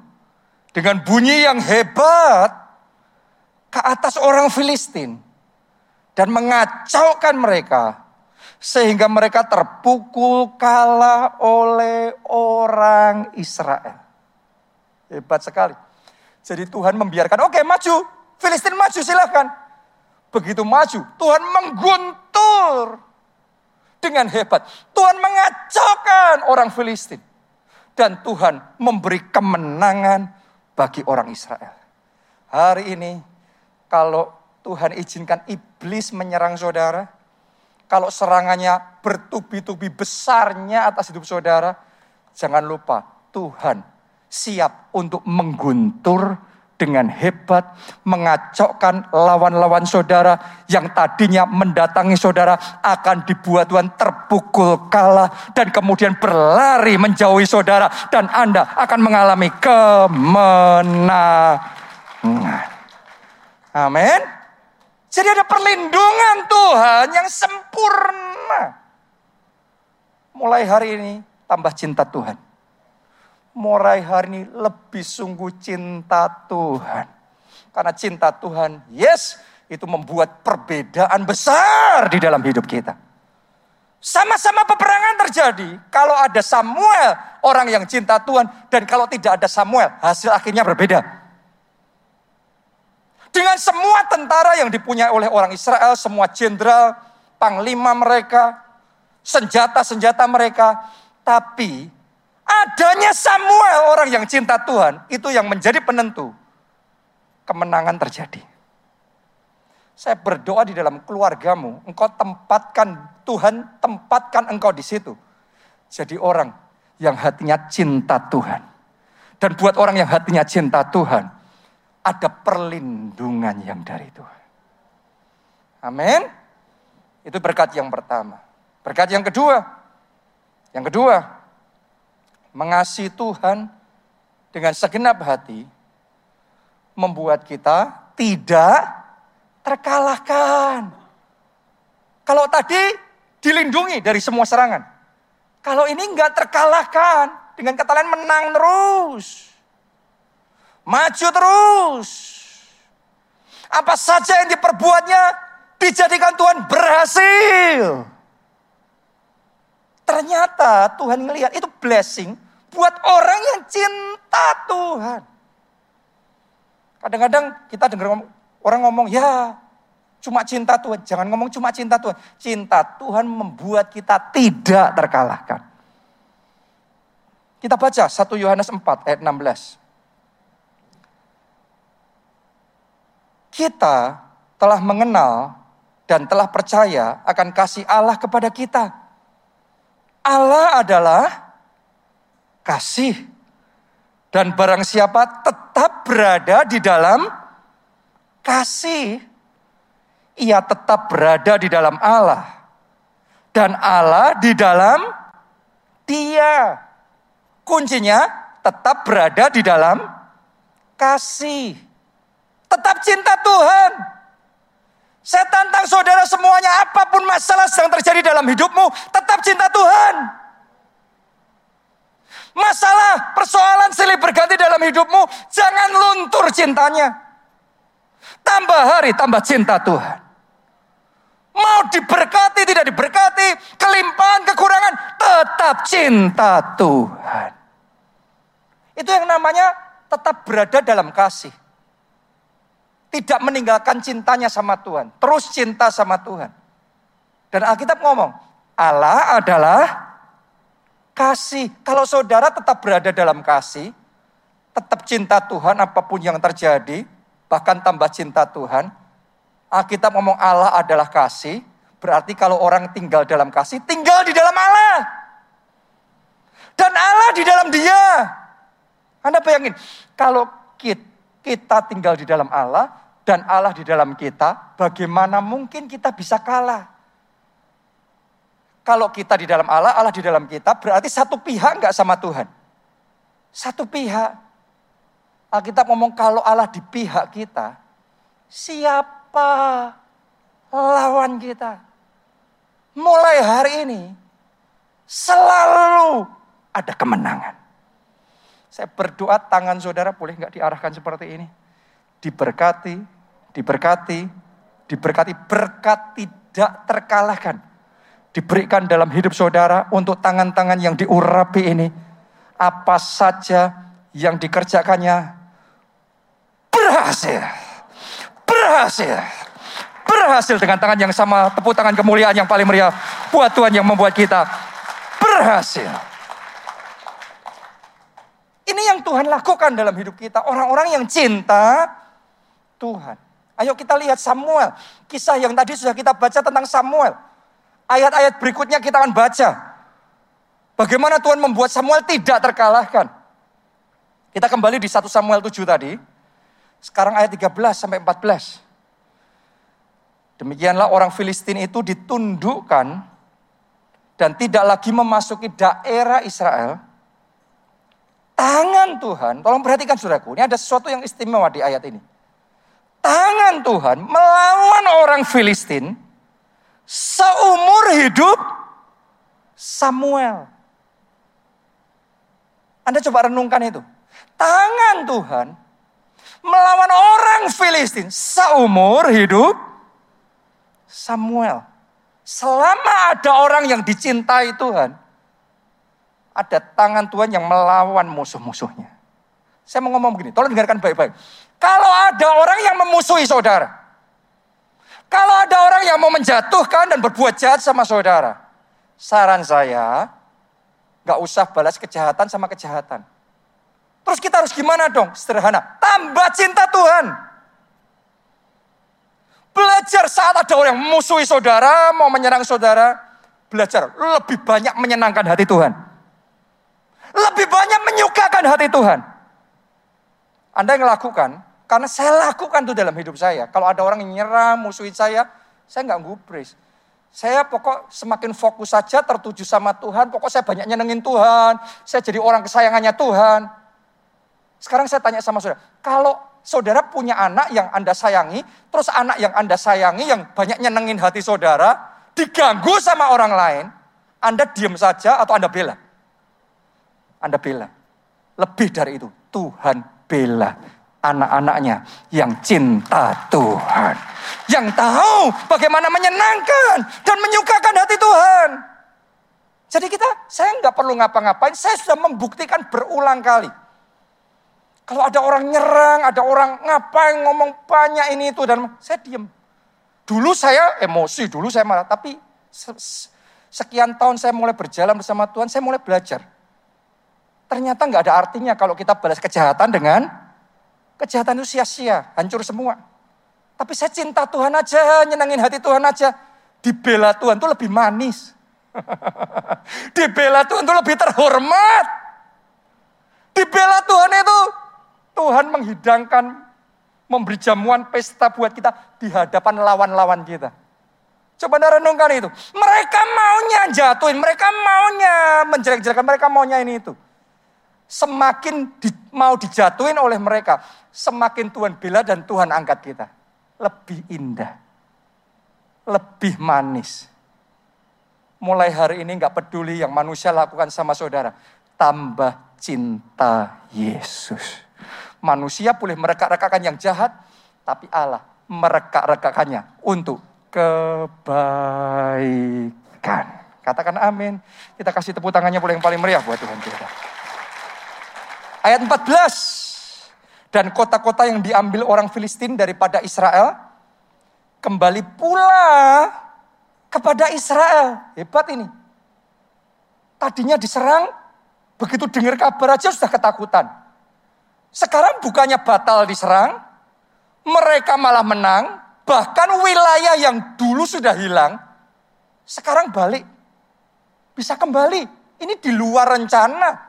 dengan 0.70 1.02
bunyi 1.02 1.50
yang 1.50 1.60
hebat 1.60 2.54
ke 3.74 3.80
atas 3.82 4.16
orang 4.16 4.48
Filistin 4.54 5.18
dan 6.14 6.30
mengacaukan 6.30 7.36
mereka 7.36 7.84
sehingga 8.60 9.08
mereka 9.08 9.48
terpukul 9.48 10.56
kalah 10.60 11.40
oleh 11.40 12.12
orang 12.30 13.34
Israel. 13.40 14.00
Hebat 15.10 15.42
sekali. 15.42 15.76
Jadi 16.44 16.68
Tuhan 16.68 16.96
membiarkan, 16.96 17.50
oke 17.50 17.60
maju, 17.64 18.19
Filistin 18.40 18.74
maju 18.74 19.00
silahkan. 19.04 19.48
Begitu 20.32 20.64
maju, 20.64 21.00
Tuhan 21.20 21.44
mengguntur 21.44 23.04
dengan 24.00 24.32
hebat. 24.32 24.64
Tuhan 24.96 25.20
mengacaukan 25.20 26.38
orang 26.48 26.72
Filistin. 26.72 27.20
Dan 27.94 28.24
Tuhan 28.24 28.80
memberi 28.80 29.28
kemenangan 29.28 30.32
bagi 30.72 31.04
orang 31.04 31.28
Israel. 31.36 31.76
Hari 32.48 32.96
ini, 32.96 33.20
kalau 33.92 34.32
Tuhan 34.64 34.96
izinkan 34.96 35.44
iblis 35.52 36.16
menyerang 36.16 36.56
saudara, 36.56 37.12
kalau 37.92 38.08
serangannya 38.08 39.04
bertubi-tubi 39.04 39.92
besarnya 39.92 40.88
atas 40.88 41.12
hidup 41.12 41.28
saudara, 41.28 41.76
jangan 42.32 42.64
lupa 42.64 43.04
Tuhan 43.36 43.84
siap 44.30 44.94
untuk 44.96 45.26
mengguntur 45.28 46.38
dengan 46.80 47.12
hebat, 47.12 47.76
mengacaukan 48.08 49.12
lawan-lawan 49.12 49.84
saudara 49.84 50.64
yang 50.72 50.88
tadinya 50.96 51.44
mendatangi 51.44 52.16
saudara 52.16 52.56
akan 52.80 53.28
dibuat 53.28 53.68
Tuhan 53.68 53.92
terpukul 54.00 54.88
kalah 54.88 55.28
dan 55.52 55.76
kemudian 55.76 56.16
berlari 56.16 56.96
menjauhi 56.96 57.44
saudara 57.44 57.92
dan 58.08 58.32
Anda 58.32 58.64
akan 58.80 59.00
mengalami 59.04 59.52
kemenangan. 59.60 61.60
Amin. 63.76 64.22
Jadi 65.12 65.28
ada 65.28 65.44
perlindungan 65.44 66.48
Tuhan 66.48 67.08
yang 67.12 67.28
sempurna. 67.28 68.80
Mulai 70.32 70.64
hari 70.64 70.96
ini 70.96 71.20
tambah 71.44 71.76
cinta 71.76 72.08
Tuhan. 72.08 72.49
Mulai 73.54 74.00
hari 74.06 74.28
ini 74.30 74.42
lebih 74.54 75.02
sungguh 75.02 75.52
cinta 75.58 76.30
Tuhan. 76.48 77.06
Karena 77.74 77.94
cinta 77.94 78.30
Tuhan, 78.34 78.82
yes, 78.94 79.38
itu 79.70 79.86
membuat 79.86 80.42
perbedaan 80.42 81.22
besar 81.26 82.10
di 82.10 82.18
dalam 82.18 82.42
hidup 82.42 82.66
kita. 82.66 82.98
Sama-sama 84.00 84.64
peperangan 84.64 85.16
terjadi. 85.28 85.70
Kalau 85.92 86.16
ada 86.16 86.40
Samuel, 86.40 87.20
orang 87.44 87.68
yang 87.68 87.84
cinta 87.84 88.16
Tuhan. 88.24 88.48
Dan 88.72 88.88
kalau 88.88 89.06
tidak 89.12 89.36
ada 89.36 89.48
Samuel, 89.52 89.92
hasil 90.00 90.32
akhirnya 90.32 90.64
berbeda. 90.64 91.04
Dengan 93.30 93.60
semua 93.60 94.08
tentara 94.10 94.58
yang 94.58 94.72
dipunyai 94.72 95.12
oleh 95.12 95.28
orang 95.28 95.52
Israel, 95.52 95.94
semua 96.00 96.32
jenderal, 96.32 96.96
panglima 97.38 97.92
mereka, 97.94 98.58
senjata-senjata 99.22 100.26
mereka. 100.32 100.80
Tapi 101.28 101.92
adanya 102.50 103.14
Samuel 103.14 103.94
orang 103.94 104.10
yang 104.10 104.26
cinta 104.26 104.58
Tuhan, 104.66 105.06
itu 105.08 105.30
yang 105.30 105.46
menjadi 105.46 105.78
penentu. 105.86 106.34
Kemenangan 107.46 107.98
terjadi. 107.98 108.42
Saya 110.00 110.16
berdoa 110.16 110.64
di 110.64 110.72
dalam 110.72 111.04
keluargamu, 111.04 111.84
engkau 111.84 112.08
tempatkan, 112.16 113.20
Tuhan 113.28 113.82
tempatkan 113.84 114.48
engkau 114.48 114.72
di 114.72 114.82
situ. 114.82 115.12
Jadi 115.92 116.16
orang 116.16 116.54
yang 117.02 117.18
hatinya 117.20 117.68
cinta 117.68 118.16
Tuhan. 118.32 118.62
Dan 119.40 119.56
buat 119.56 119.76
orang 119.80 120.00
yang 120.00 120.08
hatinya 120.08 120.44
cinta 120.44 120.84
Tuhan, 120.88 121.26
ada 122.04 122.30
perlindungan 122.32 123.56
yang 123.64 123.84
dari 123.84 124.08
Tuhan. 124.12 124.40
Amin. 125.84 126.28
Itu 127.24 127.40
berkat 127.40 127.76
yang 127.76 127.88
pertama. 127.88 128.40
Berkat 128.84 129.12
yang 129.12 129.24
kedua. 129.24 129.64
Yang 130.76 130.92
kedua, 130.92 131.39
mengasihi 132.60 133.08
Tuhan 133.08 133.72
dengan 134.52 134.76
segenap 134.76 135.24
hati 135.24 135.64
membuat 136.92 137.48
kita 137.48 138.12
tidak 138.20 138.84
terkalahkan. 139.64 140.92
Kalau 142.28 142.46
tadi 142.52 143.00
dilindungi 143.40 144.04
dari 144.04 144.20
semua 144.20 144.44
serangan. 144.44 144.84
Kalau 145.64 145.88
ini 145.88 146.04
nggak 146.04 146.36
terkalahkan. 146.36 147.56
Dengan 147.56 147.76
kata 147.76 147.92
lain 147.92 148.12
menang 148.12 148.46
terus. 148.56 149.52
Maju 150.84 151.28
terus. 151.32 152.10
Apa 153.72 153.96
saja 153.96 154.44
yang 154.44 154.50
diperbuatnya 154.52 155.22
dijadikan 155.80 156.36
Tuhan 156.36 156.58
berhasil. 156.68 158.08
Ternyata 160.08 160.96
Tuhan 161.00 161.20
melihat 161.24 161.52
itu 161.54 161.68
blessing 161.80 162.49
buat 162.70 162.96
orang 163.02 163.42
yang 163.54 163.62
cinta 163.66 164.46
Tuhan. 164.70 165.22
Kadang-kadang 167.00 167.46
kita 167.72 167.86
dengar 167.90 168.22
orang 168.62 168.82
ngomong, 168.86 169.08
ya 169.10 169.56
cuma 170.20 170.44
cinta 170.44 170.76
Tuhan. 170.78 171.00
Jangan 171.04 171.28
ngomong 171.32 171.50
cuma 171.50 171.72
cinta 171.72 171.98
Tuhan. 171.98 172.16
Cinta 172.38 172.84
Tuhan 172.84 173.26
membuat 173.26 173.90
kita 173.90 174.20
tidak 174.32 174.94
terkalahkan. 174.96 175.70
Kita 177.60 177.76
baca 177.76 178.08
1 178.08 178.40
Yohanes 178.40 178.72
4 178.72 178.80
ayat 179.08 179.20
16. 179.20 179.76
Kita 183.52 184.16
telah 184.56 184.80
mengenal 184.80 185.60
dan 186.08 186.24
telah 186.24 186.48
percaya 186.48 187.20
akan 187.28 187.52
kasih 187.52 187.84
Allah 187.84 188.16
kepada 188.16 188.48
kita. 188.48 188.96
Allah 190.24 190.80
adalah 190.80 191.49
kasih. 192.70 193.18
Dan 194.30 194.54
barang 194.54 194.86
siapa 194.86 195.42
tetap 195.42 196.06
berada 196.06 196.62
di 196.70 196.78
dalam 196.78 197.26
kasih, 198.46 199.18
ia 200.38 200.62
tetap 200.62 201.10
berada 201.10 201.58
di 201.58 201.66
dalam 201.66 201.98
Allah. 201.98 202.46
Dan 203.50 203.74
Allah 203.74 204.38
di 204.38 204.54
dalam 204.54 205.02
dia. 206.06 206.86
Kuncinya 207.66 208.26
tetap 208.62 209.02
berada 209.02 209.50
di 209.50 209.66
dalam 209.66 209.98
kasih. 210.94 211.74
Tetap 212.70 213.02
cinta 213.02 213.34
Tuhan. 213.42 213.92
Saya 215.26 215.46
tantang 215.50 215.86
saudara 215.86 216.26
semuanya, 216.26 216.86
apa 216.86 217.06
pun 217.10 217.22
masalah 217.26 217.70
sedang 217.70 217.94
terjadi 217.98 218.34
dalam 218.34 218.46
hidupmu, 218.46 218.90
tetap 219.14 219.42
cinta 219.46 219.70
Tuhan. 219.70 220.16
Masalah, 222.58 223.38
persoalan 223.38 223.94
silih 223.94 224.18
berganti 224.18 224.58
dalam 224.58 224.82
hidupmu, 224.82 225.22
jangan 225.54 225.90
luntur 225.94 226.50
cintanya. 226.50 227.14
Tambah 228.42 228.82
hari, 228.98 229.14
tambah 229.14 229.42
cinta 229.46 229.78
Tuhan. 229.80 230.18
Mau 231.54 231.80
diberkati, 231.92 232.62
tidak 232.64 232.88
diberkati, 232.88 233.48
kelimpahan, 233.76 234.42
kekurangan, 234.48 234.94
tetap 235.20 235.76
cinta 235.86 236.52
Tuhan. 236.80 237.52
Itu 238.96 239.10
yang 239.10 239.28
namanya 239.28 239.76
tetap 240.08 240.48
berada 240.48 240.80
dalam 240.82 241.12
kasih. 241.12 241.52
Tidak 243.10 243.40
meninggalkan 243.42 244.00
cintanya 244.00 244.48
sama 244.48 244.78
Tuhan. 244.80 245.10
Terus 245.18 245.50
cinta 245.50 245.90
sama 245.90 246.22
Tuhan. 246.22 246.54
Dan 247.50 247.62
Alkitab 247.66 247.98
ngomong, 247.98 248.30
Allah 248.78 249.42
adalah 249.42 250.09
kasih. 251.20 251.68
Kalau 251.84 252.08
saudara 252.08 252.48
tetap 252.48 252.80
berada 252.80 253.12
dalam 253.12 253.44
kasih, 253.44 253.92
tetap 254.72 255.04
cinta 255.04 255.44
Tuhan 255.44 255.76
apa 255.76 256.00
pun 256.08 256.24
yang 256.24 256.40
terjadi, 256.40 257.04
bahkan 257.52 257.84
tambah 257.84 258.08
cinta 258.08 258.48
Tuhan. 258.48 258.88
Alkitab 259.68 260.16
ngomong 260.16 260.40
Allah 260.40 260.80
adalah 260.80 261.12
kasih, 261.12 261.60
berarti 262.00 262.32
kalau 262.40 262.56
orang 262.64 262.96
tinggal 262.96 263.28
dalam 263.28 263.52
kasih, 263.52 263.84
tinggal 263.84 264.24
di 264.24 264.32
dalam 264.32 264.56
Allah. 264.56 264.98
Dan 266.80 266.96
Allah 266.96 267.30
di 267.36 267.44
dalam 267.44 267.68
dia. 267.68 268.04
Anda 269.20 269.44
bayangin, 269.44 269.76
kalau 270.16 270.48
kita 271.44 271.84
tinggal 271.92 272.16
di 272.16 272.24
dalam 272.24 272.48
Allah, 272.48 272.88
dan 273.28 273.44
Allah 273.46 273.76
di 273.76 273.84
dalam 273.84 274.16
kita, 274.16 274.80
bagaimana 274.80 275.44
mungkin 275.44 275.92
kita 275.92 276.16
bisa 276.16 276.40
kalah? 276.40 276.99
Kalau 278.90 279.14
kita 279.14 279.38
di 279.38 279.46
dalam 279.46 279.70
Allah, 279.70 279.94
Allah 279.94 280.10
di 280.10 280.18
dalam 280.18 280.50
kita, 280.50 280.74
berarti 280.74 281.06
satu 281.14 281.38
pihak 281.38 281.78
enggak 281.78 281.94
sama 281.94 282.18
Tuhan. 282.18 282.50
Satu 283.54 283.86
pihak. 283.86 284.34
Alkitab 285.54 285.86
ngomong 285.94 286.18
kalau 286.18 286.42
Allah 286.42 286.66
di 286.66 286.82
pihak 286.82 287.30
kita, 287.30 287.78
siapa 288.50 289.94
lawan 290.74 291.38
kita? 291.38 291.86
Mulai 292.98 293.38
hari 293.46 293.74
ini, 293.86 294.02
selalu 295.06 296.26
ada 296.74 296.94
kemenangan. 296.98 297.54
Saya 298.74 298.90
berdoa 298.90 299.38
tangan 299.38 299.78
saudara 299.78 300.18
boleh 300.18 300.34
nggak 300.34 300.58
diarahkan 300.58 300.98
seperti 300.98 301.30
ini? 301.30 301.46
Diberkati, 302.26 302.98
diberkati, 303.54 304.26
diberkati 304.90 305.34
berkat 305.46 306.18
tidak 306.18 306.72
terkalahkan. 306.90 307.69
Diberikan 308.30 308.86
dalam 308.86 309.10
hidup 309.10 309.34
saudara 309.34 309.90
untuk 309.90 310.22
tangan-tangan 310.22 310.78
yang 310.78 310.94
diurapi 310.94 311.62
ini. 311.66 311.88
Apa 312.60 313.00
saja 313.02 313.74
yang 314.14 314.38
dikerjakannya 314.38 315.34
berhasil. 316.70 317.42
Berhasil. 318.46 319.16
Berhasil 320.06 320.58
dengan 320.58 320.82
tangan 320.82 321.00
yang 321.00 321.14
sama, 321.14 321.54
tepuk 321.54 321.74
tangan 321.78 321.94
kemuliaan 321.94 322.34
yang 322.34 322.50
paling 322.50 322.66
meriah. 322.66 322.94
Buat 323.30 323.54
Tuhan 323.54 323.74
yang 323.74 323.86
membuat 323.86 324.14
kita 324.14 324.46
berhasil. 325.22 325.90
Ini 328.66 328.82
yang 328.94 329.00
Tuhan 329.02 329.26
lakukan 329.26 329.74
dalam 329.74 329.94
hidup 329.98 330.14
kita. 330.18 330.46
Orang-orang 330.46 330.94
yang 330.94 331.06
cinta 331.10 331.90
Tuhan. 332.78 333.18
Ayo 333.60 333.74
kita 333.76 333.98
lihat 333.98 334.22
Samuel. 334.22 334.72
Kisah 335.10 335.36
yang 335.42 335.52
tadi 335.52 335.74
sudah 335.76 335.92
kita 335.92 336.14
baca 336.14 336.40
tentang 336.40 336.66
Samuel. 336.66 337.29
Ayat-ayat 337.90 338.38
berikutnya 338.38 338.78
kita 338.78 339.02
akan 339.02 339.12
baca. 339.12 339.50
Bagaimana 340.78 341.18
Tuhan 341.18 341.42
membuat 341.42 341.74
Samuel 341.74 342.06
tidak 342.06 342.38
terkalahkan. 342.40 343.10
Kita 344.30 344.46
kembali 344.46 344.78
di 344.78 344.86
1 344.86 345.10
Samuel 345.10 345.42
7 345.42 345.66
tadi. 345.66 345.98
Sekarang 346.80 347.18
ayat 347.18 347.34
13 347.34 347.50
sampai 347.74 347.98
14. 348.00 348.62
Demikianlah 350.40 350.94
orang 350.94 351.12
Filistin 351.12 351.60
itu 351.60 351.84
ditundukkan 351.84 352.88
dan 354.16 354.30
tidak 354.40 354.64
lagi 354.64 354.94
memasuki 354.94 355.52
daerah 355.52 356.24
Israel. 356.24 356.80
Tangan 358.40 359.04
Tuhan, 359.04 359.44
tolong 359.44 359.60
perhatikan 359.60 360.00
saudaraku, 360.00 360.32
ini 360.38 360.48
ada 360.48 360.56
sesuatu 360.56 360.88
yang 360.88 361.04
istimewa 361.04 361.52
di 361.52 361.60
ayat 361.60 361.84
ini 361.84 362.00
tangan 363.04 363.64
Tuhan 363.64 363.98
melawan 364.04 364.86
orang 365.04 365.22
Filistin 365.26 365.96
seumur 366.90 367.94
hidup 367.94 368.40
Samuel. 369.54 370.50
Anda 372.82 372.98
coba 373.06 373.30
renungkan 373.30 373.62
itu. 373.62 373.82
Tangan 374.34 375.06
Tuhan 375.06 375.48
melawan 376.42 376.90
orang 376.90 377.42
Filistin 377.54 378.10
seumur 378.10 379.06
hidup 379.14 379.54
Samuel. 380.90 381.62
Selama 382.26 383.14
ada 383.14 383.32
orang 383.46 383.70
yang 383.70 383.82
dicintai 383.86 384.58
Tuhan, 384.58 384.98
ada 386.34 386.58
tangan 386.62 387.06
Tuhan 387.10 387.30
yang 387.30 387.46
melawan 387.46 388.10
musuh-musuhnya. 388.10 388.90
Saya 389.66 389.86
mau 389.86 389.94
ngomong 389.94 390.18
begini, 390.18 390.34
tolong 390.34 390.50
dengarkan 390.50 390.82
baik-baik. 390.82 391.14
Kalau 391.62 391.92
ada 392.10 392.28
orang 392.42 392.60
yang 392.66 392.76
memusuhi 392.82 393.30
saudara. 393.30 393.79
Kalau 395.10 395.36
ada 395.42 395.58
orang 395.66 395.84
yang 395.90 395.98
mau 395.98 396.14
menjatuhkan 396.14 396.94
dan 396.94 397.02
berbuat 397.02 397.34
jahat 397.34 397.66
sama 397.66 397.82
saudara. 397.82 398.38
Saran 398.94 399.42
saya, 399.42 400.06
gak 401.02 401.18
usah 401.18 401.50
balas 401.50 401.82
kejahatan 401.82 402.30
sama 402.30 402.46
kejahatan. 402.46 403.02
Terus 404.06 404.20
kita 404.22 404.46
harus 404.46 404.54
gimana 404.54 404.86
dong? 404.88 405.10
Sederhana, 405.18 405.82
tambah 405.82 406.30
cinta 406.38 406.70
Tuhan. 406.70 407.06
Belajar 409.50 410.06
saat 410.06 410.38
ada 410.38 410.54
orang 410.54 410.78
yang 410.78 410.82
memusuhi 410.86 411.26
saudara, 411.26 411.90
mau 411.98 412.08
menyerang 412.14 412.46
saudara. 412.46 412.96
Belajar 413.50 413.90
lebih 413.98 414.38
banyak 414.46 414.78
menyenangkan 414.78 415.26
hati 415.26 415.42
Tuhan. 415.50 415.74
Lebih 417.10 417.50
banyak 417.50 417.82
menyukakan 417.90 418.46
hati 418.46 418.70
Tuhan. 418.70 419.02
Anda 420.54 420.78
yang 420.78 420.86
melakukan, 420.86 421.42
karena 421.70 421.86
saya 421.86 422.34
lakukan 422.34 422.66
itu 422.66 422.74
dalam 422.74 422.98
hidup 422.98 423.14
saya. 423.14 423.46
Kalau 423.46 423.70
ada 423.70 423.86
orang 423.86 424.02
yang 424.02 424.26
nyerang, 424.26 424.58
musuhin 424.58 424.90
saya, 424.90 425.30
saya 425.70 425.86
nggak 425.86 426.02
gubris. 426.02 426.58
Saya 427.14 427.46
pokok 427.46 427.94
semakin 427.94 428.34
fokus 428.34 428.74
saja 428.74 429.06
tertuju 429.06 429.46
sama 429.46 429.78
Tuhan. 429.78 430.10
Pokok 430.10 430.34
saya 430.34 430.42
banyak 430.42 430.66
nyenengin 430.66 430.98
Tuhan. 431.06 431.62
Saya 431.86 432.02
jadi 432.02 432.18
orang 432.18 432.42
kesayangannya 432.42 432.90
Tuhan. 432.98 433.40
Sekarang 434.58 434.90
saya 434.90 434.98
tanya 434.98 435.22
sama 435.22 435.38
saudara. 435.38 435.62
Kalau 435.86 436.18
saudara 436.42 436.82
punya 436.90 437.14
anak 437.14 437.54
yang 437.54 437.70
Anda 437.70 437.94
sayangi. 437.94 438.42
Terus 438.74 438.90
anak 438.90 439.22
yang 439.22 439.34
Anda 439.38 439.54
sayangi 439.54 440.10
yang 440.10 440.26
banyak 440.34 440.58
nyenengin 440.58 440.98
hati 440.98 441.22
saudara. 441.22 442.02
diganggu 442.18 442.76
sama 442.84 443.16
orang 443.16 443.32
lain, 443.32 443.66
Anda 444.20 444.44
diam 444.52 444.76
saja 444.76 445.24
atau 445.24 445.40
Anda 445.40 445.48
bela? 445.48 445.72
Anda 447.24 447.40
bela. 447.40 447.64
Lebih 448.36 448.76
dari 448.76 449.00
itu, 449.00 449.08
Tuhan 449.32 449.80
bela 450.04 450.79
anak-anaknya 451.00 451.84
yang 452.12 452.32
cinta 452.44 453.16
Tuhan. 453.32 453.96
Yang 454.52 454.76
tahu 454.76 455.32
bagaimana 455.48 455.88
menyenangkan 455.88 456.78
dan 457.06 457.18
menyukakan 457.18 457.76
hati 457.80 457.96
Tuhan. 457.96 458.50
Jadi 459.70 459.86
kita, 459.86 460.08
saya 460.26 460.58
nggak 460.60 460.74
perlu 460.74 460.98
ngapa-ngapain, 460.98 461.54
saya 461.54 461.78
sudah 461.78 462.10
membuktikan 462.10 462.66
berulang 462.74 463.22
kali. 463.22 463.50
Kalau 464.90 465.06
ada 465.06 465.22
orang 465.22 465.46
nyerang, 465.46 466.02
ada 466.02 466.22
orang 466.26 466.58
ngapain 466.66 467.22
ngomong 467.22 467.70
banyak 467.70 468.18
ini 468.18 468.34
itu 468.34 468.42
dan 468.50 468.66
saya 468.82 468.98
diem. 469.06 469.30
Dulu 470.10 470.34
saya 470.34 470.82
emosi, 470.82 471.30
dulu 471.30 471.54
saya 471.54 471.62
marah, 471.62 471.86
tapi 471.86 472.18
sekian 473.54 473.94
tahun 473.94 474.18
saya 474.18 474.34
mulai 474.34 474.58
berjalan 474.58 474.98
bersama 474.98 475.30
Tuhan, 475.30 475.46
saya 475.46 475.62
mulai 475.62 475.78
belajar. 475.78 476.26
Ternyata 477.46 477.86
nggak 477.86 478.10
ada 478.10 478.14
artinya 478.18 478.58
kalau 478.58 478.74
kita 478.74 478.98
balas 478.98 479.22
kejahatan 479.22 479.70
dengan 479.70 480.10
kejahatan 481.00 481.40
itu 481.40 481.56
sia-sia, 481.56 482.12
hancur 482.20 482.44
semua. 482.44 482.76
Tapi 483.56 483.72
saya 483.76 483.92
cinta 483.92 484.28
Tuhan 484.28 484.52
aja, 484.52 485.08
nyenangin 485.08 485.40
hati 485.40 485.60
Tuhan 485.64 485.84
aja. 485.84 486.12
Dibela 486.60 487.16
Tuhan 487.16 487.40
itu 487.40 487.48
lebih 487.48 487.70
manis. 487.72 488.36
Dibela 489.96 490.44
Tuhan 490.44 490.64
itu 490.68 490.76
lebih 490.76 490.96
terhormat. 491.00 491.86
Dibela 493.32 493.80
Tuhan 493.88 494.12
itu 494.16 494.40
Tuhan 495.16 495.46
menghidangkan, 495.52 496.26
memberi 497.08 497.38
jamuan 497.40 497.88
pesta 497.88 498.32
buat 498.32 498.52
kita 498.52 499.00
di 499.00 499.08
hadapan 499.08 499.60
lawan-lawan 499.64 500.24
kita. 500.28 500.52
Coba 501.40 501.56
anda 501.56 501.80
renungkan 501.80 502.12
itu. 502.12 502.28
Mereka 502.52 503.02
maunya 503.16 503.62
jatuhin, 503.72 504.20
mereka 504.20 504.52
maunya 504.52 505.16
menjelek-jelekan, 505.48 506.04
mereka 506.04 506.28
maunya 506.28 506.60
ini 506.60 506.84
itu. 506.84 506.92
Semakin 507.90 508.78
di, 508.78 508.94
mau 509.10 509.34
dijatuhin 509.34 509.98
oleh 509.98 510.22
mereka, 510.22 510.62
semakin 510.94 511.50
Tuhan 511.50 511.74
bela 511.82 512.06
dan 512.06 512.22
Tuhan 512.22 512.54
angkat 512.54 512.86
kita. 512.86 513.10
Lebih 513.58 514.06
indah, 514.14 514.54
lebih 515.90 516.38
manis. 516.38 517.10
Mulai 518.38 518.70
hari 518.70 519.02
ini 519.02 519.18
nggak 519.18 519.34
peduli 519.34 519.82
yang 519.82 519.90
manusia 519.90 520.30
lakukan 520.30 520.70
sama 520.70 520.94
saudara. 520.94 521.34
Tambah 521.82 522.62
cinta 522.62 523.66
Yesus. 523.74 524.62
Manusia 525.18 525.74
boleh 525.74 525.98
merekak-rekakan 525.98 526.62
yang 526.62 526.78
jahat, 526.78 527.10
tapi 527.66 527.90
Allah 527.90 528.22
merekak-rekakannya 528.46 529.82
untuk 529.82 530.22
kebaikan. 530.54 531.66
Katakan 533.66 533.98
amin. 533.98 534.38
Kita 534.78 534.94
kasih 534.94 535.18
tepuk 535.18 535.34
tangannya 535.34 535.58
boleh 535.58 535.74
yang 535.74 535.84
paling 535.84 535.98
meriah 535.98 536.22
buat 536.22 536.38
Tuhan 536.38 536.62
kita. 536.62 536.86
Ayat 538.60 538.84
14. 538.84 540.50
Dan 540.50 540.74
kota-kota 540.74 541.30
yang 541.30 541.46
diambil 541.46 541.86
orang 541.86 542.10
Filistin 542.10 542.58
daripada 542.58 543.00
Israel 543.06 543.54
kembali 544.60 545.02
pula 545.16 546.10
kepada 546.90 547.30
Israel. 547.32 548.14
Hebat 548.18 548.50
ini. 548.50 548.66
Tadinya 550.20 550.60
diserang, 550.60 551.08
begitu 551.80 552.10
dengar 552.10 552.36
kabar 552.36 552.76
aja 552.76 552.92
sudah 552.92 553.08
ketakutan. 553.08 553.70
Sekarang 554.74 555.22
bukannya 555.24 555.62
batal 555.62 556.04
diserang, 556.10 556.60
mereka 557.46 557.96
malah 557.96 558.26
menang, 558.26 558.84
bahkan 559.06 559.48
wilayah 559.64 560.20
yang 560.20 560.60
dulu 560.60 560.84
sudah 560.84 561.16
hilang, 561.16 561.56
sekarang 562.44 562.90
balik. 562.90 563.24
Bisa 564.34 564.58
kembali. 564.58 565.06
Ini 565.40 565.54
di 565.62 565.72
luar 565.72 566.10
rencana. 566.18 566.89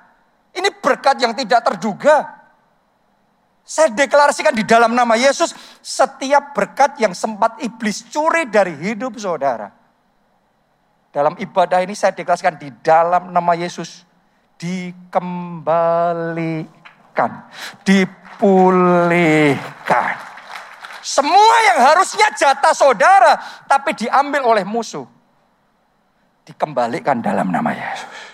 Ini 0.55 0.71
berkat 0.83 1.23
yang 1.23 1.35
tidak 1.35 1.65
terduga. 1.67 2.39
Saya 3.63 3.95
deklarasikan 3.95 4.51
di 4.51 4.67
dalam 4.67 4.99
nama 4.99 5.15
Yesus, 5.15 5.55
setiap 5.79 6.51
berkat 6.57 6.99
yang 6.99 7.15
sempat 7.15 7.63
iblis 7.63 8.03
curi 8.11 8.51
dari 8.51 8.75
hidup 8.75 9.15
saudara. 9.15 9.71
Dalam 11.15 11.39
ibadah 11.39 11.79
ini 11.83 11.95
saya 11.95 12.11
deklarasikan 12.11 12.59
di 12.59 12.75
dalam 12.83 13.31
nama 13.31 13.55
Yesus, 13.55 14.03
dikembali 14.59 16.81
dipulihkan. 17.85 20.15
Semua 21.01 21.55
yang 21.73 21.81
harusnya 21.81 22.29
jatah 22.37 22.77
saudara, 22.77 23.41
tapi 23.65 23.97
diambil 23.97 24.45
oleh 24.45 24.69
musuh. 24.69 25.09
Dikembalikan 26.45 27.25
dalam 27.25 27.49
nama 27.49 27.73
Yesus. 27.73 28.30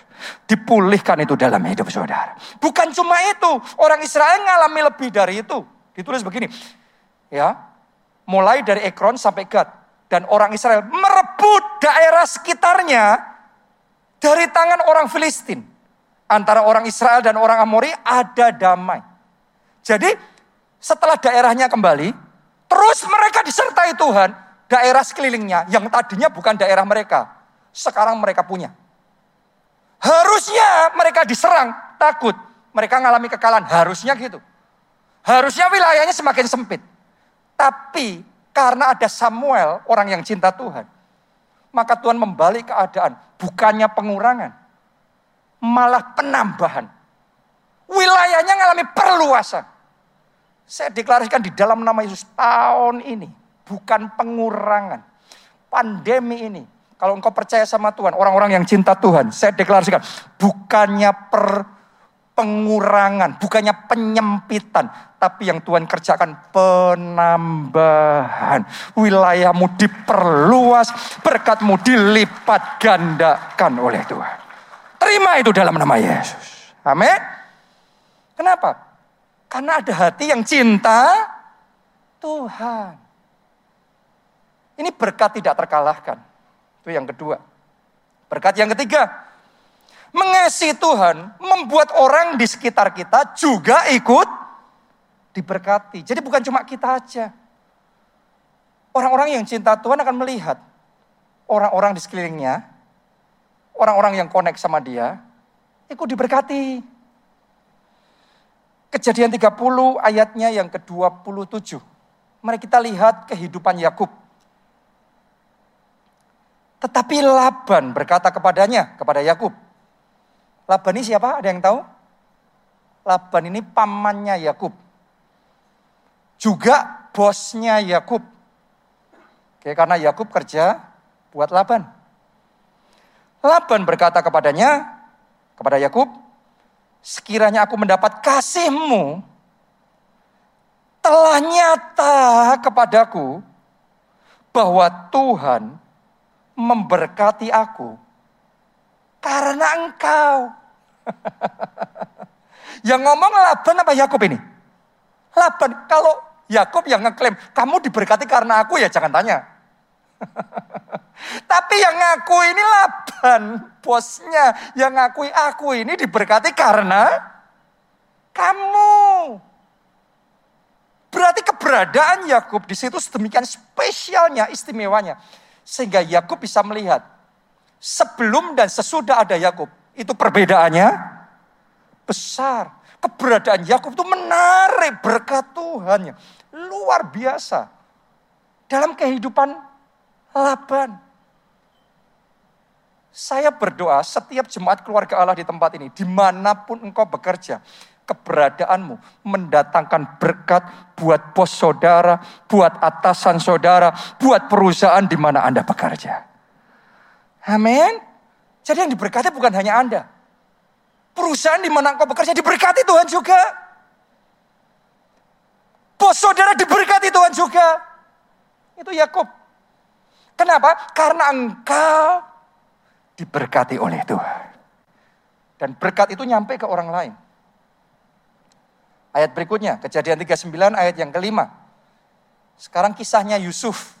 Dipulihkan 0.49 1.21
itu 1.21 1.37
dalam 1.37 1.61
hidup 1.65 1.87
saudara. 1.93 2.33
Bukan 2.57 2.91
cuma 2.93 3.17
itu, 3.29 3.51
orang 3.77 4.01
Israel 4.01 4.43
ngalami 4.43 4.81
lebih 4.89 5.09
dari 5.13 5.33
itu. 5.45 5.61
Ditulis 5.93 6.21
begini, 6.21 6.45
ya, 7.33 7.57
mulai 8.29 8.61
dari 8.61 8.85
Ekron 8.85 9.17
sampai 9.17 9.45
Gad. 9.49 9.69
Dan 10.07 10.23
orang 10.31 10.55
Israel 10.55 10.87
merebut 10.87 11.83
daerah 11.83 12.23
sekitarnya 12.23 13.19
dari 14.23 14.47
tangan 14.47 14.87
orang 14.87 15.11
Filistin 15.11 15.59
antara 16.31 16.63
orang 16.63 16.87
Israel 16.87 17.19
dan 17.19 17.35
orang 17.35 17.59
Amori 17.59 17.91
ada 17.91 18.55
damai. 18.55 19.03
Jadi 19.83 20.11
setelah 20.79 21.19
daerahnya 21.19 21.67
kembali, 21.67 22.11
terus 22.71 22.99
mereka 23.07 23.43
disertai 23.43 23.95
Tuhan, 23.99 24.29
daerah 24.67 25.03
sekelilingnya 25.03 25.71
yang 25.71 25.87
tadinya 25.91 26.27
bukan 26.31 26.55
daerah 26.59 26.83
mereka, 26.83 27.27
sekarang 27.71 28.19
mereka 28.19 28.43
punya. 28.43 28.71
Harusnya 29.97 30.93
mereka 30.93 31.25
diserang, 31.25 31.73
takut. 31.97 32.35
Mereka 32.73 33.01
mengalami 33.01 33.27
kekalahan, 33.33 33.65
harusnya 33.65 34.13
gitu. 34.13 34.37
Harusnya 35.25 35.65
wilayahnya 35.67 36.13
semakin 36.13 36.45
sempit. 36.45 36.81
Tapi 37.57 38.21
karena 38.53 38.93
ada 38.93 39.09
Samuel, 39.09 39.81
orang 39.89 40.13
yang 40.13 40.21
cinta 40.21 40.53
Tuhan, 40.53 40.85
maka 41.73 41.97
Tuhan 41.97 42.21
membalik 42.21 42.69
keadaan, 42.69 43.17
bukannya 43.41 43.89
pengurangan 43.89 44.67
malah 45.61 46.13
penambahan. 46.13 46.85
Wilayahnya 47.87 48.53
mengalami 48.53 48.85
perluasan. 48.91 49.65
Saya 50.67 50.91
deklarasikan 50.91 51.39
di 51.39 51.51
dalam 51.55 51.79
nama 51.79 52.03
Yesus 52.03 52.27
tahun 52.35 52.99
ini 52.99 53.31
bukan 53.63 54.11
pengurangan. 54.19 55.01
Pandemi 55.67 56.47
ini, 56.47 56.63
kalau 56.97 57.13
engkau 57.13 57.29
percaya 57.29 57.61
sama 57.61 57.93
Tuhan, 57.93 58.17
orang-orang 58.17 58.57
yang 58.57 58.65
cinta 58.65 58.97
Tuhan, 58.97 59.29
saya 59.29 59.53
deklarasikan 59.53 60.01
bukannya 60.41 61.13
per 61.29 61.77
pengurangan, 62.37 63.41
bukannya 63.41 63.73
penyempitan, 63.89 64.89
tapi 65.17 65.49
yang 65.49 65.61
Tuhan 65.65 65.89
kerjakan 65.89 66.53
penambahan. 66.53 67.81
Wilayahmu 68.93 69.73
diperluas, 69.77 71.17
berkatmu 71.25 71.81
dilipat 71.81 72.77
gandakan 72.77 73.73
oleh 73.81 74.05
Tuhan. 74.05 74.37
Terima 75.01 75.41
itu 75.41 75.49
dalam 75.53 75.77
nama 75.77 75.97
Yesus. 75.97 76.73
Amin. 76.85 77.17
Kenapa? 78.37 78.77
Karena 79.49 79.81
ada 79.81 79.93
hati 79.97 80.29
yang 80.29 80.45
cinta 80.45 81.25
Tuhan. 82.21 82.93
Ini 84.77 84.93
berkat 84.93 85.41
tidak 85.41 85.57
terkalahkan. 85.57 86.26
Itu 86.87 86.95
yang 86.95 87.03
kedua. 87.03 87.43
Berkat 88.31 88.55
yang 88.55 88.71
ketiga. 88.71 89.11
Mengasihi 90.15 90.71
Tuhan 90.71 91.35
membuat 91.35 91.91
orang 91.99 92.39
di 92.39 92.47
sekitar 92.47 92.95
kita 92.95 93.35
juga 93.35 93.91
ikut 93.91 94.29
diberkati. 95.35 95.99
Jadi 96.07 96.23
bukan 96.23 96.39
cuma 96.47 96.63
kita 96.63 96.95
aja. 96.95 97.35
Orang-orang 98.95 99.35
yang 99.35 99.43
cinta 99.43 99.75
Tuhan 99.75 99.99
akan 99.99 100.15
melihat 100.15 100.63
orang-orang 101.51 101.91
di 101.91 101.99
sekelilingnya 101.99 102.77
orang-orang 103.77 104.25
yang 104.25 104.27
connect 104.27 104.57
sama 104.57 104.81
dia, 104.81 105.21
ikut 105.87 106.07
diberkati. 106.09 106.81
Kejadian 108.87 109.29
30 109.29 109.53
ayatnya 110.01 110.49
yang 110.49 110.67
ke-27. 110.71 111.77
Mari 112.41 112.57
kita 112.57 112.81
lihat 112.81 113.29
kehidupan 113.29 113.77
Yakub. 113.77 114.09
Tetapi 116.77 117.25
Laban 117.25 117.91
berkata 117.93 118.29
kepadanya, 118.29 118.93
kepada 118.97 119.25
Yakub. 119.25 119.49
Laban 120.69 120.93
ini 120.99 121.03
siapa? 121.07 121.41
Ada 121.41 121.47
yang 121.49 121.61
tahu? 121.63 121.79
Laban 123.07 123.43
ini 123.49 123.63
pamannya 123.63 124.35
Yakub. 124.45 124.75
Juga 126.37 127.09
bosnya 127.15 127.81
Yakub. 127.81 128.21
Oke, 129.57 129.73
karena 129.73 129.97
Yakub 129.97 130.29
kerja 130.29 130.77
buat 131.33 131.49
Laban. 131.49 131.81
Laban 133.41 133.81
berkata 133.87 134.21
kepadanya, 134.21 134.85
kepada 135.57 135.81
Yakub, 135.81 136.13
sekiranya 137.01 137.65
aku 137.65 137.73
mendapat 137.79 138.21
kasihmu, 138.21 139.25
telah 141.01 141.39
nyata 141.39 142.17
kepadaku 142.61 143.39
bahwa 144.51 144.85
Tuhan 145.09 145.79
memberkati 146.57 147.53
aku 147.53 147.93
karena 149.21 149.67
engkau. 149.85 150.35
yang 152.89 152.99
ngomong 153.05 153.31
Laban 153.31 153.77
apa 153.79 153.93
Yakub 153.93 154.21
ini? 154.25 154.37
Laban. 155.37 155.71
Kalau 155.85 156.13
Yakub 156.49 156.83
yang 156.89 157.03
ngeklaim, 157.05 157.35
kamu 157.53 157.83
diberkati 157.85 158.25
karena 158.25 158.65
aku 158.65 158.81
ya 158.81 158.89
jangan 158.89 159.13
tanya. 159.13 159.45
Tapi 161.51 161.75
yang 161.77 161.95
ngaku 161.97 162.37
ini 162.49 162.63
Laban, 162.63 163.41
bosnya. 163.83 164.73
Yang 164.73 164.91
ngakui 164.97 165.29
aku 165.29 165.67
ini 165.77 165.93
diberkati 165.93 166.55
karena 166.57 167.09
kamu. 168.33 169.37
Berarti 171.07 171.41
keberadaan 171.41 172.29
Yakub 172.29 172.67
di 172.67 172.75
situ 172.77 172.99
sedemikian 173.01 173.47
spesialnya, 173.47 174.51
istimewanya. 174.53 175.17
Sehingga 175.67 175.99
Yakub 175.99 176.39
bisa 176.39 176.63
melihat 176.63 177.03
sebelum 177.75 178.55
dan 178.55 178.71
sesudah 178.71 179.27
ada 179.27 179.35
Yakub, 179.35 179.67
itu 179.99 180.15
perbedaannya 180.15 180.95
besar. 182.07 182.71
Keberadaan 183.03 183.67
Yakub 183.67 183.91
itu 183.91 184.05
menarik 184.07 185.03
berkat 185.03 185.43
Tuhan. 185.51 186.15
Luar 186.55 187.11
biasa. 187.11 187.67
Dalam 188.71 188.95
kehidupan 188.95 189.59
Laban. 190.31 191.03
Saya 193.11 193.51
berdoa 193.51 193.99
setiap 194.07 194.47
jemaat 194.47 194.85
keluarga 194.87 195.19
Allah 195.19 195.35
di 195.35 195.43
tempat 195.43 195.73
ini, 195.75 195.91
di 195.91 196.05
mana 196.05 196.53
pun 196.53 196.77
engkau 196.79 197.01
bekerja, 197.03 197.59
keberadaanmu 198.07 198.95
mendatangkan 199.27 200.15
berkat 200.15 200.63
buat 200.95 201.35
bos 201.35 201.51
saudara, 201.51 202.15
buat 202.47 202.79
atasan 202.79 203.37
saudara, 203.43 203.91
buat 204.15 204.47
perusahaan 204.47 205.03
di 205.03 205.19
mana 205.19 205.43
Anda 205.43 205.67
bekerja. 205.67 206.23
Amin. 207.51 207.99
Jadi 208.63 208.87
yang 208.87 208.91
diberkati 208.91 209.27
bukan 209.31 209.51
hanya 209.51 209.83
Anda. 209.83 210.01
Perusahaan 211.11 211.59
di 211.59 211.67
mana 211.67 211.95
engkau 211.95 212.07
bekerja 212.07 212.31
diberkati 212.31 212.87
Tuhan 212.87 213.07
juga. 213.11 213.41
Bos 215.99 216.15
saudara 216.15 216.55
diberkati 216.55 217.11
Tuhan 217.11 217.33
juga. 217.35 217.67
Itu 218.79 218.91
Yakub. 218.95 219.27
Kenapa? 220.37 220.93
Karena 220.93 221.33
engkau 221.33 222.21
diberkati 223.17 223.81
oleh 223.81 223.99
Tuhan. 224.05 224.45
Dan 225.57 225.73
berkat 225.73 226.13
itu 226.13 226.21
nyampe 226.21 226.53
ke 226.61 226.69
orang 226.69 226.89
lain. 226.93 227.13
Ayat 229.17 229.33
berikutnya, 229.33 229.81
kejadian 229.81 230.21
39 230.21 230.77
ayat 230.77 230.93
yang 230.93 231.09
kelima. 231.09 231.49
Sekarang 232.53 232.93
kisahnya 232.93 233.41
Yusuf. 233.41 233.97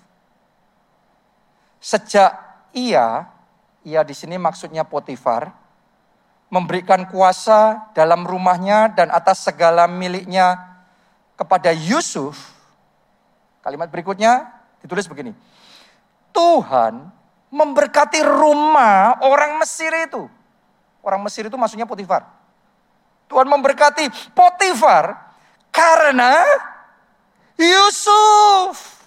Sejak 1.81 2.37
ia, 2.69 3.25
ia 3.81 4.01
di 4.05 4.13
sini 4.13 4.37
maksudnya 4.37 4.85
Potifar, 4.85 5.49
memberikan 6.53 7.09
kuasa 7.09 7.89
dalam 7.97 8.29
rumahnya 8.29 8.93
dan 8.93 9.09
atas 9.09 9.41
segala 9.41 9.89
miliknya 9.89 10.53
kepada 11.33 11.73
Yusuf. 11.73 12.37
Kalimat 13.65 13.89
berikutnya 13.89 14.53
ditulis 14.85 15.09
begini. 15.09 15.33
Tuhan 16.29 17.09
memberkati 17.49 18.21
rumah 18.21 19.17
orang 19.25 19.57
Mesir 19.57 19.89
itu. 19.97 20.29
Orang 21.01 21.25
Mesir 21.25 21.49
itu 21.49 21.57
maksudnya 21.57 21.89
Potifar. 21.89 22.36
Tuhan 23.27 23.47
memberkati 23.47 24.31
Potifar 24.31 25.13
karena 25.71 26.41
Yusuf. 27.59 28.97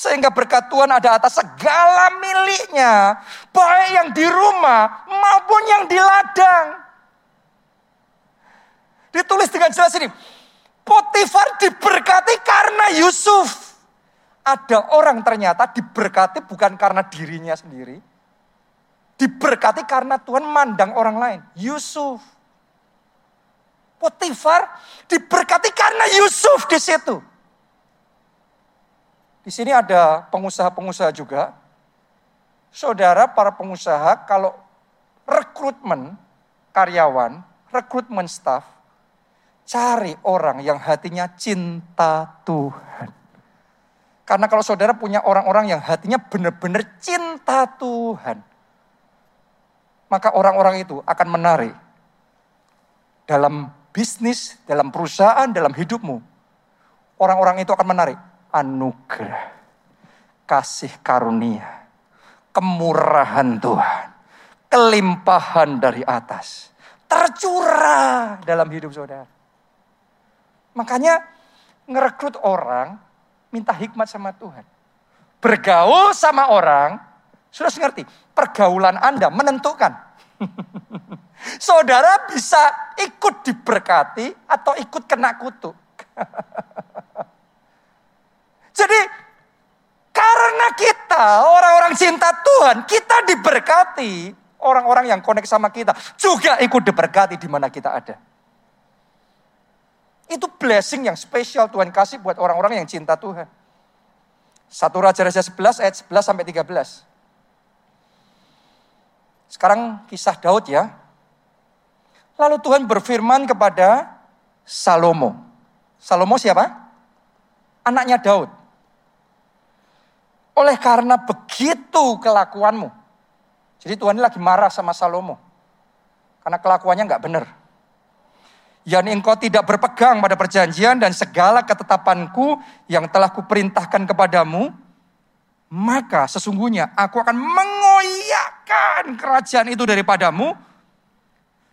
Sehingga 0.00 0.32
berkat 0.32 0.72
Tuhan 0.72 0.88
ada 0.88 1.20
atas 1.20 1.36
segala 1.36 2.08
miliknya. 2.16 3.20
Baik 3.52 3.88
yang 3.92 4.08
di 4.16 4.24
rumah 4.24 5.04
maupun 5.04 5.62
yang 5.68 5.82
di 5.84 5.98
ladang. 6.00 6.66
Ditulis 9.12 9.50
dengan 9.52 9.68
jelas 9.74 9.92
ini. 10.00 10.08
Potifar 10.80 11.60
diberkati 11.60 12.34
karena 12.40 12.96
Yusuf. 12.96 13.76
Ada 14.40 14.96
orang 14.96 15.20
ternyata 15.20 15.68
diberkati 15.68 16.48
bukan 16.48 16.80
karena 16.80 17.04
dirinya 17.04 17.52
sendiri. 17.52 18.00
Diberkati 19.20 19.84
karena 19.84 20.16
Tuhan 20.16 20.48
mandang 20.48 20.96
orang 20.96 21.16
lain. 21.20 21.40
Yusuf. 21.60 22.24
Potifar 24.00 24.80
diberkati 25.04 25.68
karena 25.76 26.08
Yusuf 26.16 26.64
di 26.64 26.80
situ. 26.80 27.20
Di 29.44 29.52
sini 29.52 29.76
ada 29.76 30.24
pengusaha-pengusaha 30.32 31.12
juga. 31.12 31.52
Saudara 32.72 33.28
para 33.28 33.52
pengusaha 33.52 34.24
kalau 34.24 34.56
rekrutmen 35.28 36.16
karyawan, 36.72 37.44
rekrutmen 37.68 38.24
staff, 38.24 38.64
cari 39.68 40.16
orang 40.24 40.64
yang 40.64 40.80
hatinya 40.80 41.28
cinta 41.36 42.40
Tuhan. 42.48 43.10
Karena 44.24 44.46
kalau 44.46 44.62
saudara 44.62 44.94
punya 44.94 45.18
orang-orang 45.26 45.74
yang 45.74 45.82
hatinya 45.82 46.16
benar-benar 46.22 46.86
cinta 47.02 47.66
Tuhan, 47.74 48.38
maka 50.06 50.30
orang-orang 50.34 50.86
itu 50.86 51.02
akan 51.02 51.28
menarik 51.30 51.74
dalam 53.26 53.70
bisnis, 53.90 54.58
dalam 54.66 54.90
perusahaan, 54.94 55.50
dalam 55.50 55.74
hidupmu, 55.74 56.16
orang-orang 57.18 57.62
itu 57.62 57.70
akan 57.74 57.86
menarik 57.86 58.18
anugerah, 58.50 59.50
kasih 60.46 60.90
karunia, 61.02 61.86
kemurahan 62.54 63.58
Tuhan, 63.58 64.06
kelimpahan 64.70 65.78
dari 65.78 66.02
atas, 66.06 66.70
tercurah 67.06 68.38
dalam 68.42 68.66
hidup 68.70 68.94
saudara. 68.94 69.26
Makanya 70.74 71.26
ngerekrut 71.90 72.38
orang 72.46 72.94
minta 73.50 73.74
hikmat 73.74 74.06
sama 74.06 74.30
Tuhan. 74.38 74.62
Bergaul 75.42 76.14
sama 76.14 76.52
orang, 76.52 77.00
sudah 77.50 77.72
ngerti, 77.72 78.06
pergaulan 78.36 78.94
Anda 79.00 79.32
menentukan. 79.32 79.92
Saudara 81.56 82.28
bisa 82.28 82.92
ikut 83.00 83.40
diberkati 83.44 84.28
atau 84.44 84.76
ikut 84.76 85.08
kena 85.08 85.40
kutuk. 85.40 85.72
Jadi 88.78 89.00
karena 90.12 90.68
kita 90.76 91.48
orang-orang 91.48 91.96
cinta 91.96 92.28
Tuhan, 92.28 92.84
kita 92.84 93.24
diberkati. 93.24 94.36
Orang-orang 94.60 95.08
yang 95.08 95.24
konek 95.24 95.48
sama 95.48 95.72
kita 95.72 95.96
juga 96.20 96.60
ikut 96.60 96.84
diberkati 96.84 97.40
di 97.40 97.48
mana 97.48 97.72
kita 97.72 97.96
ada. 97.96 98.20
Itu 100.28 100.52
blessing 100.52 101.08
yang 101.08 101.16
spesial 101.16 101.72
Tuhan 101.72 101.88
kasih 101.88 102.20
buat 102.20 102.36
orang-orang 102.36 102.84
yang 102.84 102.84
cinta 102.84 103.16
Tuhan. 103.16 103.48
Satu 104.68 105.00
Raja-Raja 105.00 105.40
11 105.42 105.80
ayat 105.80 105.96
11 106.04 106.22
sampai 106.22 106.44
13. 106.44 107.08
Sekarang 109.50 110.04
kisah 110.06 110.36
Daud 110.38 110.68
ya. 110.68 110.99
Lalu 112.40 112.56
Tuhan 112.64 112.88
berfirman 112.88 113.44
kepada 113.44 114.16
Salomo. 114.64 115.36
Salomo 116.00 116.40
siapa? 116.40 116.72
Anaknya 117.84 118.16
Daud. 118.16 118.48
Oleh 120.56 120.80
karena 120.80 121.20
begitu 121.20 122.16
kelakuanmu. 122.16 122.88
Jadi 123.84 123.94
Tuhan 124.00 124.16
ini 124.16 124.24
lagi 124.24 124.40
marah 124.40 124.72
sama 124.72 124.96
Salomo. 124.96 125.36
Karena 126.40 126.56
kelakuannya 126.56 127.04
nggak 127.04 127.24
benar. 127.28 127.44
Yani 128.88 129.12
engkau 129.12 129.36
tidak 129.36 129.68
berpegang 129.68 130.24
pada 130.24 130.32
perjanjian 130.40 130.96
dan 130.96 131.12
segala 131.12 131.60
ketetapanku 131.60 132.56
yang 132.88 133.04
telah 133.12 133.28
kuperintahkan 133.28 134.08
kepadamu. 134.08 134.72
Maka 135.68 136.24
sesungguhnya 136.24 136.96
aku 136.96 137.20
akan 137.20 137.36
mengoyakkan 137.36 139.14
kerajaan 139.20 139.68
itu 139.70 139.84
daripadamu 139.84 140.69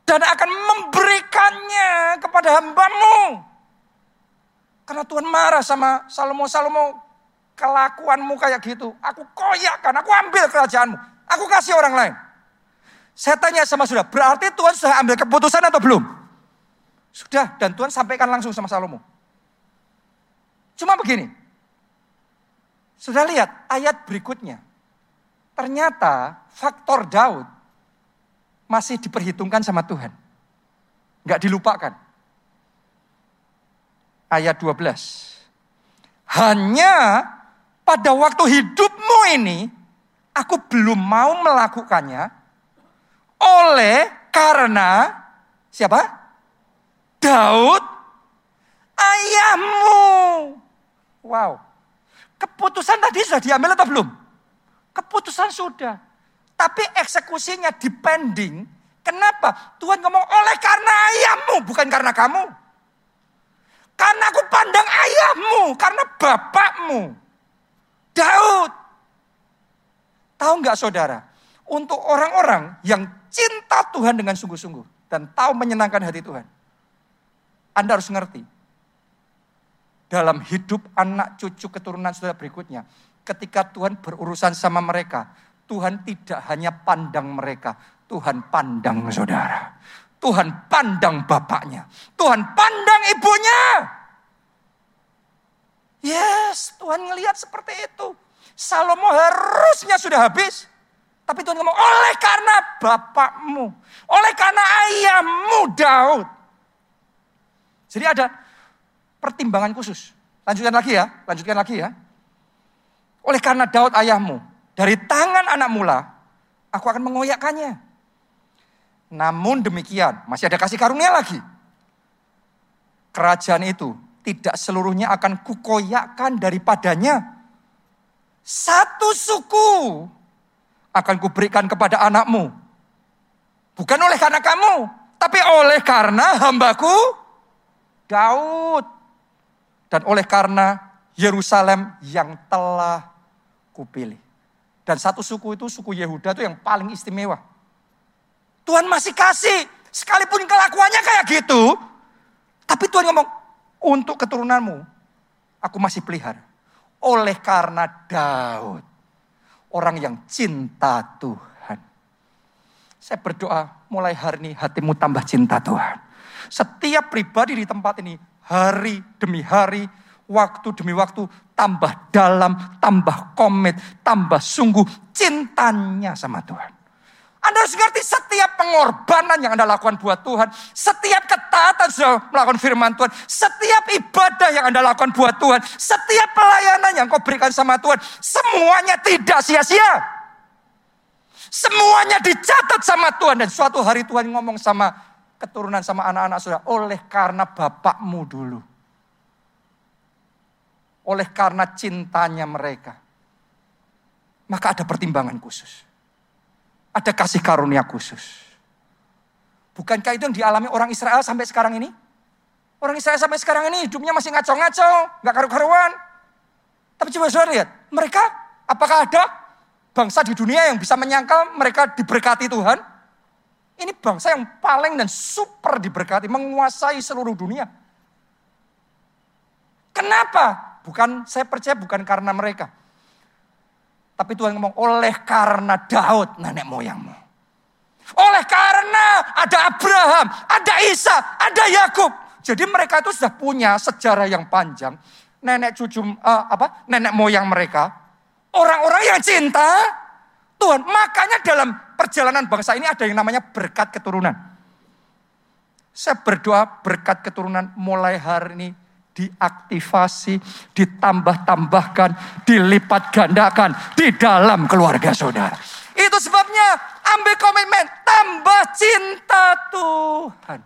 dan 0.08 0.24
akan 0.24 0.50
memberikannya 0.50 1.92
kepada 2.24 2.50
hambamu. 2.58 3.44
Karena 4.88 5.04
Tuhan 5.04 5.28
marah 5.28 5.60
sama 5.60 6.08
Salomo, 6.08 6.48
Salomo 6.48 6.96
kelakuanmu 7.60 8.40
kayak 8.40 8.64
gitu. 8.64 8.96
Aku 9.04 9.28
koyakkan, 9.36 9.92
aku 10.00 10.08
ambil 10.08 10.48
kerajaanmu. 10.48 10.96
Aku 11.28 11.44
kasih 11.52 11.76
orang 11.76 11.92
lain. 11.92 12.14
Saya 13.12 13.36
tanya 13.36 13.68
sama 13.68 13.84
sudah, 13.84 14.08
berarti 14.08 14.48
Tuhan 14.56 14.74
sudah 14.80 15.04
ambil 15.04 15.20
keputusan 15.20 15.60
atau 15.60 15.82
belum? 15.84 16.00
Sudah, 17.12 17.60
dan 17.60 17.76
Tuhan 17.76 17.92
sampaikan 17.92 18.32
langsung 18.32 18.56
sama 18.56 18.72
Salomo. 18.72 19.04
Cuma 20.78 20.96
begini, 20.96 21.28
sudah 22.96 23.26
lihat 23.28 23.50
ayat 23.68 24.06
berikutnya. 24.06 24.62
Ternyata 25.58 26.46
faktor 26.54 27.10
Daud 27.10 27.57
masih 28.68 29.00
diperhitungkan 29.00 29.64
sama 29.64 29.82
Tuhan. 29.88 30.12
Enggak 31.24 31.42
dilupakan. 31.44 31.94
Ayat 34.28 34.60
12. 34.60 34.76
Hanya 36.28 37.24
pada 37.88 38.12
waktu 38.12 38.44
hidupmu 38.60 39.20
ini, 39.40 39.72
aku 40.36 40.60
belum 40.68 41.00
mau 41.00 41.40
melakukannya 41.40 42.28
oleh 43.40 44.12
karena 44.36 45.16
siapa? 45.72 46.04
Daud 47.24 47.84
ayahmu. 49.00 50.04
Wow. 51.24 51.60
Keputusan 52.38 53.02
tadi 53.02 53.20
sudah 53.26 53.42
diambil 53.42 53.74
atau 53.74 53.88
belum? 53.90 54.08
Keputusan 54.94 55.50
sudah. 55.50 56.07
Tapi 56.58 56.84
eksekusinya 56.98 57.70
depending. 57.78 58.66
Kenapa? 59.06 59.78
Tuhan 59.78 60.02
ngomong 60.02 60.26
oleh 60.26 60.56
karena 60.58 60.94
ayahmu, 61.14 61.56
bukan 61.64 61.88
karena 61.88 62.12
kamu. 62.12 62.44
Karena 63.98 64.24
aku 64.30 64.42
pandang 64.52 64.88
ayahmu, 64.90 65.64
karena 65.80 66.04
bapakmu. 66.18 67.02
Daud. 68.12 68.72
Tahu 70.38 70.54
nggak 70.60 70.78
saudara? 70.78 71.24
Untuk 71.70 71.98
orang-orang 72.02 72.82
yang 72.82 73.06
cinta 73.30 73.86
Tuhan 73.94 74.18
dengan 74.18 74.34
sungguh-sungguh. 74.34 75.08
Dan 75.08 75.32
tahu 75.32 75.56
menyenangkan 75.56 76.04
hati 76.04 76.20
Tuhan. 76.20 76.44
Anda 77.78 77.96
harus 77.96 78.10
ngerti. 78.10 78.44
Dalam 80.08 80.44
hidup 80.44 80.84
anak 80.98 81.40
cucu 81.40 81.70
keturunan 81.70 82.12
saudara 82.12 82.36
berikutnya. 82.36 82.84
Ketika 83.24 83.72
Tuhan 83.72 84.00
berurusan 84.02 84.52
sama 84.52 84.84
mereka. 84.84 85.32
Tuhan 85.68 86.02
tidak 86.08 86.40
hanya 86.48 86.72
pandang 86.72 87.36
mereka. 87.36 87.76
Tuhan 88.08 88.48
pandang 88.48 89.12
saudara. 89.12 89.76
Tuhan 90.18 90.72
pandang 90.72 91.28
bapaknya. 91.28 91.86
Tuhan 92.16 92.42
pandang 92.56 93.02
ibunya. 93.12 93.64
Yes, 96.02 96.74
Tuhan 96.80 97.04
ngelihat 97.12 97.36
seperti 97.36 97.76
itu. 97.76 98.16
Salomo 98.56 99.12
harusnya 99.12 100.00
sudah 100.00 100.26
habis. 100.26 100.66
Tapi 101.28 101.44
Tuhan 101.44 101.60
ngomong, 101.60 101.76
oleh 101.76 102.14
karena 102.16 102.56
bapakmu. 102.80 103.66
Oleh 104.08 104.34
karena 104.34 104.64
ayahmu 104.88 105.60
Daud. 105.76 106.28
Jadi 107.92 108.06
ada 108.08 108.32
pertimbangan 109.20 109.76
khusus. 109.76 110.16
Lanjutkan 110.48 110.72
lagi 110.72 110.96
ya, 110.96 111.12
lanjutkan 111.28 111.58
lagi 111.60 111.76
ya. 111.84 111.92
Oleh 113.28 113.44
karena 113.44 113.68
Daud 113.68 113.92
ayahmu, 113.92 114.40
dari 114.78 114.94
tangan 114.94 115.58
anak 115.58 115.70
mula, 115.74 116.06
aku 116.70 116.86
akan 116.86 117.02
mengoyakkannya. 117.10 117.82
Namun 119.10 119.66
demikian, 119.66 120.22
masih 120.30 120.46
ada 120.46 120.62
kasih 120.62 120.78
karunia 120.78 121.10
lagi. 121.10 121.42
Kerajaan 123.10 123.66
itu 123.66 123.98
tidak 124.22 124.54
seluruhnya 124.54 125.10
akan 125.18 125.42
kukoyakkan 125.42 126.38
daripadanya. 126.38 127.26
Satu 128.46 129.18
suku 129.18 130.06
akan 130.94 131.16
kuberikan 131.18 131.66
kepada 131.66 131.98
anakmu. 132.06 132.54
Bukan 133.74 133.98
oleh 133.98 134.18
karena 134.22 134.46
kamu, 134.46 134.76
tapi 135.18 135.42
oleh 135.42 135.82
karena 135.82 136.38
hambaku 136.38 137.18
Daud. 138.06 138.86
Dan 139.90 140.06
oleh 140.06 140.28
karena 140.28 140.78
Yerusalem 141.18 141.98
yang 142.06 142.38
telah 142.46 143.10
kupilih. 143.74 144.27
Dan 144.88 144.96
satu 144.96 145.20
suku 145.20 145.60
itu, 145.60 145.68
suku 145.68 146.00
Yehuda 146.00 146.32
itu 146.32 146.48
yang 146.48 146.56
paling 146.64 146.88
istimewa. 146.96 147.44
Tuhan 148.64 148.88
masih 148.88 149.12
kasih. 149.12 149.68
Sekalipun 149.92 150.48
kelakuannya 150.48 151.02
kayak 151.04 151.24
gitu. 151.28 151.76
Tapi 152.64 152.88
Tuhan 152.88 153.12
ngomong, 153.12 153.28
untuk 153.84 154.16
keturunanmu, 154.16 154.80
aku 155.60 155.78
masih 155.84 156.00
pelihara. 156.08 156.40
Oleh 157.04 157.36
karena 157.44 157.84
Daud. 158.08 158.84
Orang 159.76 160.00
yang 160.00 160.24
cinta 160.24 161.04
Tuhan. 161.20 161.80
Saya 163.04 163.20
berdoa 163.20 163.88
mulai 163.92 164.16
hari 164.16 164.40
ini 164.48 164.52
hatimu 164.56 164.96
tambah 164.96 165.28
cinta 165.28 165.60
Tuhan. 165.60 166.00
Setiap 166.48 167.12
pribadi 167.12 167.60
di 167.60 167.68
tempat 167.68 168.00
ini 168.00 168.16
hari 168.48 169.04
demi 169.20 169.44
hari, 169.44 169.84
waktu 170.28 170.68
demi 170.76 170.92
waktu 170.92 171.24
tambah 171.56 172.12
dalam, 172.12 172.54
tambah 172.78 173.34
komit, 173.34 173.80
tambah 174.04 174.38
sungguh 174.38 174.84
cintanya 175.16 176.14
sama 176.14 176.44
Tuhan. 176.44 176.78
Anda 177.48 177.64
harus 177.64 177.80
ngerti 177.80 178.04
setiap 178.04 178.60
pengorbanan 178.60 179.40
yang 179.40 179.56
Anda 179.56 179.64
lakukan 179.64 179.96
buat 180.04 180.20
Tuhan. 180.20 180.52
Setiap 180.76 181.24
ketaatan 181.32 181.88
sudah 181.88 182.28
melakukan 182.34 182.60
firman 182.60 182.92
Tuhan. 183.00 183.08
Setiap 183.24 183.84
ibadah 183.88 184.50
yang 184.52 184.66
Anda 184.68 184.84
lakukan 184.84 185.16
buat 185.16 185.40
Tuhan. 185.40 185.64
Setiap 185.64 186.30
pelayanan 186.36 186.92
yang 186.92 187.08
kau 187.08 187.24
berikan 187.24 187.48
sama 187.54 187.80
Tuhan. 187.80 188.04
Semuanya 188.20 189.00
tidak 189.00 189.40
sia-sia. 189.48 189.92
Semuanya 191.48 192.20
dicatat 192.20 192.84
sama 192.84 193.16
Tuhan. 193.16 193.40
Dan 193.40 193.48
suatu 193.48 193.80
hari 193.80 194.04
Tuhan 194.04 194.28
ngomong 194.28 194.60
sama 194.60 194.92
keturunan 195.40 195.80
sama 195.80 196.04
anak-anak 196.12 196.40
sudah. 196.44 196.60
Oleh 196.68 197.00
karena 197.08 197.48
bapakmu 197.48 198.28
dulu. 198.28 198.60
Oleh 201.08 201.32
karena 201.32 201.72
cintanya 201.72 202.44
mereka. 202.44 203.00
Maka 204.48 204.76
ada 204.76 204.84
pertimbangan 204.84 205.40
khusus 205.40 205.88
ada 206.98 207.12
kasih 207.14 207.42
karunia 207.46 207.86
khusus. 207.86 208.42
Bukankah 209.78 210.18
itu 210.18 210.26
yang 210.26 210.34
dialami 210.34 210.68
orang 210.74 210.90
Israel 210.90 211.22
sampai 211.22 211.46
sekarang 211.46 211.78
ini? 211.78 211.94
Orang 212.82 212.98
Israel 212.98 213.22
sampai 213.22 213.38
sekarang 213.38 213.70
ini 213.70 213.86
hidupnya 213.86 214.10
masih 214.10 214.34
ngaco-ngaco, 214.34 215.22
nggak 215.22 215.34
karu-karuan. 215.38 215.92
Tapi 216.98 217.10
coba 217.14 217.30
saudara 217.30 217.54
lihat, 217.54 217.70
mereka 217.94 218.22
apakah 218.66 219.06
ada 219.06 219.24
bangsa 219.94 220.26
di 220.26 220.34
dunia 220.34 220.74
yang 220.74 220.82
bisa 220.82 220.98
menyangkal 220.98 221.54
mereka 221.54 221.94
diberkati 221.94 222.50
Tuhan? 222.50 222.82
Ini 223.78 223.94
bangsa 223.94 224.34
yang 224.34 224.58
paling 224.58 224.98
dan 224.98 225.06
super 225.06 225.78
diberkati, 225.78 226.26
menguasai 226.26 226.98
seluruh 226.98 227.38
dunia. 227.38 227.70
Kenapa? 229.94 230.77
Bukan 230.88 231.28
saya 231.28 231.44
percaya 231.44 231.76
bukan 231.76 232.08
karena 232.08 232.32
mereka. 232.32 232.72
Tapi 234.16 234.34
Tuhan 234.34 234.56
ngomong, 234.56 234.80
oleh 234.80 235.14
karena 235.28 235.76
Daud 235.84 236.40
nenek 236.40 236.64
moyangmu. 236.64 237.16
Oleh 238.18 238.44
karena 238.48 239.36
ada 239.36 239.68
Abraham, 239.68 240.26
ada 240.48 240.76
Isa, 240.88 241.36
ada 241.36 241.64
Yakub. 241.68 242.10
Jadi 242.40 242.64
mereka 242.64 243.04
itu 243.04 243.12
sudah 243.12 243.36
punya 243.36 243.76
sejarah 243.76 244.32
yang 244.32 244.48
panjang. 244.48 244.96
Nenek 245.44 245.76
cucu 245.76 246.00
uh, 246.02 246.44
apa? 246.48 246.88
Nenek 246.88 247.12
moyang 247.12 247.46
mereka 247.52 248.08
orang-orang 248.58 249.04
yang 249.14 249.20
cinta 249.22 249.70
Tuhan. 250.58 250.82
Makanya 250.82 251.38
dalam 251.46 251.70
perjalanan 251.94 252.50
bangsa 252.50 252.74
ini 252.74 252.90
ada 252.90 253.06
yang 253.06 253.18
namanya 253.18 253.42
berkat 253.44 253.94
keturunan. 253.94 254.34
Saya 255.94 256.22
berdoa 256.22 256.82
berkat 256.86 257.26
keturunan 257.26 257.74
mulai 257.78 258.22
hari 258.22 258.54
ini 258.54 258.70
diaktifasi, 259.18 260.38
ditambah-tambahkan, 260.78 262.44
dilipat 262.46 263.10
gandakan 263.10 263.74
di 263.98 264.14
dalam 264.14 264.70
keluarga 264.70 265.10
saudara. 265.18 265.58
Itu 265.98 266.18
sebabnya 266.22 266.78
ambil 267.18 267.36
komitmen, 267.42 267.86
tambah 268.06 268.62
cinta 268.78 269.46
Tuhan. 269.74 270.60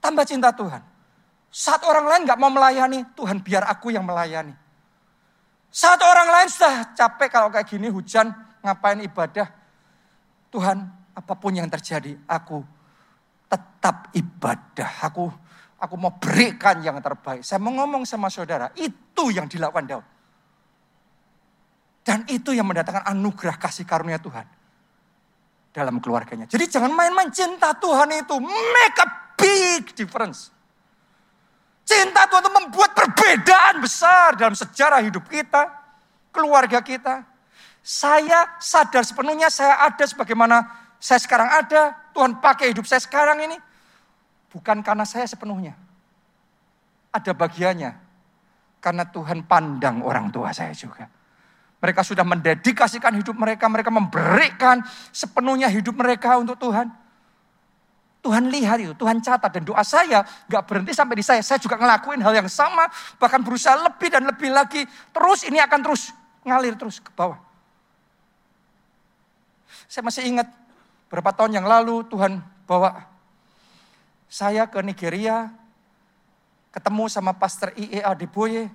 Tambah 0.00 0.24
cinta 0.24 0.48
Tuhan. 0.56 0.80
Saat 1.52 1.84
orang 1.84 2.08
lain 2.08 2.22
nggak 2.24 2.40
mau 2.40 2.48
melayani, 2.48 3.04
Tuhan 3.12 3.44
biar 3.44 3.68
aku 3.68 3.92
yang 3.92 4.08
melayani. 4.08 4.56
Saat 5.68 6.00
orang 6.00 6.32
lain 6.32 6.48
sudah 6.48 6.96
capek 6.96 7.28
kalau 7.28 7.52
kayak 7.52 7.68
gini 7.68 7.92
hujan, 7.92 8.32
ngapain 8.64 8.98
ibadah. 9.04 9.52
Tuhan, 10.48 10.82
apa 11.12 11.34
pun 11.36 11.52
yang 11.52 11.68
terjadi, 11.68 12.16
aku 12.24 12.64
tetap 13.46 14.08
ibadah. 14.16 14.90
Aku 15.04 15.28
Aku 15.80 15.96
mau 15.96 16.12
berikan 16.20 16.84
yang 16.84 17.00
terbaik. 17.00 17.40
Saya 17.40 17.56
mau 17.56 17.72
ngomong 17.72 18.04
sama 18.04 18.28
saudara, 18.28 18.68
itu 18.76 19.32
yang 19.32 19.48
dilakukan 19.48 19.88
Daud. 19.88 20.06
Dan 22.04 22.28
itu 22.28 22.52
yang 22.52 22.68
mendatangkan 22.68 23.08
anugerah 23.08 23.56
kasih 23.56 23.88
karunia 23.88 24.20
Tuhan 24.20 24.44
dalam 25.70 25.96
keluarganya. 26.02 26.44
Jadi 26.50 26.68
jangan 26.68 26.90
main-main 26.92 27.30
cinta 27.32 27.72
Tuhan 27.76 28.12
itu 28.12 28.36
make 28.44 28.98
a 29.00 29.08
big 29.38 29.82
difference. 29.96 30.52
Cinta 31.86 32.28
Tuhan 32.28 32.42
itu 32.44 32.52
membuat 32.52 32.90
perbedaan 32.92 33.80
besar 33.80 34.36
dalam 34.36 34.52
sejarah 34.52 35.00
hidup 35.00 35.24
kita, 35.26 35.70
keluarga 36.34 36.84
kita. 36.84 37.24
Saya 37.80 38.60
sadar 38.60 39.06
sepenuhnya 39.06 39.48
saya 39.48 39.80
ada 39.88 40.04
sebagaimana 40.04 40.68
saya 41.00 41.20
sekarang 41.22 41.48
ada. 41.48 41.96
Tuhan 42.12 42.36
pakai 42.42 42.76
hidup 42.76 42.84
saya 42.84 43.00
sekarang 43.00 43.40
ini. 43.40 43.69
Bukan 44.50 44.82
karena 44.82 45.06
saya 45.06 45.24
sepenuhnya. 45.30 45.78
Ada 47.14 47.30
bagiannya. 47.34 47.94
Karena 48.82 49.06
Tuhan 49.06 49.46
pandang 49.46 50.02
orang 50.02 50.28
tua 50.34 50.50
saya 50.50 50.74
juga. 50.74 51.06
Mereka 51.80 52.04
sudah 52.04 52.26
mendedikasikan 52.26 53.14
hidup 53.16 53.38
mereka. 53.38 53.70
Mereka 53.70 53.88
memberikan 53.88 54.82
sepenuhnya 55.14 55.70
hidup 55.70 55.94
mereka 55.96 56.36
untuk 56.36 56.58
Tuhan. 56.58 56.90
Tuhan 58.20 58.52
lihat 58.52 58.76
itu, 58.84 58.92
Tuhan 58.92 59.16
catat 59.24 59.48
dan 59.48 59.64
doa 59.64 59.80
saya 59.80 60.20
gak 60.44 60.62
berhenti 60.68 60.92
sampai 60.92 61.16
di 61.16 61.24
saya. 61.24 61.40
Saya 61.40 61.56
juga 61.56 61.80
ngelakuin 61.80 62.20
hal 62.20 62.36
yang 62.36 62.52
sama, 62.52 62.84
bahkan 63.16 63.40
berusaha 63.40 63.72
lebih 63.80 64.12
dan 64.12 64.28
lebih 64.28 64.52
lagi. 64.52 64.84
Terus 64.84 65.48
ini 65.48 65.56
akan 65.56 65.80
terus 65.80 66.12
ngalir 66.44 66.76
terus 66.76 67.00
ke 67.00 67.08
bawah. 67.16 67.40
Saya 69.88 70.04
masih 70.04 70.28
ingat 70.28 70.52
berapa 71.08 71.32
tahun 71.32 71.56
yang 71.56 71.66
lalu 71.66 72.04
Tuhan 72.12 72.44
bawa 72.68 73.08
saya 74.30 74.70
ke 74.70 74.78
Nigeria, 74.78 75.50
ketemu 76.70 77.10
sama 77.10 77.34
Pastor 77.34 77.74
IEA 77.74 78.14
Deboye. 78.14 78.70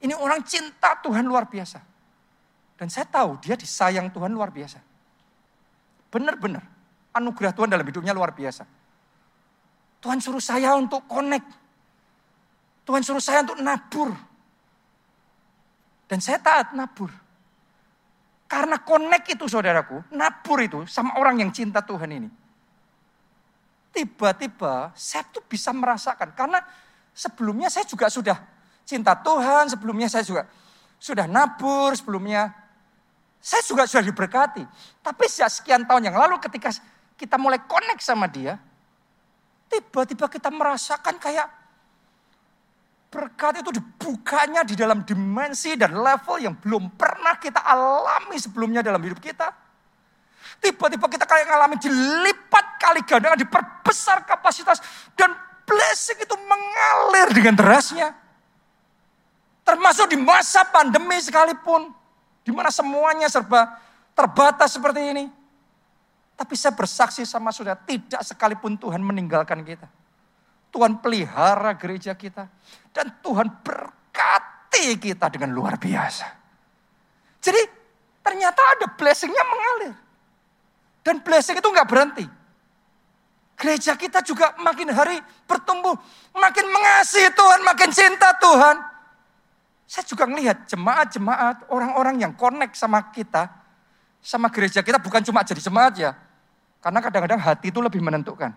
Ini 0.00 0.16
orang 0.16 0.40
cinta 0.40 0.96
Tuhan 1.04 1.28
luar 1.28 1.44
biasa. 1.44 1.84
Dan 2.80 2.88
saya 2.88 3.04
tahu 3.04 3.36
dia 3.44 3.60
disayang 3.60 4.08
Tuhan 4.08 4.32
luar 4.32 4.48
biasa. 4.48 4.80
Benar-benar. 6.08 6.64
Anugerah 7.14 7.52
Tuhan 7.52 7.70
dalam 7.70 7.84
hidupnya 7.84 8.16
luar 8.16 8.32
biasa. 8.32 8.64
Tuhan 10.00 10.18
suruh 10.18 10.42
saya 10.42 10.74
untuk 10.74 11.04
connect. 11.06 11.46
Tuhan 12.88 13.04
suruh 13.04 13.22
saya 13.22 13.44
untuk 13.44 13.60
nabur. 13.60 14.10
Dan 16.08 16.18
saya 16.24 16.40
taat 16.40 16.72
nabur. 16.72 17.12
Karena 18.48 18.80
connect 18.80 19.28
itu 19.28 19.44
saudaraku, 19.48 20.04
nabur 20.12 20.58
itu 20.60 20.80
sama 20.88 21.16
orang 21.16 21.40
yang 21.40 21.50
cinta 21.52 21.80
Tuhan 21.80 22.10
ini. 22.12 22.43
Tiba-tiba 23.94 24.90
saya 24.98 25.22
tuh 25.30 25.46
bisa 25.46 25.70
merasakan. 25.70 26.34
Karena 26.34 26.58
sebelumnya 27.14 27.70
saya 27.70 27.86
juga 27.86 28.10
sudah 28.10 28.34
cinta 28.82 29.14
Tuhan, 29.14 29.70
sebelumnya 29.70 30.10
saya 30.10 30.26
juga 30.26 30.50
sudah 30.98 31.30
nabur, 31.30 31.94
sebelumnya 31.94 32.50
saya 33.38 33.62
juga 33.62 33.86
sudah 33.86 34.02
diberkati. 34.02 34.66
Tapi 34.98 35.24
sejak 35.30 35.50
sekian 35.62 35.86
tahun 35.86 36.10
yang 36.10 36.16
lalu 36.18 36.42
ketika 36.42 36.74
kita 37.14 37.38
mulai 37.38 37.62
connect 37.62 38.02
sama 38.02 38.26
dia, 38.26 38.58
tiba-tiba 39.70 40.26
kita 40.26 40.50
merasakan 40.50 41.14
kayak 41.22 41.46
berkat 43.14 43.62
itu 43.62 43.70
dibukanya 43.78 44.66
di 44.66 44.74
dalam 44.74 45.06
dimensi 45.06 45.78
dan 45.78 45.94
level 45.94 46.42
yang 46.42 46.58
belum 46.58 46.98
pernah 46.98 47.38
kita 47.38 47.62
alami 47.62 48.34
sebelumnya 48.42 48.82
dalam 48.82 48.98
hidup 48.98 49.22
kita. 49.22 49.63
Tiba-tiba 50.62 51.06
kita 51.10 51.24
kayak 51.24 51.46
ngalamin 51.50 51.78
dilipat 51.80 52.66
kali 52.80 53.00
ganda, 53.06 53.36
diperbesar 53.38 54.26
kapasitas 54.28 54.80
dan 55.16 55.32
blessing 55.64 56.20
itu 56.20 56.36
mengalir 56.36 57.28
dengan 57.32 57.54
derasnya. 57.56 58.12
Termasuk 59.64 60.12
di 60.12 60.18
masa 60.20 60.68
pandemi 60.68 61.16
sekalipun, 61.20 61.88
di 62.44 62.52
mana 62.52 62.68
semuanya 62.68 63.28
serba 63.32 63.80
terbatas 64.12 64.76
seperti 64.76 65.00
ini. 65.00 65.24
Tapi 66.34 66.54
saya 66.58 66.74
bersaksi 66.76 67.24
sama 67.24 67.54
saudara, 67.54 67.78
tidak 67.78 68.20
sekalipun 68.26 68.76
Tuhan 68.76 69.00
meninggalkan 69.00 69.64
kita. 69.64 69.88
Tuhan 70.74 70.98
pelihara 70.98 71.78
gereja 71.78 72.18
kita. 72.18 72.50
Dan 72.90 73.22
Tuhan 73.22 73.46
berkati 73.62 74.98
kita 74.98 75.30
dengan 75.30 75.54
luar 75.54 75.78
biasa. 75.78 76.26
Jadi 77.38 77.62
ternyata 78.20 78.58
ada 78.58 78.86
blessingnya 78.90 79.44
mengalir. 79.46 79.94
Dan 81.04 81.20
blessing 81.20 81.60
itu 81.60 81.68
nggak 81.68 81.88
berhenti. 81.88 82.24
Gereja 83.54 83.94
kita 83.94 84.24
juga 84.24 84.56
makin 84.58 84.90
hari 84.90 85.20
bertumbuh. 85.46 85.94
Makin 86.34 86.66
mengasihi 86.66 87.30
Tuhan, 87.30 87.60
makin 87.62 87.90
cinta 87.92 88.34
Tuhan. 88.40 88.76
Saya 89.84 90.04
juga 90.08 90.24
melihat 90.26 90.64
jemaat-jemaat, 90.66 91.68
orang-orang 91.70 92.24
yang 92.24 92.32
connect 92.34 92.74
sama 92.74 93.12
kita. 93.12 93.52
Sama 94.24 94.48
gereja 94.48 94.80
kita 94.80 94.96
bukan 94.98 95.20
cuma 95.22 95.44
jadi 95.44 95.60
jemaat 95.60 95.92
ya. 96.00 96.16
Karena 96.80 96.98
kadang-kadang 97.04 97.38
hati 97.38 97.68
itu 97.68 97.78
lebih 97.84 98.00
menentukan. 98.00 98.50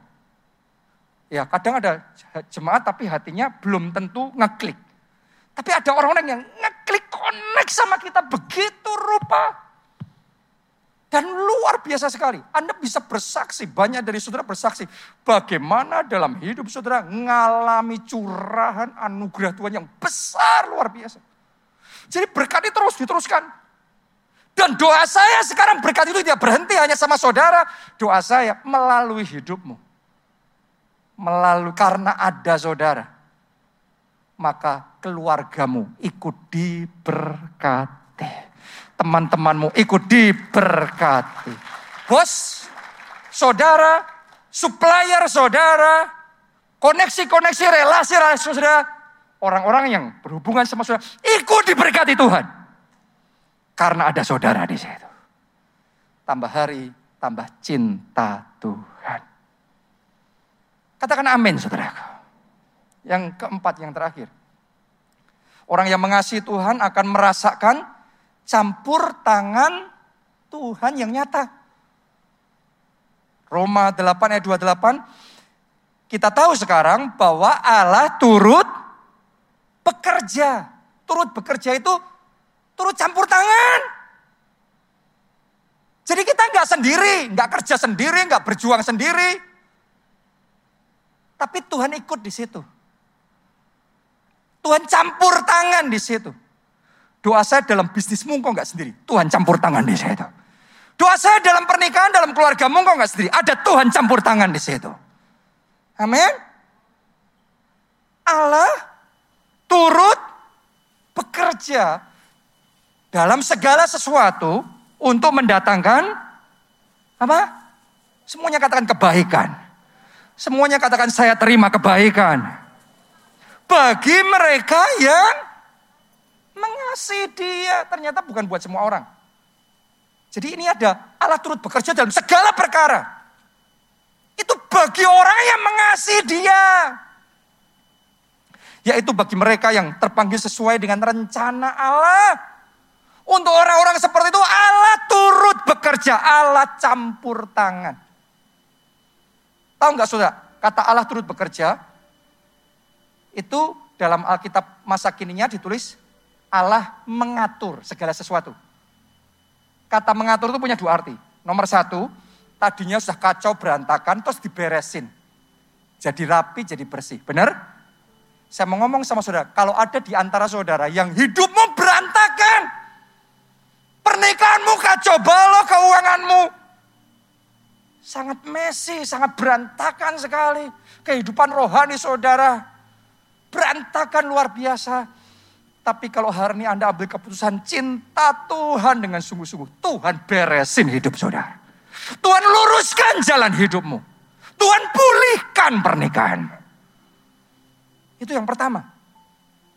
Ya, 1.27 1.43
kadang 1.43 1.83
ada 1.83 2.07
jemaat 2.47 2.87
tapi 2.87 3.03
hatinya 3.03 3.51
belum 3.59 3.91
tentu 3.91 4.31
ngeklik. 4.31 4.79
Tapi 5.51 5.69
ada 5.75 5.91
orang-orang 5.91 6.25
yang 6.25 6.41
ngeklik 6.41 7.11
connect 7.11 7.71
sama 7.75 7.99
kita 7.99 8.23
begitu 8.23 8.91
rupa. 8.95 9.66
Dan 11.07 11.23
luar 11.23 11.79
biasa 11.79 12.11
sekali. 12.11 12.35
Anda 12.51 12.75
bisa 12.75 12.99
bersaksi, 12.99 13.63
banyak 13.63 14.03
dari 14.03 14.19
saudara 14.19 14.43
bersaksi. 14.43 14.83
Bagaimana 15.23 16.03
dalam 16.03 16.35
hidup 16.43 16.67
saudara 16.67 17.07
mengalami 17.07 18.03
curahan 18.03 18.91
anugerah 18.99 19.55
Tuhan 19.55 19.73
yang 19.79 19.87
besar 19.99 20.67
luar 20.67 20.91
biasa. 20.91 21.23
Jadi 22.11 22.27
berkat 22.27 22.67
itu 22.67 22.75
terus 22.75 22.95
diteruskan. 22.99 23.43
Dan 24.51 24.75
doa 24.75 25.05
saya 25.07 25.39
sekarang 25.47 25.79
berkat 25.79 26.11
itu 26.11 26.19
tidak 26.25 26.43
berhenti 26.43 26.75
hanya 26.75 26.97
sama 26.99 27.15
saudara. 27.15 27.63
Doa 27.95 28.19
saya 28.19 28.59
melalui 28.67 29.23
hidupmu 29.23 29.87
melalui 31.17 31.73
karena 31.73 32.13
ada 32.13 32.53
saudara, 32.61 33.09
maka 34.37 35.01
keluargamu 35.01 35.97
ikut 35.97 36.35
diberkati. 36.53 38.46
Teman-temanmu 38.97 39.77
ikut 39.77 40.09
diberkati. 40.09 41.53
Bos, 42.09 42.65
saudara, 43.29 44.01
supplier 44.49 45.21
saudara, 45.29 46.09
koneksi-koneksi 46.81 47.65
relasi-relasi 47.69 48.41
saudara, 48.41 48.81
orang-orang 49.37 49.85
yang 49.93 50.03
berhubungan 50.25 50.65
sama 50.65 50.81
saudara, 50.81 51.05
ikut 51.21 51.63
diberkati 51.69 52.17
Tuhan. 52.17 52.45
Karena 53.77 54.09
ada 54.09 54.25
saudara 54.25 54.65
di 54.65 54.73
situ. 54.73 55.09
Tambah 56.25 56.49
hari, 56.49 56.89
tambah 57.21 57.45
cinta 57.61 58.41
Tuhan. 58.57 59.21
Katakan 60.97 61.27
amin 61.29 61.61
saudara. 61.61 62.17
Yang 63.05 63.37
keempat, 63.37 63.77
yang 63.77 63.93
terakhir. 63.93 64.27
Orang 65.69 65.85
yang 65.85 66.01
mengasihi 66.01 66.41
Tuhan 66.41 66.81
akan 66.81 67.05
merasakan 67.05 67.96
campur 68.47 69.21
tangan 69.27 69.91
Tuhan 70.47 70.95
yang 70.95 71.11
nyata. 71.11 71.51
Roma 73.51 73.91
8 73.91 74.39
ayat 74.39 74.43
28. 74.43 76.07
Kita 76.07 76.31
tahu 76.31 76.55
sekarang 76.55 77.19
bahwa 77.19 77.59
Allah 77.59 78.15
turut 78.15 78.67
bekerja. 79.83 80.71
Turut 81.03 81.35
bekerja 81.35 81.75
itu 81.75 81.91
turut 82.75 82.95
campur 82.95 83.27
tangan. 83.27 83.79
Jadi 86.07 86.23
kita 86.23 86.43
nggak 86.55 86.67
sendiri, 86.67 87.15
nggak 87.35 87.49
kerja 87.59 87.75
sendiri, 87.75 88.19
nggak 88.31 88.43
berjuang 88.47 88.79
sendiri. 88.79 89.43
Tapi 91.35 91.59
Tuhan 91.67 91.91
ikut 91.99 92.19
di 92.23 92.31
situ. 92.31 92.63
Tuhan 94.63 94.83
campur 94.87 95.43
tangan 95.43 95.91
di 95.91 95.99
situ. 95.99 96.31
Doa 97.27 97.43
saya 97.43 97.59
dalam 97.67 97.91
bisnismu 97.91 98.39
kok 98.39 98.55
nggak 98.55 98.69
sendiri. 98.71 98.91
Tuhan 99.03 99.27
campur 99.27 99.59
tangan 99.59 99.83
di 99.83 99.99
situ. 99.99 100.23
Doa 100.95 101.19
saya 101.19 101.43
dalam 101.43 101.67
pernikahan, 101.67 102.07
dalam 102.15 102.31
keluargamu 102.31 102.87
kok 102.87 102.95
nggak 103.03 103.11
sendiri. 103.11 103.29
Ada 103.35 103.67
Tuhan 103.67 103.91
campur 103.91 104.23
tangan 104.23 104.47
di 104.47 104.61
situ. 104.63 104.87
Amin. 105.99 106.31
Allah 108.23 108.71
turut 109.67 110.15
bekerja 111.11 111.99
dalam 113.11 113.43
segala 113.43 113.83
sesuatu 113.83 114.63
untuk 114.95 115.35
mendatangkan 115.35 116.07
apa? 117.19 117.39
Semuanya 118.23 118.63
katakan 118.63 118.87
kebaikan. 118.87 119.51
Semuanya 120.39 120.79
katakan 120.79 121.11
saya 121.11 121.35
terima 121.35 121.67
kebaikan. 121.67 122.39
Bagi 123.67 124.15
mereka 124.15 124.79
yang 125.03 125.46
mengasihi 126.57 127.29
dia. 127.37 127.85
Ternyata 127.85 128.25
bukan 128.25 128.49
buat 128.49 128.59
semua 128.59 128.81
orang. 128.83 129.05
Jadi 130.33 130.59
ini 130.59 130.67
ada 130.67 131.17
Allah 131.17 131.39
turut 131.39 131.61
bekerja 131.63 131.95
dalam 131.95 132.11
segala 132.11 132.51
perkara. 132.51 133.05
Itu 134.37 134.53
bagi 134.69 135.05
orang 135.05 135.39
yang 135.49 135.61
mengasihi 135.65 136.21
dia. 136.27 136.63
Yaitu 138.85 139.11
bagi 139.11 139.33
mereka 139.33 139.73
yang 139.73 139.97
terpanggil 139.97 140.37
sesuai 140.37 140.77
dengan 140.77 141.01
rencana 141.01 141.73
Allah. 141.73 142.37
Untuk 143.27 143.51
orang-orang 143.51 143.99
seperti 143.99 144.31
itu 144.31 144.39
Allah 144.39 144.95
turut 145.11 145.57
bekerja, 145.67 146.15
Allah 146.15 146.79
campur 146.79 147.49
tangan. 147.51 147.99
Tahu 149.75 149.89
nggak 149.93 150.07
saudara? 150.07 150.31
Kata 150.63 150.87
Allah 150.87 151.03
turut 151.03 151.27
bekerja. 151.27 151.75
Itu 153.35 153.75
dalam 153.99 154.23
Alkitab 154.23 154.85
masa 154.87 155.11
kininya 155.11 155.49
ditulis 155.49 155.97
Allah 156.47 157.03
mengatur 157.07 157.83
segala 157.83 158.15
sesuatu. 158.15 158.55
Kata 159.87 160.11
mengatur 160.11 160.51
itu 160.51 160.59
punya 160.59 160.75
dua 160.75 160.99
arti. 160.99 161.15
Nomor 161.47 161.63
satu, 161.63 162.11
tadinya 162.59 162.99
sudah 162.99 163.15
kacau 163.15 163.55
berantakan 163.55 164.19
terus 164.19 164.39
diberesin. 164.43 165.07
Jadi 165.97 166.23
rapi, 166.27 166.67
jadi 166.67 166.83
bersih. 166.83 167.23
Benar? 167.23 167.55
Saya 168.47 168.67
mau 168.67 168.79
ngomong 168.79 169.03
sama 169.03 169.19
saudara, 169.19 169.51
kalau 169.51 169.75
ada 169.75 169.99
di 169.99 170.15
antara 170.15 170.47
saudara 170.47 170.87
yang 170.87 171.11
hidupmu 171.11 171.75
berantakan, 171.75 172.61
pernikahanmu 174.07 174.73
kacau 174.79 175.19
balau 175.19 175.63
keuanganmu, 175.67 176.41
sangat 177.99 178.39
mesi, 178.47 179.03
sangat 179.03 179.35
berantakan 179.35 180.15
sekali. 180.15 180.63
Kehidupan 181.03 181.51
rohani 181.51 181.99
saudara, 181.99 182.63
berantakan 183.51 184.31
luar 184.31 184.55
biasa. 184.55 185.11
Tapi 185.87 186.11
kalau 186.11 186.27
hari 186.27 186.59
ini 186.59 186.65
Anda 186.67 186.91
ambil 186.91 187.07
keputusan 187.07 187.63
cinta 187.63 188.35
Tuhan 188.51 188.99
dengan 188.99 189.23
sungguh-sungguh, 189.23 189.79
Tuhan 189.79 190.27
beresin 190.27 190.91
hidup 190.91 191.15
saudara. 191.15 191.55
Tuhan 192.19 192.43
luruskan 192.43 193.23
jalan 193.23 193.55
hidupmu. 193.55 193.95
Tuhan 194.59 194.83
pulihkan 194.91 195.79
pernikahanmu. 195.79 196.57
Itu 198.19 198.35
yang 198.35 198.43
pertama. 198.43 198.83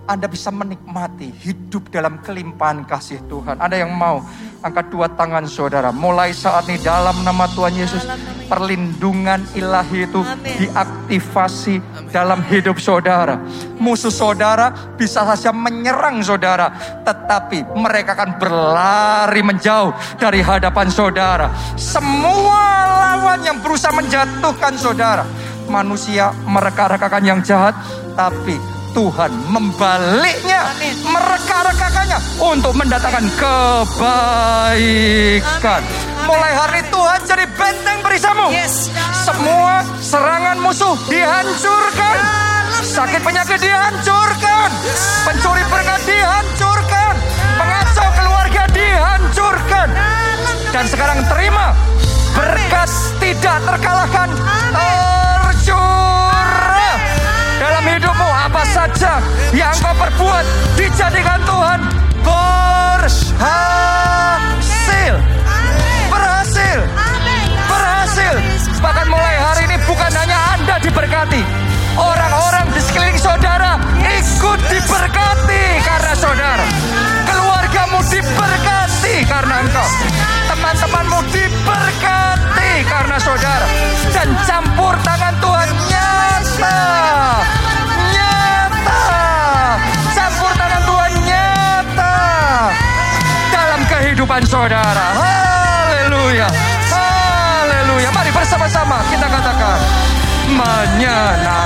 anda 0.05 0.29
bisa 0.29 0.53
menikmati 0.53 1.33
hidup 1.41 1.89
dalam 1.89 2.21
kelimpahan 2.21 2.85
kasih 2.85 3.17
Tuhan. 3.25 3.57
Ada 3.57 3.81
yang 3.81 3.89
mau 3.89 4.21
angkat 4.61 4.93
dua 4.93 5.09
tangan 5.09 5.49
saudara. 5.49 5.89
Mulai 5.89 6.29
saat 6.29 6.69
ini 6.69 6.77
dalam 6.77 7.25
nama 7.25 7.49
Tuhan 7.49 7.73
Yesus. 7.73 8.05
Perlindungan 8.45 9.41
ilahi 9.57 10.05
itu 10.05 10.21
diaktifasi 10.45 11.81
dalam 12.13 12.45
hidup 12.45 12.77
saudara. 12.77 13.41
Musuh 13.81 14.13
saudara 14.13 14.69
bisa 14.93 15.25
saja 15.25 15.49
menyerang 15.49 16.21
saudara. 16.21 16.69
Tetapi 17.01 17.73
mereka 17.73 18.13
akan 18.13 18.37
berlari 18.37 19.41
menjauh 19.41 19.89
dari 20.21 20.45
hadapan 20.45 20.87
saudara. 20.93 21.49
Semua 21.73 22.61
lawan 22.85 23.41
yang 23.41 23.57
berusaha 23.57 23.89
menjatuhkan 23.89 24.77
saudara. 24.77 25.25
Manusia 25.65 26.29
mereka-rekakan 26.45 27.25
yang 27.25 27.41
jahat. 27.41 27.73
Tapi 28.13 28.74
Tuhan 28.95 29.27
membaliknya, 29.51 30.71
mereka-rekakannya 31.03 32.15
untuk 32.39 32.71
mendatangkan 32.79 33.27
kebaikan. 33.35 35.03
Mulai 36.23 36.55
hari 36.55 36.79
Tuhan 36.87 37.19
jadi 37.27 37.43
benteng 37.59 37.99
berisamu. 37.99 38.55
Semua 39.27 39.83
serangan 39.99 40.55
musuh 40.63 40.95
dihancurkan. 41.11 42.17
Sakit 42.87 43.19
penyakit 43.19 43.59
dihancurkan. 43.59 44.71
Pencuri 45.27 45.67
berkat 45.67 45.99
dihancurkan. 46.07 47.19
Pengacau 47.59 48.07
keluarga 48.15 48.63
dihancurkan. 48.71 49.91
Dan 50.71 50.87
sekarang 50.87 51.19
terima 51.27 51.75
berkat 52.31 52.87
tidak 53.19 53.59
terkalahkan. 53.67 54.31
Tercurah 54.71 54.95
dalam 55.55 56.24
hidupmu 57.85 58.25
apa 58.25 58.65
saja 58.73 59.21
yang 59.53 59.73
kau 59.77 59.93
perbuat 59.93 60.45
dijadikan 60.73 61.39
Tuhan 61.45 61.79
berhasil. 63.05 63.53
Berhasil. 66.09 66.79
Berhasil. 67.69 68.33
Bahkan 68.81 69.07
mulai 69.09 69.35
hari 69.37 69.61
ini 69.69 69.77
bukan 69.85 70.11
hanya 70.11 70.57
anda 70.57 70.75
diberkati. 70.81 71.45
Orang-orang 71.95 72.67
di 72.75 72.81
sekeliling 72.83 73.15
saudara 73.21 73.79
ikut 74.03 74.59
diberkati 74.67 75.84
menyenangkanmu 101.35 101.64